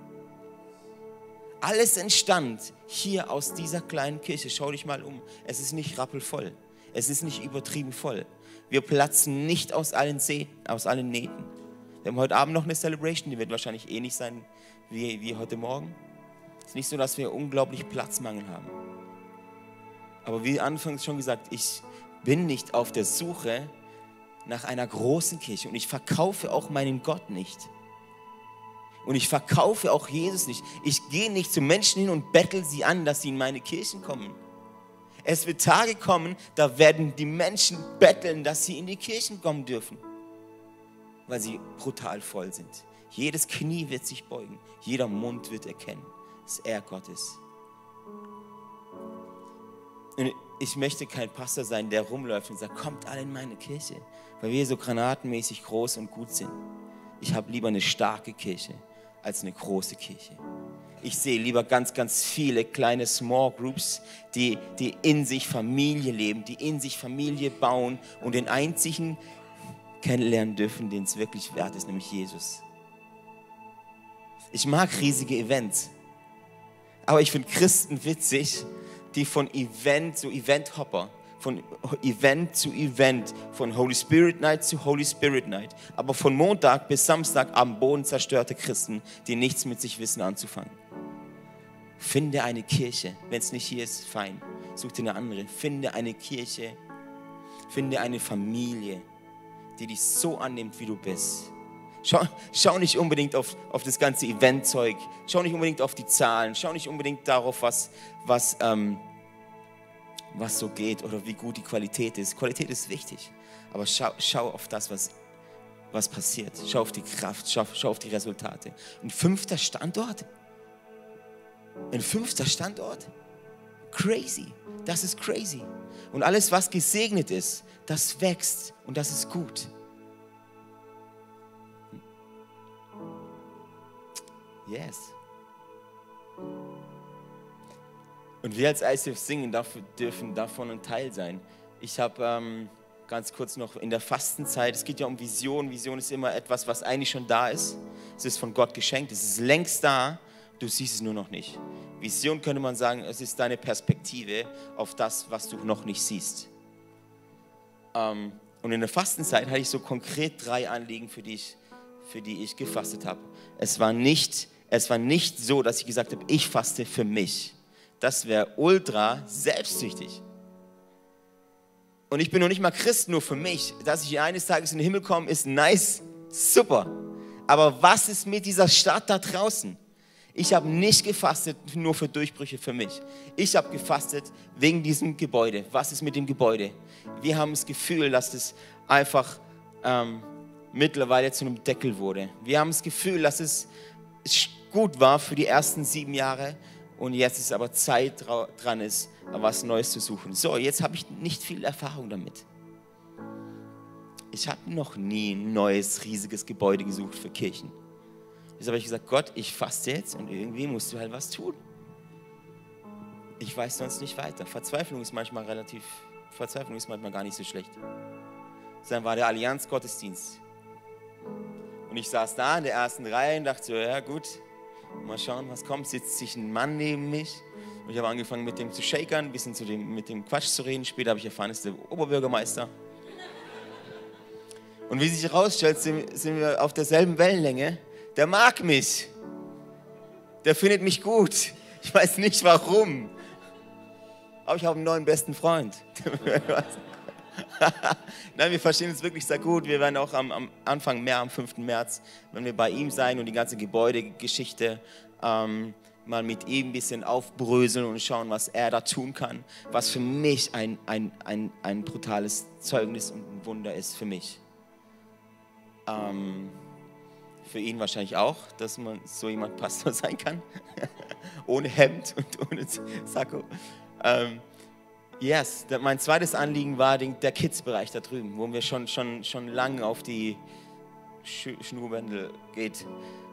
Alles 1.60 1.96
entstand 1.96 2.72
hier 2.86 3.30
aus 3.30 3.52
dieser 3.54 3.80
kleinen 3.80 4.20
Kirche. 4.20 4.48
Schau 4.48 4.70
dich 4.70 4.86
mal 4.86 5.02
um. 5.02 5.20
Es 5.44 5.60
ist 5.60 5.72
nicht 5.72 5.98
rappelvoll. 5.98 6.52
Es 6.94 7.10
ist 7.10 7.22
nicht 7.22 7.44
übertrieben 7.44 7.92
voll. 7.92 8.26
Wir 8.70 8.80
platzen 8.80 9.46
nicht 9.46 9.72
aus 9.72 9.92
allen, 9.92 10.18
See, 10.18 10.48
aus 10.66 10.86
allen 10.86 11.10
Nähten. 11.10 11.44
Wir 12.02 12.12
haben 12.12 12.18
heute 12.18 12.36
Abend 12.36 12.54
noch 12.54 12.64
eine 12.64 12.74
Celebration, 12.74 13.30
die 13.30 13.38
wird 13.38 13.50
wahrscheinlich 13.50 13.90
ähnlich 13.90 14.14
sein 14.14 14.44
wie, 14.88 15.20
wie 15.20 15.36
heute 15.36 15.56
Morgen. 15.56 15.94
Es 16.60 16.68
ist 16.68 16.74
nicht 16.76 16.88
so, 16.88 16.96
dass 16.96 17.18
wir 17.18 17.32
unglaublich 17.32 17.88
Platzmangel 17.88 18.46
haben. 18.48 18.66
Aber 20.24 20.44
wie 20.44 20.60
anfangs 20.60 21.04
schon 21.04 21.18
gesagt, 21.18 21.48
ich 21.50 21.82
bin 22.24 22.46
nicht 22.46 22.74
auf 22.74 22.90
der 22.90 23.04
Suche 23.04 23.68
nach 24.46 24.64
einer 24.64 24.86
großen 24.86 25.38
Kirche 25.40 25.68
und 25.68 25.74
ich 25.74 25.86
verkaufe 25.86 26.52
auch 26.52 26.70
meinen 26.70 27.02
Gott 27.02 27.28
nicht. 27.28 27.68
Und 29.10 29.16
ich 29.16 29.26
verkaufe 29.26 29.92
auch 29.92 30.06
Jesus 30.06 30.46
nicht. 30.46 30.62
Ich 30.84 31.08
gehe 31.08 31.32
nicht 31.32 31.52
zu 31.52 31.60
Menschen 31.60 32.02
hin 32.02 32.10
und 32.10 32.30
bettel 32.30 32.64
sie 32.64 32.84
an, 32.84 33.04
dass 33.04 33.22
sie 33.22 33.30
in 33.30 33.38
meine 33.38 33.58
Kirchen 33.58 34.02
kommen. 34.02 34.32
Es 35.24 35.48
wird 35.48 35.60
Tage 35.60 35.96
kommen, 35.96 36.36
da 36.54 36.78
werden 36.78 37.16
die 37.16 37.24
Menschen 37.24 37.76
betteln, 37.98 38.44
dass 38.44 38.66
sie 38.66 38.78
in 38.78 38.86
die 38.86 38.94
Kirchen 38.94 39.42
kommen 39.42 39.64
dürfen, 39.64 39.98
weil 41.26 41.40
sie 41.40 41.58
brutal 41.78 42.20
voll 42.20 42.52
sind. 42.52 42.70
Jedes 43.10 43.48
Knie 43.48 43.88
wird 43.88 44.06
sich 44.06 44.22
beugen, 44.22 44.60
jeder 44.82 45.08
Mund 45.08 45.50
wird 45.50 45.66
erkennen, 45.66 46.06
dass 46.44 46.60
er 46.60 46.80
Gott 46.80 47.08
ist. 47.08 47.36
Und 50.18 50.32
ich 50.60 50.76
möchte 50.76 51.04
kein 51.06 51.30
Pastor 51.30 51.64
sein, 51.64 51.90
der 51.90 52.02
rumläuft 52.02 52.48
und 52.48 52.60
sagt, 52.60 52.76
kommt 52.76 53.08
alle 53.08 53.22
in 53.22 53.32
meine 53.32 53.56
Kirche, 53.56 53.96
weil 54.40 54.52
wir 54.52 54.64
so 54.64 54.76
granatenmäßig 54.76 55.64
groß 55.64 55.96
und 55.96 56.12
gut 56.12 56.30
sind. 56.30 56.52
Ich 57.20 57.34
habe 57.34 57.50
lieber 57.50 57.66
eine 57.66 57.80
starke 57.80 58.32
Kirche 58.32 58.80
als 59.22 59.42
eine 59.42 59.52
große 59.52 59.96
Kirche. 59.96 60.36
Ich 61.02 61.16
sehe 61.16 61.40
lieber 61.40 61.64
ganz, 61.64 61.94
ganz 61.94 62.24
viele 62.24 62.64
kleine 62.64 63.06
Small 63.06 63.52
Groups, 63.52 64.02
die, 64.34 64.58
die 64.78 64.96
in 65.02 65.24
sich 65.24 65.48
Familie 65.48 66.12
leben, 66.12 66.44
die 66.44 66.54
in 66.54 66.78
sich 66.78 66.98
Familie 66.98 67.50
bauen 67.50 67.98
und 68.20 68.34
den 68.34 68.48
einzigen 68.48 69.16
kennenlernen 70.02 70.56
dürfen, 70.56 70.90
den 70.90 71.04
es 71.04 71.16
wirklich 71.16 71.54
wert 71.54 71.74
ist, 71.74 71.86
nämlich 71.86 72.10
Jesus. 72.12 72.62
Ich 74.52 74.66
mag 74.66 74.90
riesige 75.00 75.36
Events, 75.36 75.90
aber 77.06 77.20
ich 77.20 77.30
finde 77.30 77.48
Christen 77.48 78.04
witzig, 78.04 78.64
die 79.14 79.24
von 79.24 79.52
Event 79.54 80.18
zu 80.18 80.30
Event-Hopper, 80.30 81.10
von 81.40 81.62
Event 82.02 82.54
zu 82.54 82.70
Event, 82.72 83.34
von 83.52 83.76
Holy 83.76 83.94
Spirit 83.94 84.40
Night 84.40 84.62
zu 84.62 84.84
Holy 84.84 85.04
Spirit 85.04 85.48
Night, 85.48 85.74
aber 85.96 86.14
von 86.14 86.34
Montag 86.34 86.86
bis 86.86 87.04
Samstag 87.04 87.48
am 87.54 87.80
Boden 87.80 88.04
zerstörte 88.04 88.54
Christen, 88.54 89.02
die 89.26 89.36
nichts 89.36 89.64
mit 89.64 89.80
sich 89.80 89.98
wissen 89.98 90.20
anzufangen. 90.20 90.70
Finde 91.98 92.44
eine 92.44 92.62
Kirche, 92.62 93.16
wenn 93.28 93.38
es 93.38 93.52
nicht 93.52 93.66
hier 93.66 93.84
ist, 93.84 94.06
fein. 94.06 94.40
Such 94.74 94.92
dir 94.92 95.02
eine 95.02 95.14
andere. 95.14 95.46
Finde 95.46 95.92
eine 95.94 96.14
Kirche, 96.14 96.76
finde 97.68 98.00
eine 98.00 98.20
Familie, 98.20 99.02
die 99.78 99.86
dich 99.86 100.00
so 100.00 100.38
annimmt, 100.38 100.78
wie 100.78 100.86
du 100.86 100.96
bist. 100.96 101.50
Schau, 102.02 102.20
schau 102.52 102.78
nicht 102.78 102.96
unbedingt 102.96 103.34
auf, 103.34 103.56
auf 103.70 103.82
das 103.82 103.98
ganze 103.98 104.26
Eventzeug, 104.26 104.96
schau 105.26 105.42
nicht 105.42 105.52
unbedingt 105.52 105.82
auf 105.82 105.94
die 105.94 106.06
Zahlen, 106.06 106.54
schau 106.54 106.72
nicht 106.72 106.88
unbedingt 106.88 107.28
darauf, 107.28 107.60
was, 107.60 107.90
was, 108.24 108.56
ähm, 108.62 108.98
was 110.34 110.58
so 110.58 110.68
geht 110.68 111.02
oder 111.02 111.24
wie 111.24 111.34
gut 111.34 111.56
die 111.56 111.62
Qualität 111.62 112.18
ist. 112.18 112.36
Qualität 112.36 112.70
ist 112.70 112.88
wichtig, 112.88 113.30
aber 113.72 113.86
schau, 113.86 114.12
schau 114.18 114.50
auf 114.50 114.68
das, 114.68 114.90
was, 114.90 115.10
was 115.92 116.08
passiert. 116.08 116.52
Schau 116.66 116.82
auf 116.82 116.92
die 116.92 117.02
Kraft, 117.02 117.50
schau, 117.50 117.66
schau 117.72 117.90
auf 117.90 117.98
die 117.98 118.08
Resultate. 118.08 118.72
Ein 119.02 119.10
fünfter 119.10 119.58
Standort? 119.58 120.24
Ein 121.92 122.00
fünfter 122.00 122.46
Standort? 122.46 123.08
Crazy. 123.90 124.46
Das 124.84 125.04
ist 125.04 125.20
crazy. 125.20 125.62
Und 126.12 126.22
alles, 126.22 126.50
was 126.50 126.70
gesegnet 126.70 127.30
ist, 127.30 127.64
das 127.86 128.20
wächst 128.20 128.72
und 128.86 128.96
das 128.96 129.10
ist 129.10 129.30
gut. 129.30 129.68
Yes. 134.68 135.12
Und 138.42 138.56
wir 138.56 138.68
als 138.68 138.82
ICF 138.82 139.18
Singen 139.18 139.54
dürfen 139.98 140.34
davon 140.34 140.70
ein 140.70 140.82
Teil 140.82 141.12
sein. 141.12 141.40
Ich 141.80 142.00
habe 142.00 142.24
ähm, 142.24 142.68
ganz 143.06 143.32
kurz 143.32 143.56
noch 143.56 143.76
in 143.76 143.90
der 143.90 144.00
Fastenzeit, 144.00 144.74
es 144.74 144.84
geht 144.84 145.00
ja 145.00 145.06
um 145.06 145.18
Vision. 145.18 145.70
Vision 145.70 145.98
ist 145.98 146.10
immer 146.10 146.34
etwas, 146.34 146.66
was 146.66 146.82
eigentlich 146.82 147.10
schon 147.10 147.26
da 147.26 147.48
ist. 147.48 147.76
Es 148.16 148.24
ist 148.24 148.38
von 148.38 148.54
Gott 148.54 148.74
geschenkt, 148.74 149.12
es 149.12 149.22
ist 149.22 149.40
längst 149.40 149.84
da, 149.84 150.18
du 150.58 150.68
siehst 150.68 150.96
es 150.96 151.00
nur 151.00 151.14
noch 151.14 151.30
nicht. 151.30 151.58
Vision 152.00 152.40
könnte 152.40 152.60
man 152.60 152.76
sagen, 152.76 153.02
es 153.02 153.20
ist 153.20 153.38
deine 153.38 153.56
Perspektive 153.56 154.46
auf 154.76 154.94
das, 154.94 155.30
was 155.30 155.48
du 155.48 155.56
noch 155.58 155.84
nicht 155.84 156.00
siehst. 156.00 156.48
Ähm, 157.94 158.32
und 158.62 158.72
in 158.72 158.80
der 158.80 158.88
Fastenzeit 158.88 159.46
hatte 159.46 159.58
ich 159.58 159.68
so 159.68 159.80
konkret 159.80 160.46
drei 160.46 160.68
Anliegen, 160.68 161.08
für 161.08 161.22
die 161.22 161.34
ich, 161.34 161.56
für 162.10 162.22
die 162.22 162.42
ich 162.42 162.56
gefastet 162.56 163.04
habe. 163.04 163.20
Es 163.58 163.78
war 163.78 163.92
nicht 163.92 164.48
es 164.70 164.88
war 164.88 164.98
nicht 164.98 165.38
so, 165.38 165.62
dass 165.62 165.80
ich 165.80 165.86
gesagt 165.86 166.12
habe, 166.12 166.24
ich 166.28 166.48
faste 166.48 166.86
für 166.86 167.04
mich. 167.04 167.54
Das 168.00 168.26
wäre 168.26 168.48
ultra 168.56 169.22
selbstsüchtig. 169.26 170.22
Und 172.08 172.20
ich 172.20 172.30
bin 172.30 172.40
noch 172.40 172.48
nicht 172.48 172.60
mal 172.60 172.72
Christ 172.72 173.08
nur 173.08 173.20
für 173.20 173.36
mich. 173.36 173.72
Dass 173.84 174.02
ich 174.02 174.18
eines 174.18 174.46
Tages 174.46 174.72
in 174.72 174.78
den 174.78 174.84
Himmel 174.84 175.02
komme, 175.02 175.30
ist 175.30 175.46
nice, 175.46 176.02
super. 176.28 176.86
Aber 177.46 177.82
was 177.82 178.08
ist 178.08 178.26
mit 178.26 178.46
dieser 178.46 178.66
Stadt 178.68 179.08
da 179.08 179.18
draußen? 179.18 179.76
Ich 180.32 180.54
habe 180.54 180.68
nicht 180.68 181.04
gefastet 181.04 181.56
nur 181.74 181.94
für 181.94 182.08
Durchbrüche 182.08 182.56
für 182.56 182.72
mich. 182.72 183.00
Ich 183.36 183.54
habe 183.54 183.68
gefastet 183.70 184.24
wegen 184.56 184.82
diesem 184.82 185.16
Gebäude. 185.16 185.64
Was 185.70 185.92
ist 185.92 186.02
mit 186.02 186.16
dem 186.16 186.26
Gebäude? 186.26 186.70
Wir 187.20 187.36
haben 187.36 187.50
das 187.52 187.66
Gefühl, 187.66 188.10
dass 188.10 188.32
es 188.32 188.54
einfach 188.88 189.38
ähm, 189.84 190.22
mittlerweile 190.72 191.30
zu 191.32 191.44
einem 191.44 191.62
Deckel 191.62 191.96
wurde. 191.98 192.30
Wir 192.42 192.60
haben 192.60 192.70
das 192.70 192.82
Gefühl, 192.82 193.22
dass 193.22 193.40
es 193.40 193.68
gut 194.70 194.98
war 194.98 195.18
für 195.18 195.34
die 195.34 195.46
ersten 195.46 195.84
sieben 195.84 196.14
Jahre 196.14 196.56
und 197.00 197.14
jetzt 197.14 197.38
ist 197.38 197.50
aber 197.52 197.72
Zeit 197.72 198.26
dran 198.62 198.80
ist, 198.82 199.08
was 199.32 199.64
Neues 199.64 199.90
zu 199.90 200.00
suchen. 200.00 200.34
So, 200.34 200.58
jetzt 200.58 200.82
habe 200.82 200.94
ich 200.94 201.10
nicht 201.10 201.42
viel 201.42 201.64
Erfahrung 201.64 202.10
damit. 202.10 202.44
Ich 204.32 204.46
habe 204.46 204.58
noch 204.66 204.96
nie 204.96 205.34
ein 205.34 205.54
neues, 205.54 206.04
riesiges 206.04 206.44
Gebäude 206.44 206.84
gesucht 206.84 207.14
für 207.14 207.30
Kirchen. 207.30 207.72
Jetzt 208.58 208.66
habe 208.66 208.76
ich 208.76 208.84
gesagt, 208.84 209.06
Gott, 209.08 209.32
ich 209.34 209.54
faste 209.54 209.92
jetzt 209.92 210.14
und 210.14 210.30
irgendwie 210.30 210.66
musst 210.66 210.92
du 210.92 210.98
halt 210.98 211.10
was 211.10 211.30
tun. 211.30 211.54
Ich 213.38 213.56
weiß 213.56 213.78
sonst 213.78 214.02
nicht 214.02 214.18
weiter. 214.18 214.44
Verzweiflung 214.44 215.00
ist 215.00 215.14
manchmal 215.14 215.46
relativ, 215.46 215.82
Verzweiflung 216.32 216.76
ist 216.76 216.90
manchmal 216.90 217.10
gar 217.10 217.24
nicht 217.24 217.34
so 217.34 217.42
schlecht. 217.42 217.70
Dann 218.90 219.04
war 219.04 219.16
der 219.16 219.26
Allianz 219.26 219.66
Gottesdienst. 219.66 220.38
Und 221.88 221.96
ich 221.96 222.10
saß 222.10 222.36
da 222.36 222.58
in 222.58 222.64
der 222.64 222.74
ersten 222.74 223.06
Reihe 223.06 223.38
und 223.38 223.44
dachte 223.44 223.64
so, 223.64 223.74
ja 223.74 224.00
gut, 224.00 224.28
Mal 225.06 225.18
schauen, 225.18 225.48
was 225.50 225.64
kommt. 225.64 225.86
Sitzt 225.86 226.18
sich 226.18 226.36
ein 226.36 226.52
Mann 226.52 226.76
neben 226.76 227.10
mich. 227.10 227.36
Und 227.84 227.90
ich 227.90 227.98
habe 227.98 228.08
angefangen 228.08 228.44
mit 228.44 228.58
dem 228.58 228.70
zu 228.72 228.82
shakern, 228.82 229.26
ein 229.26 229.32
bisschen 229.32 229.54
zu 229.54 229.64
dem, 229.64 229.94
mit 229.94 230.08
dem 230.08 230.24
Quatsch 230.24 230.46
zu 230.46 230.62
reden. 230.62 230.84
Später 230.84 231.10
habe 231.10 231.18
ich 231.18 231.24
erfahren, 231.24 231.50
es 231.50 231.58
ist 231.58 231.66
der 231.66 231.74
Oberbürgermeister. 231.90 232.68
Und 234.88 235.00
wie 235.00 235.08
sich 235.08 235.22
herausstellt, 235.22 235.78
sind, 235.78 236.16
sind 236.18 236.38
wir 236.38 236.62
auf 236.62 236.72
derselben 236.72 237.16
Wellenlänge. 237.16 237.78
Der 238.16 238.26
mag 238.26 238.62
mich. 238.62 239.08
Der 240.44 240.54
findet 240.54 240.82
mich 240.82 241.02
gut. 241.02 241.52
Ich 241.82 241.94
weiß 241.94 242.18
nicht 242.18 242.42
warum. 242.44 243.10
Aber 244.44 244.56
ich 244.56 244.64
habe 244.64 244.76
einen 244.76 244.84
neuen 244.84 245.04
besten 245.04 245.32
Freund. 245.32 245.76
Nein, 248.36 248.50
wir 248.50 248.60
verstehen 248.60 248.90
uns 248.90 249.02
wirklich 249.02 249.26
sehr 249.26 249.38
gut. 249.38 249.66
Wir 249.66 249.80
werden 249.80 249.96
auch 249.96 250.12
am, 250.14 250.32
am, 250.32 250.50
Anfang 250.64 251.02
mehr, 251.02 251.18
am 251.18 251.30
5. 251.30 251.58
März, 251.58 252.02
wenn 252.32 252.44
wir 252.44 252.56
bei 252.56 252.70
ihm 252.70 252.90
sein 252.90 253.18
und 253.18 253.26
die 253.26 253.32
ganze 253.32 253.56
Gebäudegeschichte 253.56 254.80
ähm, 255.22 255.74
mal 256.06 256.22
mit 256.22 256.48
ihm 256.48 256.68
ein 256.68 256.72
bisschen 256.72 257.04
aufbröseln 257.04 257.86
und 257.86 258.00
schauen, 258.00 258.30
was 258.30 258.48
er 258.48 258.70
da 258.70 258.80
tun 258.80 259.14
kann. 259.14 259.44
Was 259.70 259.90
für 259.90 260.00
mich 260.00 260.54
ein, 260.54 260.78
ein, 260.86 261.12
ein, 261.24 261.52
ein 261.62 261.84
brutales 261.84 262.46
Zeugnis 262.58 263.10
und 263.10 263.20
ein 263.20 263.46
Wunder 263.46 263.74
ist 263.74 263.96
für 263.96 264.06
mich. 264.06 264.40
Ähm, 265.86 266.50
für 267.44 267.58
ihn 267.58 267.78
wahrscheinlich 267.78 268.16
auch, 268.16 268.36
dass 268.58 268.78
man 268.78 269.00
so 269.04 269.28
jemand 269.28 269.56
Pastor 269.56 269.92
sein 269.92 270.16
kann. 270.16 270.42
ohne 271.46 271.68
Hemd 271.68 272.14
und 272.16 272.50
ohne 272.50 272.66
Sakko. 273.04 273.44
Ähm, 274.02 274.40
Yes, 275.20 275.66
mein 275.82 275.98
zweites 275.98 276.34
Anliegen 276.34 276.78
war 276.78 276.96
der 276.96 277.32
Kids-Bereich 277.32 277.90
da 277.90 278.00
drüben, 278.00 278.38
wo 278.38 278.50
wir 278.50 278.62
schon, 278.62 278.88
schon, 278.88 279.22
schon 279.22 279.48
lange 279.48 279.84
auf 279.84 280.02
die 280.02 280.38
Sch 281.22 281.50
Schnurrbändel 281.60 282.30
geht. 282.54 282.86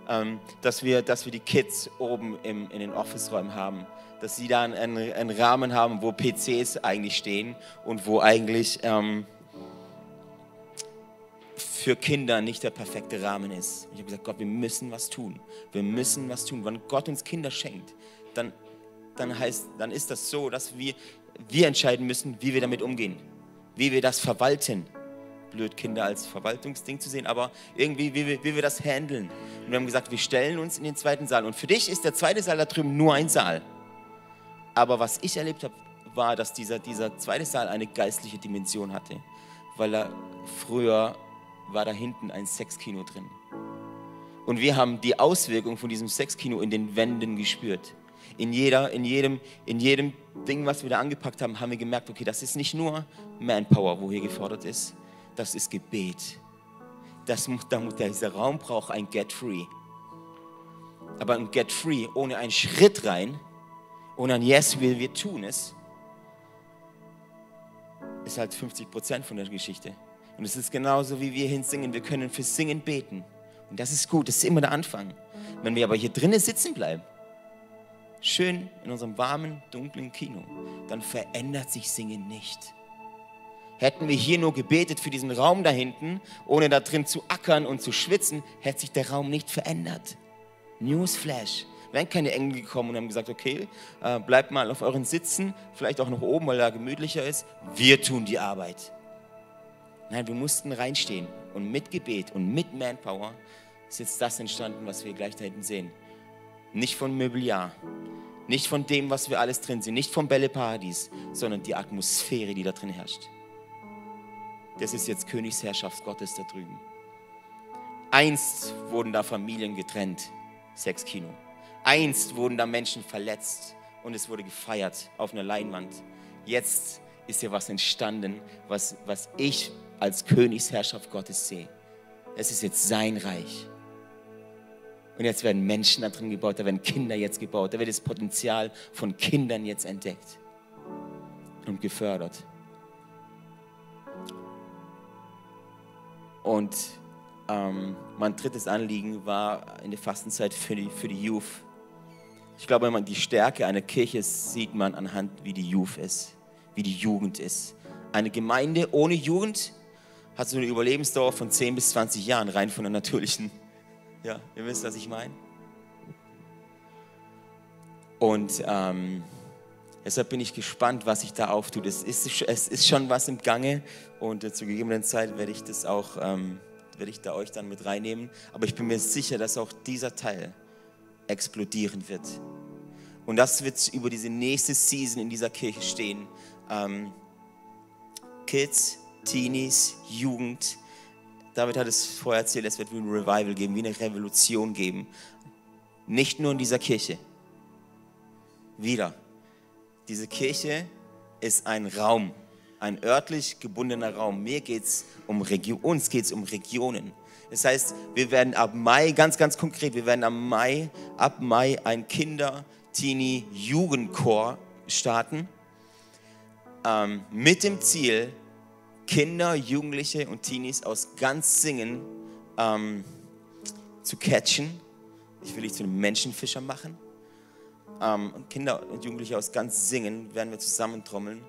Ähm, 0.10 0.42
dass, 0.62 0.84
wir, 0.84 1.02
dass 1.02 1.24
wir 1.24 1.32
die 1.32 1.40
Kids 1.40 1.90
oben 1.98 2.38
im, 2.44 2.70
in 2.72 2.80
den 2.80 2.92
Office-Räumen 2.92 3.56
haben. 3.56 3.88
Dass 4.20 4.36
sie 4.36 4.50
da 4.50 4.64
einen, 4.64 4.98
einen 4.98 5.30
Rahmen 5.30 5.74
haben, 5.74 6.02
wo 6.02 6.12
PCs 6.12 6.76
eigentlich 6.84 7.16
stehen 7.16 7.56
und 7.86 8.06
wo 8.06 8.20
eigentlich 8.20 8.80
ähm, 8.84 9.26
für 11.56 11.96
Kinder 11.96 12.42
nicht 12.42 12.64
der 12.64 12.72
perfekte 12.72 13.22
Rahmen 13.22 13.52
ist. 13.52 13.88
Ich 13.94 14.00
habe 14.00 14.04
gesagt, 14.04 14.26
Gott, 14.26 14.40
wir 14.40 14.46
müssen 14.46 14.92
was 14.92 15.10
tun. 15.10 15.40
Wir 15.72 15.84
müssen 15.84 16.28
was 16.28 16.44
tun. 16.44 16.66
Wenn 16.66 16.82
Gott 16.90 17.08
uns 17.08 17.24
Kinder 17.24 17.50
schenkt, 17.50 17.94
dann, 18.34 18.52
dann, 19.16 19.40
heißt, 19.40 19.68
dann 19.78 19.92
ist 19.92 20.12
das 20.12 20.30
so, 20.30 20.50
dass 20.50 20.78
wir, 20.78 20.94
wir 21.50 21.68
entscheiden 21.68 22.06
müssen, 22.06 22.38
wie 22.40 22.54
wir 22.54 22.62
damit 22.62 22.82
umgehen, 22.82 23.18
wie 23.76 23.92
wir 23.92 24.02
das 24.02 24.20
verwalten. 24.20 24.86
Blöd, 25.52 25.78
Kinder 25.78 26.04
als 26.04 26.26
Verwaltungsding 26.26 27.00
zu 27.00 27.10
sehen, 27.10 27.26
aber 27.26 27.52
irgendwie, 27.76 28.14
wie 28.14 28.28
wir, 28.28 28.44
wie 28.44 28.54
wir 28.56 28.62
das 28.62 28.84
handeln. 28.84 29.30
Und 29.64 29.72
wir 29.72 29.78
haben 29.78 29.86
gesagt, 29.86 30.12
wir 30.12 30.18
stellen 30.18 30.60
uns 30.60 30.78
in 30.78 30.84
den 30.84 30.96
zweiten 30.96 31.26
Saal. 31.26 31.46
Und 31.46 31.56
für 31.56 31.68
dich 31.68 31.90
ist 31.90 32.04
der 32.04 32.14
zweite 32.14 32.44
Saal 32.44 32.58
da 32.58 32.66
drüben 32.66 32.98
nur 32.98 33.14
ein 33.14 33.30
Saal. 33.30 33.62
Aber 34.76 35.00
was 35.00 35.20
ich 35.22 35.38
erlebt 35.38 35.64
habe, 35.64 35.74
war, 36.14 36.36
dass 36.36 36.54
dieser, 36.54 36.80
dieser 36.80 37.18
zweite 37.18 37.46
Saal 37.46 37.70
eine 37.70 37.88
geistliche 37.88 38.38
Dimension 38.38 38.92
hatte. 38.92 39.22
Weil 39.78 39.96
er 39.96 40.10
früher 40.60 41.16
war 41.70 41.86
da 41.86 41.92
hinten 41.92 42.30
ein 42.30 42.46
Sexkino 42.46 43.04
drin. 43.04 43.26
Und 44.46 44.60
wir 44.60 44.76
haben 44.76 45.02
die 45.02 45.20
Auswirkung 45.20 45.78
von 45.78 45.90
diesem 45.90 46.08
Sexkino 46.08 46.62
in 46.62 46.70
den 46.70 46.96
Wänden 46.96 47.36
gespürt. 47.36 47.94
In, 48.38 48.54
jeder, 48.54 48.92
in, 48.92 49.04
jedem, 49.04 49.40
in 49.66 49.80
jedem 49.80 50.14
Ding, 50.48 50.66
was 50.66 50.84
wir 50.84 50.90
da 50.90 51.00
angepackt 51.00 51.42
haben, 51.42 51.60
haben 51.60 51.72
wir 51.72 51.78
gemerkt, 51.78 52.10
okay, 52.10 52.24
das 52.24 52.44
ist 52.44 52.56
nicht 52.56 52.74
nur 52.74 53.06
Manpower, 53.40 54.00
wo 54.00 54.12
hier 54.12 54.22
gefordert 54.22 54.66
ist, 54.66 54.94
das 55.36 55.56
ist 55.56 55.72
Gebet. 55.72 56.40
Das, 57.26 57.50
dieser 58.00 58.32
Raum 58.32 58.58
braucht 58.58 58.92
ein 58.92 59.10
Get 59.10 59.34
Free. 59.34 59.64
Aber 61.20 61.36
ein 61.36 61.52
Get 61.52 61.72
Free 61.72 62.08
ohne 62.14 62.38
einen 62.38 62.52
Schritt 62.52 63.06
rein, 63.06 63.40
ohne 64.16 64.36
ein 64.36 64.42
Yes, 64.42 64.80
wir, 64.80 64.98
wir 64.98 65.14
tun 65.14 65.44
es, 65.44 65.76
ist 68.26 68.38
halt 68.38 68.54
50 68.54 68.92
Prozent 68.92 69.26
von 69.26 69.38
der 69.38 69.48
Geschichte. 69.48 69.96
Und 70.38 70.46
es 70.46 70.56
ist 70.56 70.72
genauso, 70.72 71.20
wie 71.20 71.34
wir 71.34 71.48
hinsingen. 71.48 71.94
Wir 71.94 72.02
können 72.02 72.30
für 72.30 72.44
Singen 72.44 72.82
beten. 72.82 73.24
Und 73.70 73.80
das 73.80 73.92
ist 73.92 74.08
gut, 74.08 74.28
das 74.28 74.38
ist 74.38 74.44
immer 74.44 74.62
der 74.62 74.72
Anfang. 74.72 75.14
Wenn 75.64 75.76
wir 75.76 75.86
aber 75.86 75.96
hier 75.96 76.10
drinnen 76.10 76.40
sitzen 76.40 76.74
bleiben, 76.74 77.02
schön 78.22 78.70
in 78.84 78.92
unserem 78.92 79.18
warmen, 79.18 79.62
dunklen 79.72 80.12
Kino, 80.12 80.44
dann 80.88 81.02
verändert 81.02 81.72
sich 81.72 81.90
Singen 81.92 82.28
nicht. 82.28 82.74
Hätten 83.80 84.08
wir 84.08 84.16
hier 84.16 84.40
nur 84.40 84.54
gebetet 84.54 85.00
für 85.00 85.12
diesen 85.12 85.30
Raum 85.30 85.64
da 85.64 85.70
hinten, 85.70 86.20
ohne 86.48 86.68
da 86.68 86.80
drin 86.80 87.06
zu 87.06 87.24
ackern 87.28 87.66
und 87.66 87.82
zu 87.82 87.92
schwitzen, 87.92 88.44
hätte 88.62 88.82
sich 88.82 88.92
der 88.92 89.12
Raum 89.12 89.30
nicht 89.30 89.52
verändert. 89.52 90.18
Newsflash. 90.80 91.66
Wären 91.92 92.10
keine 92.10 92.32
Engel 92.34 92.62
gekommen 92.62 92.90
und 92.90 92.98
haben 92.98 93.08
gesagt, 93.08 93.30
okay, 93.30 93.68
äh, 94.04 94.20
bleibt 94.20 94.52
mal 94.52 94.70
auf 94.72 94.82
euren 94.82 95.06
Sitzen, 95.06 95.54
vielleicht 95.74 96.02
auch 96.02 96.10
noch 96.10 96.22
oben, 96.22 96.48
weil 96.48 96.58
da 96.58 96.70
gemütlicher 96.70 97.24
ist. 97.24 97.46
Wir 97.76 98.02
tun 98.02 98.26
die 98.26 98.40
Arbeit. 98.40 98.92
Nein, 100.10 100.28
wir 100.28 100.36
mussten 100.36 100.72
reinstehen 100.72 101.28
und 101.54 101.72
mit 101.72 101.92
Gebet 101.92 102.32
und 102.34 102.54
mit 102.54 102.74
Manpower 102.74 103.34
ist 103.88 104.00
jetzt 104.00 104.22
das 104.22 104.40
entstanden, 104.40 104.86
was 104.86 105.06
wir 105.06 105.14
gleich 105.14 105.36
da 105.36 105.46
hinten 105.46 105.64
sehen. 105.64 105.92
Nicht 106.74 106.96
von 106.96 107.16
Möbliar, 107.18 107.72
nicht 108.48 108.68
von 108.68 108.86
dem, 108.86 109.10
was 109.10 109.30
wir 109.30 109.40
alles 109.40 109.62
drin 109.62 109.82
sind, 109.82 109.94
nicht 109.94 110.14
vom 110.14 110.28
Bälleparadies, 110.28 111.10
sondern 111.34 111.64
die 111.64 111.76
Atmosphäre, 111.76 112.54
die 112.54 112.64
da 112.64 112.72
drin 112.72 112.90
herrscht. 112.90 113.30
Das 114.80 114.94
ist 114.94 115.08
jetzt 115.08 115.28
Königsherrschaft 115.28 116.04
Gottes 116.04 116.36
da 116.36 116.44
drüben. 116.44 116.80
Einst 118.12 118.74
wurden 118.90 119.12
da 119.12 119.24
Familien 119.24 119.76
getrennt, 119.76 120.32
Sexkino. 120.76 121.30
Einst 121.84 122.36
wurden 122.36 122.58
da 122.58 122.66
Menschen 122.66 123.04
verletzt 123.04 123.76
und 124.04 124.14
es 124.14 124.30
wurde 124.30 124.44
gefeiert 124.44 125.10
auf 125.18 125.34
einer 125.34 125.44
Leinwand. 125.44 125.94
Jetzt 126.46 127.02
ist 127.28 127.42
hier 127.42 127.52
was 127.52 127.70
entstanden, 127.70 128.40
was, 128.68 128.96
was 129.06 129.30
ich 129.38 129.72
als 130.00 130.24
Königsherrschaft 130.26 131.12
Gottes 131.12 131.48
sehe. 131.48 131.68
Es 132.38 132.52
ist 132.52 132.62
jetzt 132.62 132.88
sein 132.88 133.18
Reich. 133.18 133.68
Und 135.18 135.26
jetzt 135.26 135.44
werden 135.44 135.66
Menschen 135.66 136.02
da 136.02 136.10
drin 136.10 136.30
gebaut, 136.30 136.60
da 136.60 136.66
werden 136.66 136.82
Kinder 136.82 137.16
jetzt 137.16 137.40
gebaut, 137.40 137.74
da 137.74 137.80
wird 137.80 137.90
das 137.90 138.00
Potenzial 138.00 138.72
von 138.94 139.18
Kindern 139.18 139.66
jetzt 139.66 139.86
entdeckt 139.86 140.38
und 141.66 141.82
gefördert. 141.82 142.44
Und 146.44 146.76
ähm, 147.50 147.96
mein 148.18 148.36
drittes 148.36 148.68
Anliegen 148.68 149.26
war 149.26 149.84
in 149.84 149.92
der 149.92 150.00
Fastenzeit 150.00 150.54
für 150.54 150.76
die, 150.76 150.90
für 150.90 151.08
die 151.08 151.22
Youth. 151.22 151.44
Ich 152.60 152.68
glaube, 152.68 152.86
wenn 152.86 152.94
man 152.94 153.06
die 153.06 153.16
Stärke 153.16 153.66
einer 153.66 153.82
Kirche 153.82 154.24
sieht 154.24 154.74
man 154.74 154.96
anhand, 154.96 155.44
wie 155.44 155.54
die 155.54 155.68
Youth 155.68 155.98
ist, 155.98 156.36
wie 156.76 156.84
die 156.84 156.94
Jugend 156.94 157.40
ist. 157.40 157.76
Eine 158.14 158.30
Gemeinde 158.30 158.90
ohne 158.94 159.14
Jugend 159.14 159.74
hat 160.38 160.48
so 160.48 160.58
eine 160.58 160.68
Überlebensdauer 160.68 161.34
von 161.34 161.52
10 161.52 161.76
bis 161.76 161.90
20 161.90 162.26
Jahren, 162.26 162.50
rein 162.50 162.70
von 162.70 162.84
der 162.84 162.92
natürlichen. 162.92 163.52
Ja, 164.24 164.40
ihr 164.56 164.66
wisst, 164.66 164.84
was 164.84 164.96
ich 164.96 165.08
meine. 165.08 165.34
Und 168.20 168.64
ähm, 168.66 169.24
deshalb 170.04 170.30
bin 170.30 170.40
ich 170.40 170.54
gespannt, 170.54 171.06
was 171.06 171.22
sich 171.22 171.34
da 171.34 171.50
auftut. 171.50 171.86
Es 171.86 172.04
ist, 172.04 172.42
es 172.42 172.68
ist 172.68 172.88
schon 172.88 173.10
was 173.10 173.28
im 173.28 173.38
Gange 173.38 173.84
und 174.20 174.44
äh, 174.44 174.52
zu 174.52 174.66
gegebenen 174.66 175.04
Zeit 175.04 175.38
werde 175.38 175.52
ich 175.52 175.64
das 175.64 175.86
auch, 175.86 176.18
ähm, 176.20 176.60
werde 176.98 177.12
ich 177.12 177.22
da 177.22 177.34
euch 177.34 177.52
dann 177.52 177.70
mit 177.70 177.86
reinnehmen. 177.86 178.30
Aber 178.54 178.66
ich 178.66 178.74
bin 178.74 178.88
mir 178.88 179.00
sicher, 179.00 179.38
dass 179.38 179.58
auch 179.58 179.72
dieser 179.72 180.16
Teil 180.16 180.54
explodieren 181.28 182.08
wird. 182.10 182.22
Und 183.28 183.36
das 183.36 183.64
wird 183.64 183.90
über 183.94 184.10
diese 184.10 184.30
nächste 184.30 184.74
Season 184.74 185.22
in 185.22 185.30
dieser 185.30 185.50
Kirche 185.50 185.82
stehen. 185.82 186.28
Ähm, 186.70 187.12
Kids, 188.48 188.98
Teenies, 189.26 189.96
Jugend. 190.10 190.78
David 191.58 191.76
hat 191.76 191.88
es 191.88 192.06
vorher 192.06 192.44
erzählt, 192.44 192.66
es 192.66 192.78
wird 192.78 192.92
wie 192.94 192.98
ein 192.98 193.10
Revival 193.10 193.56
geben, 193.56 193.74
wie 193.74 193.80
eine 193.80 194.00
Revolution 194.00 194.74
geben. 194.74 195.08
Nicht 196.06 196.40
nur 196.40 196.52
in 196.52 196.60
dieser 196.60 196.78
Kirche. 196.78 197.18
Wieder. 198.78 199.16
Diese 200.08 200.28
Kirche 200.28 200.86
ist 201.42 201.66
ein 201.66 201.88
Raum, 201.88 202.32
ein 202.80 203.04
örtlich 203.04 203.60
gebundener 203.60 204.14
Raum. 204.14 204.44
Mir 204.44 204.62
geht's 204.62 205.06
um 205.26 205.42
Region, 205.42 205.80
uns 205.82 206.12
geht 206.12 206.26
es 206.26 206.32
um 206.32 206.44
Regionen. 206.44 207.12
Das 207.50 207.66
heißt, 207.66 207.96
wir 208.14 208.30
werden 208.30 208.54
ab 208.54 208.76
Mai, 208.76 209.10
ganz, 209.12 209.36
ganz 209.36 209.58
konkret, 209.58 209.96
wir 209.96 210.06
werden 210.06 210.24
am 210.26 210.48
Mai, 210.48 210.92
ab 211.18 211.42
Mai 211.42 211.84
ein 211.84 212.08
Kinder-, 212.08 212.66
Teenie-, 212.94 213.46
Jugendchor 213.52 214.60
starten. 214.86 215.50
Ähm, 216.86 217.22
mit 217.32 217.64
dem 217.64 217.82
Ziel, 217.82 218.32
Kinder, 219.08 219.56
Jugendliche 219.56 220.28
und 220.28 220.44
Teenies 220.44 220.84
aus 220.84 221.16
ganz 221.16 221.62
Singen 221.62 222.02
ähm, 222.58 223.04
zu 224.04 224.18
catchen. 224.18 224.80
Ich 225.44 225.56
will 225.56 225.64
dich 225.64 225.74
zu 225.74 225.84
einem 225.84 225.98
Menschenfischer 225.98 226.62
machen. 226.62 226.98
Ähm, 228.02 228.34
und 228.36 228.50
Kinder 228.50 228.86
und 228.90 229.04
Jugendliche 229.06 229.38
aus 229.38 229.52
ganz 229.52 229.90
Singen 229.90 230.34
werden 230.36 230.52
wir 230.52 230.60
zusammentrommeln. 230.60 231.42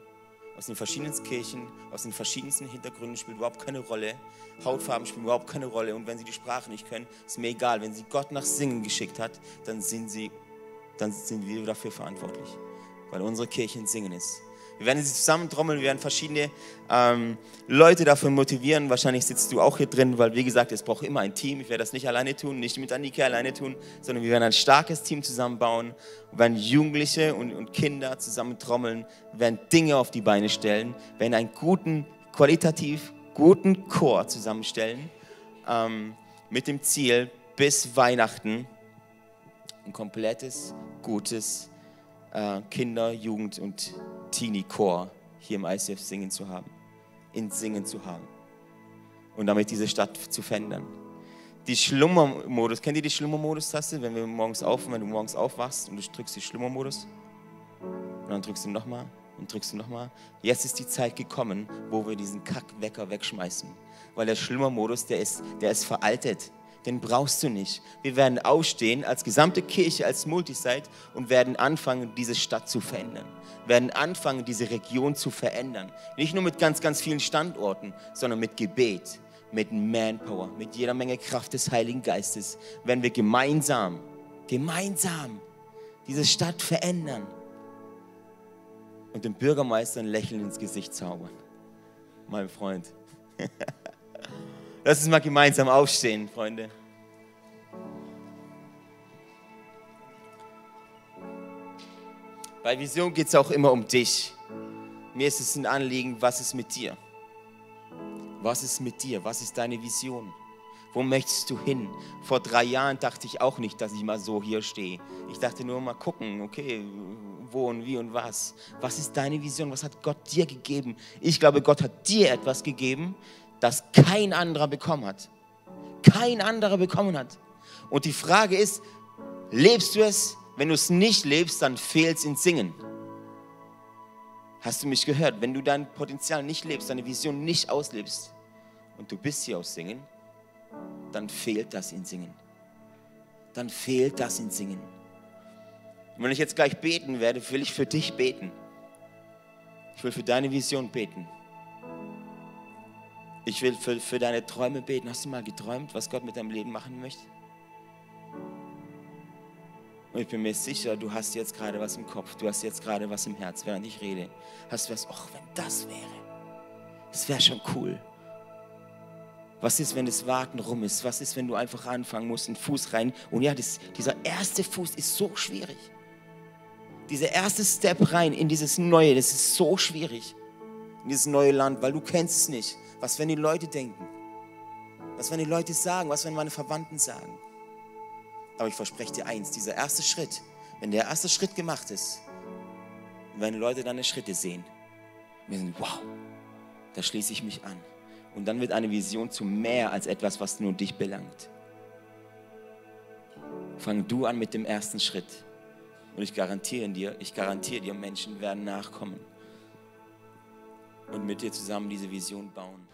Aus 0.56 0.66
den 0.66 0.76
verschiedensten 0.76 1.24
Kirchen, 1.24 1.66
aus 1.92 2.02
den 2.02 2.12
verschiedensten 2.12 2.68
Hintergründen 2.68 3.16
spielt 3.16 3.36
überhaupt 3.36 3.64
keine 3.64 3.80
Rolle. 3.80 4.14
Hautfarben 4.64 5.06
spielen 5.06 5.24
überhaupt 5.24 5.48
keine 5.48 5.66
Rolle. 5.66 5.94
Und 5.94 6.06
wenn 6.06 6.18
sie 6.18 6.24
die 6.24 6.32
Sprache 6.32 6.70
nicht 6.70 6.88
können, 6.88 7.06
ist 7.26 7.38
mir 7.38 7.48
egal. 7.48 7.80
Wenn 7.80 7.92
sie 7.92 8.04
Gott 8.08 8.32
nach 8.32 8.42
Singen 8.42 8.82
geschickt 8.82 9.18
hat, 9.18 9.32
dann 9.64 9.82
sind, 9.82 10.10
sie, 10.10 10.30
dann 10.96 11.12
sind 11.12 11.46
wir 11.46 11.64
dafür 11.64 11.92
verantwortlich. 11.92 12.48
Weil 13.10 13.22
unsere 13.22 13.46
Kirche 13.46 13.78
ein 13.78 13.86
Singen 13.86 14.12
ist. 14.12 14.42
Wir 14.78 14.86
werden 14.86 15.02
sie 15.02 15.12
zusammentrommeln, 15.12 15.80
wir 15.80 15.86
werden 15.86 15.98
verschiedene 15.98 16.50
ähm, 16.88 17.36
Leute 17.66 18.04
dafür 18.04 18.30
motivieren. 18.30 18.88
Wahrscheinlich 18.90 19.24
sitzt 19.24 19.52
du 19.52 19.60
auch 19.60 19.78
hier 19.78 19.86
drin, 19.86 20.18
weil 20.18 20.34
wie 20.34 20.44
gesagt, 20.44 20.70
es 20.72 20.82
braucht 20.82 21.04
immer 21.04 21.20
ein 21.20 21.34
Team. 21.34 21.60
Ich 21.60 21.68
werde 21.68 21.82
das 21.82 21.92
nicht 21.92 22.06
alleine 22.06 22.36
tun, 22.36 22.60
nicht 22.60 22.78
mit 22.78 22.92
Annika 22.92 23.24
alleine 23.24 23.52
tun, 23.52 23.76
sondern 24.00 24.22
wir 24.22 24.30
werden 24.30 24.44
ein 24.44 24.52
starkes 24.52 25.02
Team 25.02 25.22
zusammenbauen, 25.22 25.94
wir 26.30 26.38
werden 26.38 26.56
Jugendliche 26.56 27.34
und, 27.34 27.52
und 27.52 27.72
Kinder 27.72 28.18
zusammentrommeln, 28.18 29.04
werden 29.32 29.58
Dinge 29.72 29.96
auf 29.96 30.10
die 30.10 30.20
Beine 30.20 30.48
stellen, 30.48 30.94
werden 31.18 31.34
einen 31.34 31.52
guten, 31.52 32.06
qualitativ 32.32 33.12
guten 33.34 33.88
Chor 33.88 34.26
zusammenstellen, 34.26 35.10
ähm, 35.68 36.14
mit 36.50 36.66
dem 36.66 36.82
Ziel, 36.82 37.30
bis 37.56 37.96
Weihnachten 37.96 38.66
ein 39.84 39.92
komplettes, 39.92 40.74
gutes 41.02 41.70
äh, 42.32 42.60
Kinder-, 42.70 43.12
Jugend- 43.12 43.58
und 43.58 43.94
Teenie-Chor 44.30 45.10
hier 45.38 45.56
im 45.56 45.64
ICF 45.64 46.00
singen 46.00 46.30
zu 46.30 46.48
haben, 46.48 46.70
in 47.32 47.50
Singen 47.50 47.84
zu 47.84 48.04
haben 48.04 48.26
und 49.36 49.46
damit 49.46 49.70
diese 49.70 49.86
Stadt 49.86 50.16
zu 50.16 50.42
verändern. 50.42 50.84
Die 51.66 51.76
Schlummermodus, 51.76 52.80
kennt 52.80 52.96
ihr 52.96 53.02
die 53.02 53.10
Schlummermodus-Taste, 53.10 54.00
wenn 54.00 54.14
wir 54.14 54.26
morgens 54.26 54.62
auf, 54.62 54.90
wenn 54.90 55.00
du 55.00 55.06
morgens 55.06 55.34
aufwachst 55.34 55.88
und 55.90 55.96
du 55.96 56.12
drückst 56.12 56.36
die 56.36 56.40
Schlummermodus 56.40 57.06
und 57.80 58.30
dann 58.30 58.42
drückst 58.42 58.64
du 58.64 58.70
nochmal 58.70 59.06
Und 59.38 59.52
drückst 59.52 59.72
du 59.72 59.76
nochmal. 59.76 60.10
Jetzt 60.42 60.64
ist 60.64 60.78
die 60.78 60.86
Zeit 60.86 61.14
gekommen, 61.14 61.68
wo 61.90 62.06
wir 62.06 62.16
diesen 62.16 62.42
Kackwecker 62.42 63.08
wegschmeißen. 63.08 63.68
Weil 64.14 64.26
der 64.26 64.34
Schlummermodus, 64.34 65.06
der 65.06 65.20
ist, 65.20 65.42
der 65.60 65.70
ist 65.70 65.84
veraltet. 65.84 66.50
Den 66.88 67.00
brauchst 67.00 67.42
du 67.42 67.50
nicht. 67.50 67.82
Wir 68.00 68.16
werden 68.16 68.38
aufstehen 68.38 69.04
als 69.04 69.22
gesamte 69.22 69.60
Kirche, 69.60 70.06
als 70.06 70.24
Multisite 70.24 70.88
und 71.12 71.28
werden 71.28 71.54
anfangen, 71.56 72.14
diese 72.16 72.34
Stadt 72.34 72.66
zu 72.66 72.80
verändern. 72.80 73.26
Werden 73.66 73.90
anfangen, 73.90 74.46
diese 74.46 74.70
Region 74.70 75.14
zu 75.14 75.30
verändern. 75.30 75.92
Nicht 76.16 76.32
nur 76.32 76.42
mit 76.42 76.58
ganz, 76.58 76.80
ganz 76.80 77.02
vielen 77.02 77.20
Standorten, 77.20 77.92
sondern 78.14 78.40
mit 78.40 78.56
Gebet, 78.56 79.20
mit 79.52 79.70
Manpower, 79.70 80.46
mit 80.56 80.76
jeder 80.76 80.94
Menge 80.94 81.18
Kraft 81.18 81.52
des 81.52 81.70
Heiligen 81.70 82.00
Geistes. 82.00 82.56
Wenn 82.84 83.02
wir 83.02 83.10
gemeinsam, 83.10 84.00
gemeinsam 84.46 85.42
diese 86.06 86.24
Stadt 86.24 86.62
verändern 86.62 87.26
und 89.12 89.26
dem 89.26 89.34
Bürgermeister 89.34 90.00
ein 90.00 90.06
Lächeln 90.06 90.40
ins 90.40 90.58
Gesicht 90.58 90.94
zaubern. 90.94 91.32
Mein 92.28 92.48
Freund. 92.48 92.86
Lass 94.84 95.00
uns 95.00 95.08
mal 95.08 95.20
gemeinsam 95.20 95.68
aufstehen, 95.68 96.30
Freunde. 96.30 96.70
Bei 102.68 102.78
Vision 102.78 103.14
geht 103.14 103.28
es 103.28 103.34
auch 103.34 103.50
immer 103.50 103.72
um 103.72 103.88
dich. 103.88 104.34
Mir 105.14 105.26
ist 105.26 105.40
es 105.40 105.56
ein 105.56 105.64
Anliegen, 105.64 106.20
was 106.20 106.38
ist 106.38 106.52
mit 106.52 106.76
dir? 106.76 106.98
Was 108.42 108.62
ist 108.62 108.82
mit 108.82 109.02
dir? 109.02 109.24
Was 109.24 109.40
ist 109.40 109.56
deine 109.56 109.82
Vision? 109.82 110.34
Wo 110.92 111.02
möchtest 111.02 111.48
du 111.48 111.58
hin? 111.58 111.88
Vor 112.20 112.40
drei 112.40 112.64
Jahren 112.64 112.98
dachte 112.98 113.26
ich 113.26 113.40
auch 113.40 113.56
nicht, 113.56 113.80
dass 113.80 113.94
ich 113.94 114.02
mal 114.02 114.18
so 114.18 114.42
hier 114.42 114.60
stehe. 114.60 114.98
Ich 115.32 115.38
dachte 115.38 115.64
nur 115.64 115.80
mal 115.80 115.94
gucken, 115.94 116.42
okay, 116.42 116.84
wo 117.50 117.70
und 117.70 117.86
wie 117.86 117.96
und 117.96 118.12
was. 118.12 118.54
Was 118.82 118.98
ist 118.98 119.16
deine 119.16 119.42
Vision? 119.42 119.70
Was 119.70 119.82
hat 119.82 120.02
Gott 120.02 120.18
dir 120.30 120.44
gegeben? 120.44 120.94
Ich 121.22 121.40
glaube, 121.40 121.62
Gott 121.62 121.80
hat 121.80 122.06
dir 122.06 122.32
etwas 122.32 122.62
gegeben, 122.62 123.14
das 123.60 123.82
kein 123.94 124.34
anderer 124.34 124.68
bekommen 124.68 125.06
hat. 125.06 125.30
Kein 126.02 126.42
anderer 126.42 126.76
bekommen 126.76 127.16
hat. 127.16 127.38
Und 127.88 128.04
die 128.04 128.12
Frage 128.12 128.58
ist, 128.58 128.82
lebst 129.50 129.94
du 129.94 130.02
es? 130.02 130.36
Wenn 130.58 130.68
du 130.68 130.74
es 130.74 130.90
nicht 130.90 131.24
lebst, 131.24 131.62
dann 131.62 131.76
fehlt 131.76 132.18
es 132.18 132.24
in 132.24 132.34
Singen. 132.34 132.74
Hast 134.60 134.82
du 134.82 134.88
mich 134.88 135.06
gehört? 135.06 135.40
Wenn 135.40 135.54
du 135.54 135.62
dein 135.62 135.86
Potenzial 135.94 136.42
nicht 136.42 136.64
lebst, 136.64 136.90
deine 136.90 137.06
Vision 137.06 137.44
nicht 137.44 137.70
auslebst 137.70 138.34
und 138.98 139.10
du 139.10 139.16
bist 139.16 139.44
hier 139.44 139.56
aus 139.56 139.72
Singen, 139.72 140.02
dann 141.12 141.28
fehlt 141.28 141.72
das 141.72 141.92
in 141.92 142.04
Singen. 142.04 142.34
Dann 143.54 143.70
fehlt 143.70 144.18
das 144.18 144.40
in 144.40 144.50
Singen. 144.50 144.80
Und 146.16 146.24
wenn 146.24 146.32
ich 146.32 146.38
jetzt 146.38 146.56
gleich 146.56 146.76
beten 146.80 147.20
werde, 147.20 147.40
will 147.52 147.62
ich 147.62 147.72
für 147.72 147.86
dich 147.86 148.14
beten. 148.14 148.50
Ich 149.96 150.02
will 150.02 150.10
für 150.10 150.24
deine 150.24 150.50
Vision 150.50 150.90
beten. 150.90 151.28
Ich 153.44 153.62
will 153.62 153.74
für, 153.74 154.00
für 154.00 154.18
deine 154.18 154.44
Träume 154.44 154.82
beten. 154.82 155.08
Hast 155.08 155.24
du 155.24 155.28
mal 155.28 155.44
geträumt, 155.44 155.94
was 155.94 156.10
Gott 156.10 156.24
mit 156.24 156.36
deinem 156.36 156.50
Leben 156.50 156.72
machen 156.72 157.00
möchte? 157.00 157.22
Und 160.12 160.20
ich 160.20 160.28
bin 160.28 160.42
mir 160.42 160.54
sicher, 160.54 160.96
du 160.96 161.12
hast 161.12 161.34
jetzt 161.34 161.54
gerade 161.54 161.78
was 161.78 161.96
im 161.96 162.06
Kopf, 162.06 162.34
du 162.36 162.48
hast 162.48 162.62
jetzt 162.62 162.82
gerade 162.82 163.08
was 163.10 163.26
im 163.26 163.34
Herz, 163.34 163.66
während 163.66 163.86
ich 163.86 164.00
rede. 164.00 164.30
Hast 164.70 164.88
du 164.88 164.92
was, 164.92 165.06
ach, 165.10 165.28
wenn 165.32 165.42
das 165.54 165.86
wäre, 165.86 165.98
das 167.12 167.28
wäre 167.28 167.40
schon 167.40 167.60
cool. 167.74 168.00
Was 169.60 169.80
ist, 169.80 169.94
wenn 169.94 170.06
das 170.06 170.26
Warten 170.26 170.60
rum 170.60 170.84
ist? 170.84 171.02
Was 171.04 171.20
ist, 171.20 171.34
wenn 171.34 171.48
du 171.48 171.56
einfach 171.56 171.86
anfangen 171.86 172.28
musst, 172.28 172.46
einen 172.46 172.56
Fuß 172.56 172.92
rein? 172.92 173.12
Und 173.30 173.42
ja, 173.42 173.54
das, 173.54 173.80
dieser 173.96 174.14
erste 174.24 174.62
Fuß 174.62 174.94
ist 174.94 175.16
so 175.16 175.34
schwierig. 175.34 175.76
Dieser 177.10 177.32
erste 177.32 177.64
Step 177.64 178.12
rein 178.12 178.32
in 178.32 178.48
dieses 178.48 178.78
Neue, 178.78 179.14
das 179.14 179.32
ist 179.32 179.56
so 179.56 179.76
schwierig. 179.76 180.36
In 181.02 181.08
dieses 181.08 181.26
neue 181.26 181.52
Land, 181.52 181.82
weil 181.82 181.92
du 181.92 182.00
kennst 182.00 182.36
es 182.36 182.48
nicht. 182.48 182.76
Was, 183.00 183.18
wenn 183.18 183.28
die 183.28 183.34
Leute 183.34 183.66
denken? 183.66 184.06
Was, 185.16 185.30
wenn 185.30 185.38
die 185.38 185.44
Leute 185.44 185.72
sagen? 185.72 186.08
Was, 186.08 186.24
wenn 186.24 186.34
meine 186.34 186.50
Verwandten 186.50 186.98
sagen? 186.98 187.38
Aber 188.58 188.68
ich 188.68 188.74
verspreche 188.74 189.12
dir 189.12 189.26
eins, 189.26 189.50
dieser 189.50 189.74
erste 189.74 190.02
Schritt, 190.02 190.42
wenn 190.80 190.90
der 190.90 191.04
erste 191.04 191.28
Schritt 191.28 191.54
gemacht 191.54 191.90
ist, 191.90 192.20
wenn 193.36 193.54
Leute 193.54 193.84
deine 193.84 194.04
Schritte 194.04 194.34
sehen, 194.34 194.64
wir 195.46 195.58
sind, 195.58 195.78
wow, 195.78 196.00
da 196.94 197.02
schließe 197.02 197.32
ich 197.32 197.42
mich 197.42 197.64
an. 197.64 197.76
Und 198.34 198.46
dann 198.46 198.60
wird 198.60 198.72
eine 198.72 198.90
Vision 198.90 199.30
zu 199.30 199.44
mehr 199.44 199.92
als 199.92 200.06
etwas, 200.06 200.40
was 200.40 200.60
nur 200.60 200.72
dich 200.72 200.94
belangt. 200.96 201.48
Fang 203.78 204.06
du 204.06 204.26
an 204.26 204.38
mit 204.38 204.54
dem 204.54 204.64
ersten 204.64 205.00
Schritt. 205.00 205.44
Und 206.16 206.22
ich 206.22 206.34
garantiere 206.34 206.88
dir, 206.88 207.16
ich 207.20 207.34
garantiere 207.34 207.80
dir, 207.80 207.94
Menschen 207.94 208.40
werden 208.40 208.64
nachkommen 208.64 209.20
und 211.12 211.24
mit 211.24 211.42
dir 211.42 211.52
zusammen 211.52 211.88
diese 211.88 212.10
Vision 212.10 212.50
bauen. 212.52 212.86